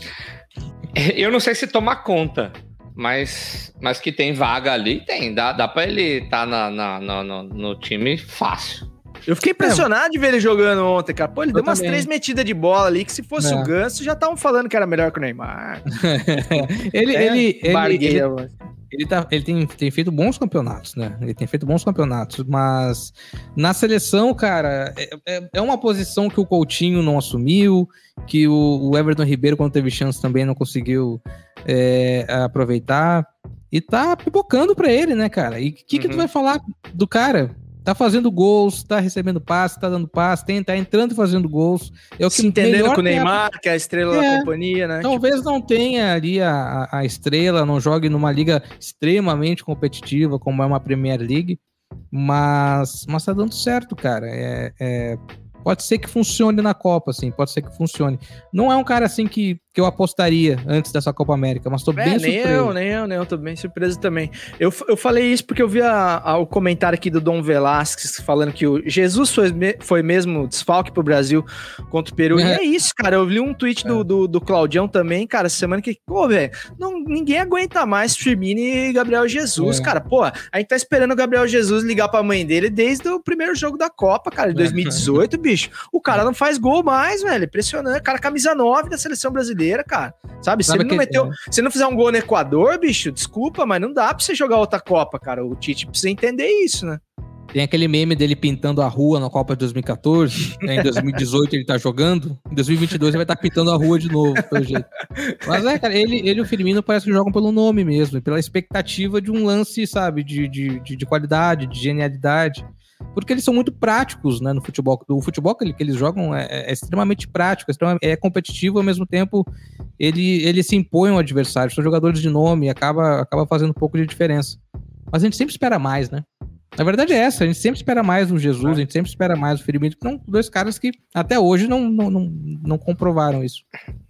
[1.17, 2.53] Eu não sei se toma conta,
[2.95, 5.35] mas, mas que tem vaga ali, tem.
[5.35, 8.87] Dá, dá pra ele estar na, na- na- no, no time fácil.
[9.27, 11.31] Eu fiquei impressionado de ver ele jogando ontem, cara.
[11.31, 11.93] Pô, ele Eu deu umas também.
[11.93, 13.57] três metidas de bola ali, que se fosse É.
[13.57, 15.83] o Ganso, já estavam falando que era melhor que o Neymar.
[16.93, 18.49] ele, É, ele, ele, ele,
[18.93, 21.17] ele, tá, ele tem, tem feito bons campeonatos, né?
[21.21, 23.13] Ele tem feito bons campeonatos, mas
[23.57, 27.89] na seleção, cara, é, é- é uma posição que o Coutinho não assumiu,
[28.27, 31.21] que o, o Everton Ribeiro, quando teve chance, também não conseguiu
[31.67, 33.27] é, aproveitar.
[33.73, 35.59] E tá pipocando pra ele, né, cara?
[35.59, 36.19] E o que, que tu Uhum.
[36.19, 36.61] vai falar
[36.93, 37.51] do cara?
[37.85, 41.93] Tá fazendo gols, tá recebendo passe, tá dando passe, tem, tá entrando e fazendo gols.
[42.19, 44.39] É o que Se entendendo com o Neymar, que é a estrela da É.
[44.39, 45.01] companhia, né?
[45.03, 46.51] Talvez não tenha ali a,
[46.91, 51.59] a- a estrela, não jogue numa liga extremamente competitiva, como é uma Premier League,
[52.11, 54.27] mas, mas tá dando certo, cara.
[54.29, 55.19] É, é-
[55.65, 58.19] pode ser que funcione na Copa, assim, pode ser que funcione.
[58.53, 61.91] Não é um cara assim que, que eu apostaria antes dessa Copa América, mas tô
[61.93, 62.49] É, bem nem surpreso.
[62.49, 64.31] eu, nem eu, nem eu, tô bem surpreso também.
[64.61, 68.17] Eu, eu falei isso porque eu vi a- a- o comentário aqui do Dom Velasquez
[68.25, 71.45] falando que o Jesus foi, me- foi mesmo desfalque pro Brasil
[71.91, 72.39] contra o Peru.
[72.39, 72.57] E É.
[72.59, 73.17] é isso, cara.
[73.17, 76.51] Eu li um tweet do, do, do Claudião também, cara, semana que, pô, velho,
[77.07, 79.83] ninguém aguenta mais Firmino e Gabriel Jesus, É.
[79.83, 80.01] cara.
[80.01, 83.55] Pô, a gente tá esperando o Gabriel Jesus ligar pra mãe dele desde o primeiro
[83.55, 85.54] jogo da Copa, cara, de 2018, bicho.
[85.93, 87.45] O cara não faz gol mais, velho.
[87.45, 88.03] Impressionante.
[88.03, 90.15] Cara, camisa 9 da seleção brasileira, cara.
[90.43, 90.63] Sabe?
[90.63, 91.31] Se Sabe ele não meteu.
[91.51, 94.59] Se não fizer um gol no Equador, bicho, desculpa, mas não dá pra você jogar
[94.59, 95.45] outra Copa, cara.
[95.45, 96.99] O Tite precisa entender isso, né?
[97.53, 101.65] Tem aquele meme dele pintando a rua na Copa de 2014, né, em 2018 ele
[101.65, 104.87] tá jogando, em 2022 ele vai estar pintando a rua de novo, pelo jeito.
[105.47, 108.21] Mas é, cara, ele, ele e o Firmino parece que jogam pelo nome mesmo, e
[108.21, 112.67] pela expectativa de um lance, sabe, de, de, de, de qualidade, de genialidade.
[113.13, 115.01] Porque eles são muito práticos, né, no futebol.
[115.09, 117.75] O futebol que, ele- que eles jogam é, é extremamente prático, é
[118.13, 119.45] é competitivo, ao mesmo tempo
[119.99, 121.73] ele, ele se impõe ao adversário.
[121.75, 124.59] São jogadores de nome acaba, acaba fazendo um pouco de diferença.
[125.13, 126.25] Mas a gente sempre espera mais, né?
[126.77, 129.37] Na verdade é essa, a gente sempre espera mais o Jesus, a gente sempre espera
[129.37, 132.21] mais o Firmino, que são dois caras que até hoje não, não, não,
[132.65, 133.63] não comprovaram isso.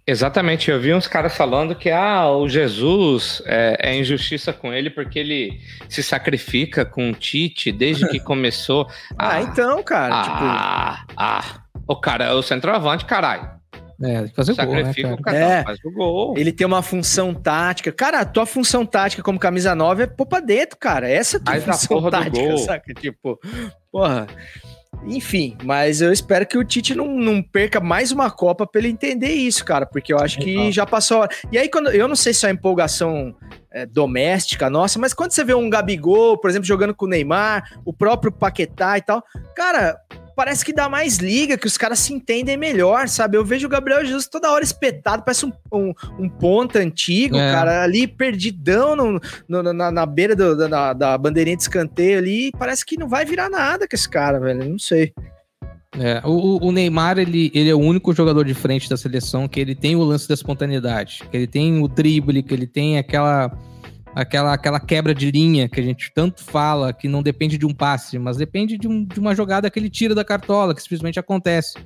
[0.07, 4.91] Exatamente, eu vi uns caras falando que ah, o Jesus é, é injustiça com ele
[4.91, 5.59] porque ele
[5.89, 8.87] se sacrifica com o Tite desde que começou.
[9.17, 10.35] Ah, então, cara, tipo.
[10.39, 13.49] Ah, ah, o cara é o centroavante, caralho.
[14.03, 15.19] É, tem que fazer gol, né, Sacrifica cara?
[15.19, 15.63] o cara, É.
[15.63, 16.33] faz o gol.
[16.37, 17.91] Ele tem uma função tática.
[17.91, 21.09] Cara, a tua função tática como camisa 9 é pôr pra dentro, cara.
[21.09, 22.57] Essa é a tua Faz a função do tática, gol.
[22.59, 22.93] saca?
[22.93, 23.39] Tipo,
[23.91, 24.27] porra.
[25.05, 28.89] Enfim, mas eu espero que o Tite não, não perca mais uma Copa pra ele
[28.89, 31.35] entender isso, cara, porque eu acho que já passou a hora.
[31.51, 33.35] E aí, quando eu não sei se é a empolgação
[33.71, 37.79] é, doméstica nossa, mas quando você vê um Gabigol, por exemplo, jogando com o Neymar,
[37.83, 39.23] o próprio Paquetá e tal,
[39.55, 39.99] cara,
[40.35, 43.37] parece que dá mais liga, que os caras se entendem melhor, sabe?
[43.37, 47.51] Eu vejo o Gabriel Jesus toda hora espetado, parece um, um, um ponta antigo, É.
[47.51, 52.51] cara, ali perdidão no, no- na, na beira do- da, da- bandeirinha de escanteio ali.
[52.57, 54.69] Parece que não vai virar nada com esse cara, velho.
[54.69, 55.13] Não sei.
[55.97, 59.47] É, o, o- o Neymar, ele, ele é o único jogador de frente da seleção
[59.47, 62.97] que ele tem o lance da espontaneidade, que ele tem o drible, que ele tem
[62.97, 63.49] aquela,
[64.15, 67.73] aquela, aquela quebra de linha que a gente tanto fala, que não depende de um
[67.73, 71.19] passe, mas depende de, um- de uma jogada que ele tira da cartola, que simplesmente
[71.19, 71.77] acontece.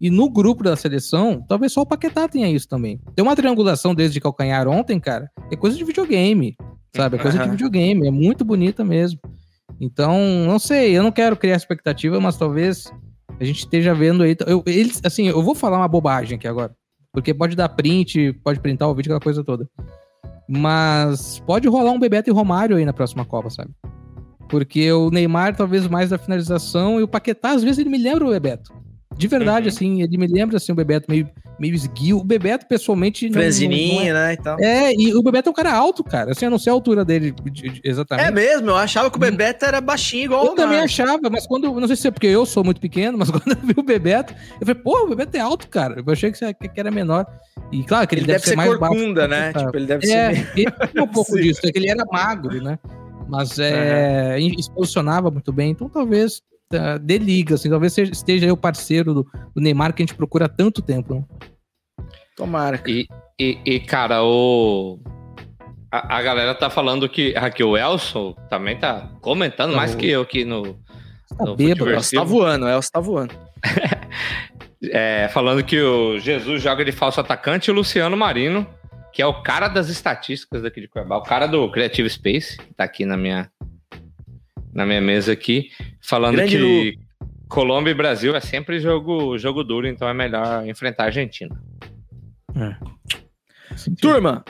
[0.00, 2.98] E no grupo da seleção, talvez só o Paquetá tenha isso também.
[3.14, 6.56] Tem uma triangulação desde calcanhar ontem, cara, é coisa de videogame,
[6.96, 7.16] sabe?
[7.16, 7.52] É coisa de Aham.
[7.52, 9.20] videogame, é muito bonita mesmo.
[9.80, 12.92] Então, não sei, eu não quero criar expectativa, mas talvez
[13.40, 14.36] a gente esteja vendo aí.
[14.46, 16.74] Eu, eles, assim, eu vou falar uma bobagem aqui agora.
[17.12, 19.68] Porque pode dar print, pode printar o vídeo, aquela coisa toda.
[20.48, 23.70] Mas pode rolar um Bebeto e Romário aí na próxima Copa, sabe?
[24.48, 28.26] Porque o Neymar, talvez mais da finalização, e o Paquetá, às vezes, ele me lembra
[28.26, 28.72] o Bebeto.
[29.16, 31.28] De verdade, assim, ele me lembra assim, o Bebeto meio,
[31.58, 32.18] meio esguio.
[32.18, 33.24] O Bebeto, pessoalmente.
[33.26, 34.32] não- não- não Franzininho, é- né?
[34.32, 34.60] E tal.
[34.60, 36.32] É, e o Bebeto é um cara alto, cara.
[36.32, 38.26] Assim, eu não sei a altura dele de- de- exatamente.
[38.26, 41.46] É mesmo, eu achava que o Bebeto era baixinho igual Eu o também achava, mas
[41.46, 41.72] quando.
[41.80, 44.34] Não sei se é porque eu sou muito pequeno, mas quando eu vi o Bebeto,
[44.60, 46.02] eu falei, pô, o Bebeto é alto, cara.
[46.04, 47.24] Eu achei que, que era menor.
[47.70, 48.94] E claro que ele, Ele deve ser mais baixo.
[48.94, 49.52] corcunda, né?
[49.52, 49.64] Tá.
[49.64, 50.52] Tipo, ele deve É, ser.
[50.56, 51.40] ele tinha um pouco Sim.
[51.42, 52.78] disso, é que ele era magro, né?
[53.28, 58.12] Mas é, e se posicionava muito bem, então talvez tá, dê liga, assim, talvez seja-
[58.12, 59.22] esteja aí o parceiro do,
[59.54, 61.14] do Neymar que a gente procura há tanto tempo.
[61.14, 61.24] Né?
[62.36, 62.82] Tomara.
[62.86, 63.06] E,
[63.40, 65.00] e, e, cara, o.
[65.90, 69.94] A, a galera tá falando que, ah, que o Elson também tá comentando Tá mais
[69.94, 70.74] que eu aqui no.
[71.36, 73.34] Tá no bêbado, O Elcio tá voando, o Elcio tá voando.
[74.90, 78.66] É, falando que o Jesus joga de falso atacante e o Luciano Marino,
[79.14, 82.74] que é o cara das estatísticas daqui de Cuiabá, o cara do Creative Space, que
[82.74, 83.50] tá aqui na minha,
[84.74, 85.70] na minha mesa aqui,
[86.00, 86.98] falando Grande que
[87.48, 91.56] Colômbia e Brasil é sempre jogo, jogo duro, então é melhor enfrentar a Argentina.
[94.00, 94.44] Turma,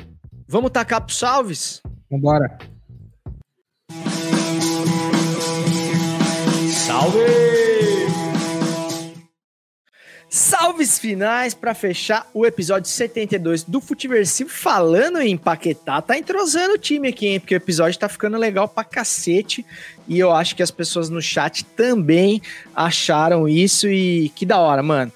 [0.49, 1.83] vamos tacar pros salves?
[2.11, 2.59] Vambora.
[6.71, 7.55] Salve!
[10.37, 14.51] Salves finais pra fechar o episódio 72 do Futiversivo.
[14.51, 17.39] Falando em empaquetar, tá entrosando o time aqui, hein?
[17.39, 19.65] Porque o episódio tá ficando legal pra cacete.
[20.07, 22.43] E eu acho que as pessoas no chat também
[22.75, 23.89] acharam isso.
[23.89, 25.13] E que da hora, mano.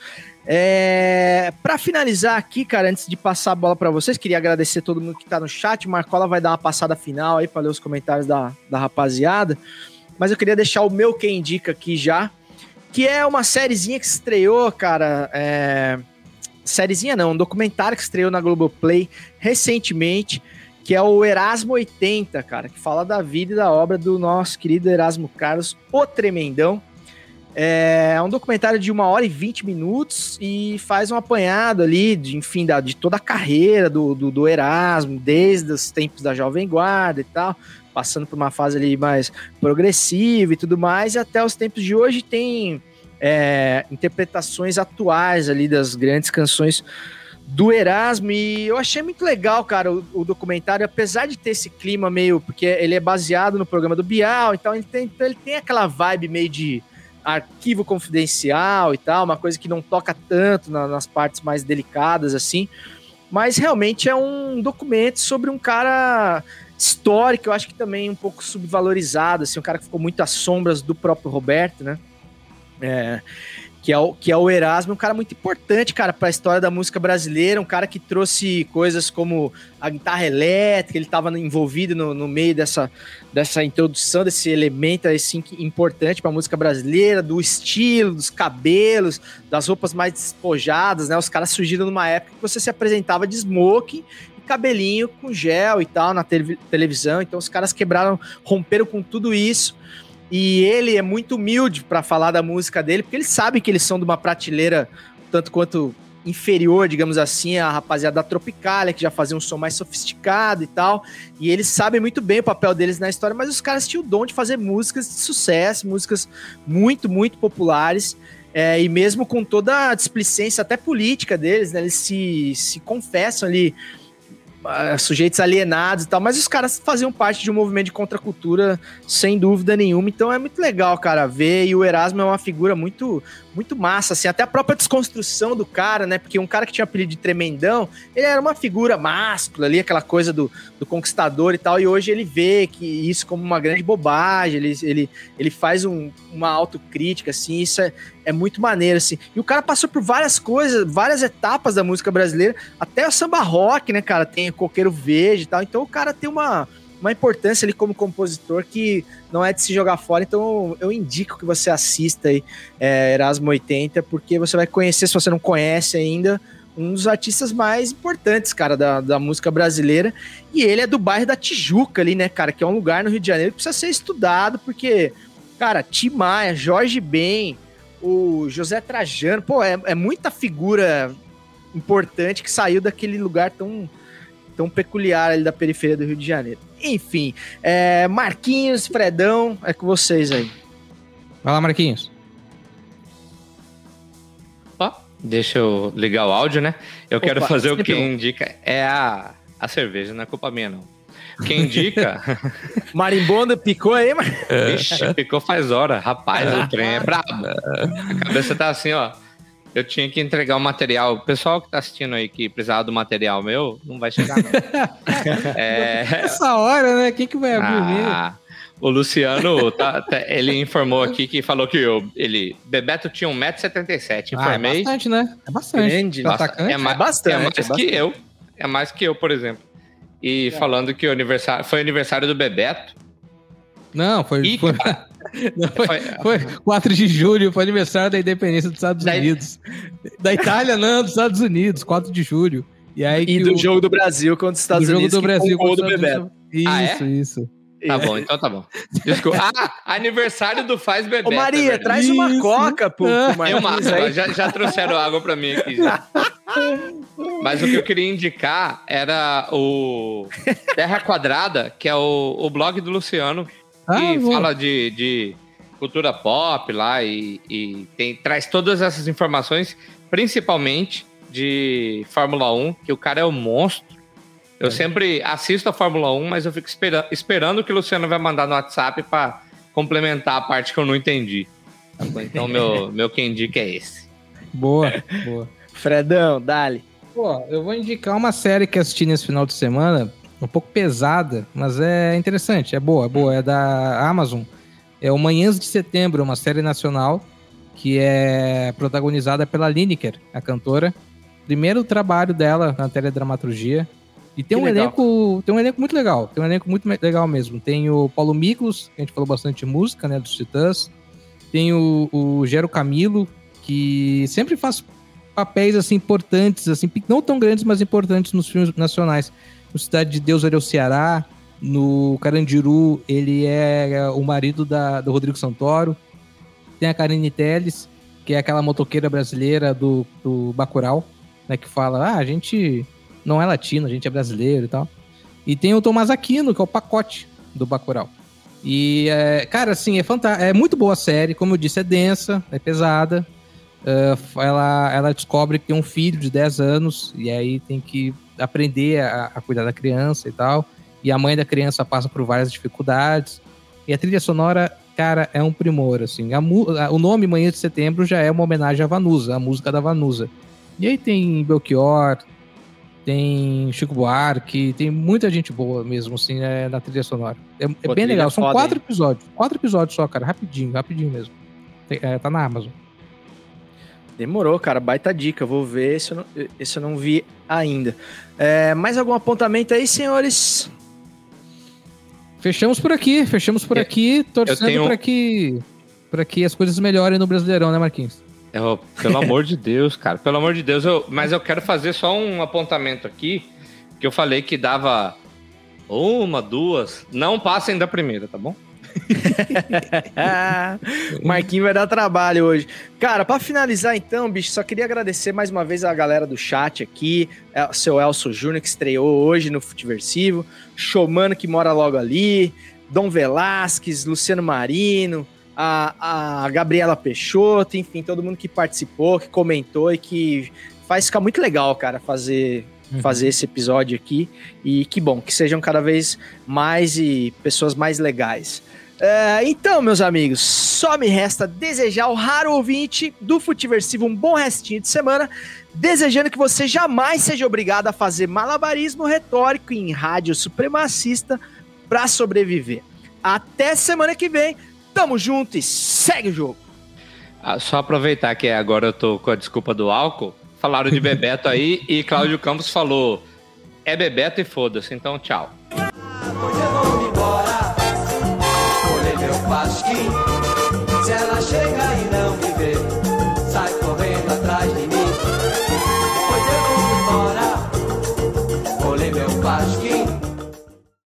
[0.50, 4.98] É, para finalizar aqui, cara, antes de passar a bola pra vocês, queria agradecer todo
[4.98, 5.86] mundo que tá no chat.
[5.86, 9.58] Marcola vai dar uma passada final aí pra ler os comentários da, da rapaziada.
[10.18, 12.30] Mas eu queria deixar o meu quem indica aqui já,
[12.90, 15.30] que é uma sériezinha que estreou, cara.
[15.34, 15.98] É...
[16.64, 19.08] Sériezinha não, um documentário que estreou na Globoplay
[19.38, 20.42] recentemente,
[20.88, 24.58] que é o Erasmo 80, cara, que fala da vida e da obra do nosso
[24.58, 26.80] querido Erasmo Carlos, o Tremendão.
[27.54, 32.38] É um documentário de uma hora e vinte minutos e faz um apanhado ali, de,
[32.38, 36.66] enfim, da, de toda a carreira do, do, do Erasmo, desde os tempos da Jovem
[36.66, 37.54] Guarda e tal,
[37.92, 41.94] passando por uma fase ali mais progressiva e tudo mais, e até os tempos de
[41.94, 42.82] hoje tem
[43.20, 46.82] é, interpretações atuais ali das grandes canções
[47.50, 51.70] do Erasmo, e eu achei muito legal, cara, o, o documentário, apesar de ter esse
[51.70, 55.34] clima meio, porque ele é baseado no programa do Bial, então ele tem, então ele
[55.34, 56.82] tem aquela vibe meio de
[57.24, 62.34] arquivo confidencial e tal, uma coisa que não toca tanto na- nas partes mais delicadas,
[62.34, 62.68] assim,
[63.30, 66.44] mas realmente é um documento sobre um cara
[66.76, 70.30] histórico, eu acho que também um pouco subvalorizado, assim, um cara que ficou muito às
[70.30, 71.98] sombras do próprio Roberto, né?
[72.80, 73.20] É,
[73.88, 76.60] que, é o, que é o Erasmo, um cara muito importante, cara, para a história
[76.60, 79.50] da música brasileira, um cara que trouxe coisas como
[79.80, 82.90] a guitarra elétrica, ele estava envolvido no, no meio dessa,
[83.32, 89.66] dessa introdução desse elemento assim, importante para a música brasileira, do estilo, dos cabelos, das
[89.66, 91.16] roupas mais despojadas, né?
[91.16, 94.04] Os caras surgiram numa época que você se apresentava de smoking
[94.46, 99.34] cabelinho com gel e tal na televi- televisão, então os caras quebraram, romperam com tudo
[99.34, 99.76] isso.
[100.30, 103.82] E ele é muito humilde para falar da música dele, porque ele sabe que eles
[103.82, 104.88] são de uma prateleira
[105.30, 105.94] tanto quanto
[106.24, 110.66] inferior, digamos assim, à rapaziada da Tropicália, que já fazia um som mais sofisticado e
[110.66, 111.02] tal.
[111.40, 114.06] E eles sabem muito bem o papel deles na história, mas os caras tinham o
[114.06, 116.28] dom de fazer músicas de sucesso, músicas
[116.66, 118.16] muito, muito populares.
[118.52, 123.48] É, e mesmo com toda a displicência, até política deles, né, eles se, se confessam
[123.48, 123.74] ali
[124.98, 129.38] sujeitos alienados e tal, mas os caras faziam parte de um movimento de contracultura sem
[129.38, 133.22] dúvida nenhuma, então é muito legal, cara, ver, e o Erasmo é uma figura muito
[133.58, 136.84] muito massa, assim, até a própria desconstrução do cara, né, porque um cara que tinha
[136.84, 140.48] apelido de tremendão, ele era uma figura máscula ali, aquela coisa do,
[140.78, 144.78] do conquistador e tal, e hoje ele vê que isso como uma grande bobagem, ele,
[144.84, 147.92] ele, ele faz um- uma autocrítica, assim, isso é,
[148.24, 149.18] é muito maneiro, assim.
[149.34, 153.40] E o cara passou por várias coisas, várias etapas da música brasileira, até o samba
[153.40, 154.24] rock, né, cara?
[154.24, 155.62] Tem coqueiro verde e tal.
[155.62, 156.68] Então o cara tem uma,
[157.00, 160.24] uma importância ali como compositor que não é de se jogar fora.
[160.24, 162.42] Então eu indico que você assista aí
[162.78, 166.40] é, Erasmo 80, porque você vai conhecer, se você não conhece ainda,
[166.76, 170.14] um dos artistas mais importantes, cara, da, da música brasileira.
[170.54, 172.52] E ele é do bairro da Tijuca ali, né, cara?
[172.52, 175.12] Que é um lugar no Rio de Janeiro que precisa ser estudado, porque,
[175.58, 177.58] cara, Tim Maia, Jorge Ben,
[178.00, 181.12] o José Trajano, pô, é, é muita figura
[181.74, 183.90] importante que saiu daquele lugar tão,
[184.58, 186.58] tão peculiar ali da periferia do Rio de Janeiro.
[186.82, 187.32] Enfim,
[187.62, 190.50] é, Marquinhos, Fredão, é com vocês aí.
[191.44, 192.10] Vai lá, Marquinhos.
[194.76, 194.90] Ó,
[195.20, 196.74] deixa eu ligar o áudio, né?
[197.08, 198.00] Eu quero Opa, fazer o que bom.
[198.00, 198.56] indica.
[198.64, 199.30] É a,
[199.60, 200.82] a cerveja, não é culpa minha, não.
[201.46, 202.20] Quem indica.
[202.92, 204.26] Marimbondo picou aí, mas.
[204.72, 206.00] Vixe, ficou faz hora.
[206.00, 207.46] Rapaz, o trem é brabo.
[207.46, 209.12] A cabeça tá assim, ó.
[209.74, 211.14] Eu tinha que entregar o material.
[211.14, 214.44] O pessoal que tá assistindo aí que precisava do material meu, não vai chegar, não.
[215.56, 216.06] É.
[216.24, 217.12] Essa hora, né?
[217.12, 218.02] Quem que vai abrir?
[218.04, 218.34] Ah,
[218.80, 224.36] o Luciano, tá- tá- ele informou aqui que falou que eu, ele, Bebeto tinha 1,77m.
[224.36, 224.82] Ah, é Informei.
[224.84, 225.36] bastante, né?
[225.46, 225.90] É bastante.
[225.90, 226.22] Grande.
[226.22, 226.72] Nossa, atacante.
[226.72, 227.94] é, mais, é bastante, é mais é que bastante.
[227.94, 228.14] eu.
[228.56, 229.62] É mais que eu, por exemplo.
[230.22, 232.94] E falando que o aniversário foi aniversário do Bebeto.
[233.94, 235.06] Não, foi, Ih, foi, cara,
[235.76, 235.86] foi,
[236.22, 239.58] foi- foi 4 de julho, foi aniversário da independência dos Estados Da- Unidos.
[240.20, 242.64] Da Itália, não, dos Estados Unidos, 4 de julho.
[242.96, 245.14] E aí E do o- jogo do Brasil contra os Estados do jogo Unidos.
[245.14, 246.30] do que Brasil com o gol do contra os Bebeto.
[246.50, 246.72] Estados Unidos.
[246.72, 246.94] Ah, é?
[246.94, 247.04] Isso,
[247.40, 247.50] isso.
[247.86, 248.64] Tá bom, então tá bom.
[249.04, 249.38] Desculpa.
[249.86, 251.28] Ah, aniversário do Faz Bebeto.
[251.28, 251.84] Ô, é Maria, verdade.
[251.84, 252.40] traz uma Isso.
[252.42, 253.28] coca pro, Ah.
[253.28, 254.12] pro Marquinhos aí.
[254.12, 255.76] já, já trouxeram água pra mim aqui.
[255.76, 256.04] Já.
[257.42, 260.26] Mas o que eu queria indicar era o
[260.74, 263.46] Terra Quadrada, que é o, o blog do Luciano,
[263.96, 264.32] que Ah, boa.
[264.34, 265.36] fala de, de
[265.78, 269.76] cultura pop lá e, e tem, traz todas essas informações,
[270.10, 273.96] principalmente de Fórmula 1, que o cara é um monstro.
[274.60, 278.08] Eu sempre assisto a Fórmula 1, mas eu fico espera- esperando o que o Luciano
[278.08, 279.40] vai mandar no WhatsApp para
[279.72, 281.46] complementar a parte que eu não entendi.
[281.96, 282.04] Tá?
[282.24, 284.08] Então, meu, meu quem indica é esse.
[284.52, 284.92] Boa,
[285.24, 285.48] boa.
[285.72, 286.82] Fredão, dali.
[287.14, 291.46] Pô, eu vou indicar uma série que assisti nesse final de semana, um pouco pesada,
[291.54, 294.42] mas é interessante, é boa, é boa, é da Amazon.
[295.00, 297.22] É o Manhãs de Setembro, uma série nacional
[297.78, 300.92] que é protagonizada pela Lineker, a cantora.
[301.46, 303.88] Primeiro trabalho dela na teledramaturgia.
[304.36, 304.84] E tem Que um legal.
[304.84, 307.60] elenco, tem um elenco muito legal, tem um elenco muito legal mesmo.
[307.60, 310.90] Tem o Paulo Miklos, que a gente falou bastante de música, né, dos Titãs.
[311.50, 313.28] Tem o, o Gero Camilo,
[313.62, 314.84] que sempre faz
[315.34, 319.32] papéis assim importantes, assim, não tão grandes, mas importantes nos filmes nacionais.
[319.72, 321.24] No Cidade de Deus, ele é o Ceará.
[321.60, 325.96] No Carandiru, ele é o marido da, do Rodrigo Santoro.
[326.78, 327.88] Tem a Karine Telles,
[328.24, 331.04] que é aquela motoqueira brasileira do, do Bacurau,
[331.48, 331.56] né?
[331.56, 332.86] Que fala, ah, a gente
[333.24, 334.88] não é latino, a gente é brasileiro e tal.
[335.46, 338.08] E tem o Tomás Aquino, que é o pacote do Bacurau.
[338.62, 340.04] E, é, cara, assim, é.
[340.40, 343.26] É muito boa a série, como eu disse, é densa, é pesada.
[343.86, 348.14] Ah, ela, ela descobre que tem um filho de 10 anos e aí tem que
[348.38, 350.64] aprender a, a cuidar da criança e tal.
[351.02, 353.40] E a mãe da criança passa por várias dificuldades.
[353.86, 356.32] E a trilha sonora, cara, é um primor, assim.
[356.34, 359.70] A a- o nome Manhã de Setembro já é uma homenagem à Vanusa, a música
[359.72, 360.28] da Vanusa.
[360.78, 362.18] E aí tem Belchior,
[363.04, 367.36] tem Chico Buarque, tem muita gente boa mesmo, assim, é, na trilha sonora.
[367.58, 368.28] É, é Pô, bem legal.
[368.30, 368.82] São foda, quatro hein?
[368.84, 369.24] episódios.
[369.34, 370.26] Quatro episódios só, cara.
[370.26, 371.32] Rapidinho, rapidinho mesmo.
[371.88, 372.70] Tem- é, tá na Amazon.
[374.18, 374.80] Demorou, cara.
[374.80, 375.46] Baita dica.
[375.46, 375.94] Vou ver.
[375.96, 376.24] Esse eu não,
[376.58, 377.96] esse eu não vi ainda.
[378.36, 380.68] É, mais algum apontamento aí, senhores?
[382.40, 385.58] Fechamos por aqui, fechamos por Eu- aqui, torcendo tenho- para que
[386.10, 388.22] para que as coisas melhorem no Brasileirão, né, Marquinhos?
[388.52, 390.18] Eu- pelo amor de Deus, cara.
[390.18, 390.84] Pelo amor de Deus.
[390.84, 393.44] Eu, mas eu quero fazer só um apontamento aqui.
[394.00, 395.16] Que eu falei que dava
[395.88, 397.04] uma, duas.
[397.12, 398.54] Não passem da primeira, tá bom?
[401.24, 402.66] Marquinhos vai dar trabalho hoje.
[402.98, 406.82] Cara, pra finalizar então, bicho, só queria agradecer mais uma vez a galera do chat
[406.82, 410.44] aqui, é, o seu Elcio Júnior que estreou hoje no Futiversivo,
[410.76, 412.52] Showmano que mora logo ali,
[412.90, 415.26] Dom Velasquez, Luciano Marino,
[415.56, 420.52] a, a Gabriela Peixoto, enfim, todo mundo que participou, que comentou e que
[420.86, 422.64] faz ficar muito legal, cara, fazer
[423.00, 424.28] fazer esse episódio aqui.
[424.64, 428.62] E que bom que sejam cada vez mais e pessoas mais legais.
[429.00, 434.34] É, então, meus amigos, só me resta desejar ao raro ouvinte do Futiversivo um bom
[434.34, 435.30] restinho de semana,
[435.72, 441.40] desejando que você jamais seja obrigado a fazer malabarismo retórico em rádio supremacista
[441.88, 442.82] para sobreviver.
[443.22, 444.56] Até semana que vem,
[444.92, 446.56] tamo junto e segue o jogo.
[447.40, 450.34] Ah, só aproveitar que agora eu tô com a desculpa do álcool.
[450.60, 453.22] Falaram de Bebeto aí e Cláudio Campos falou:
[453.84, 455.54] é Bebeto e foda-se, então tchau
[459.48, 460.27] pasquim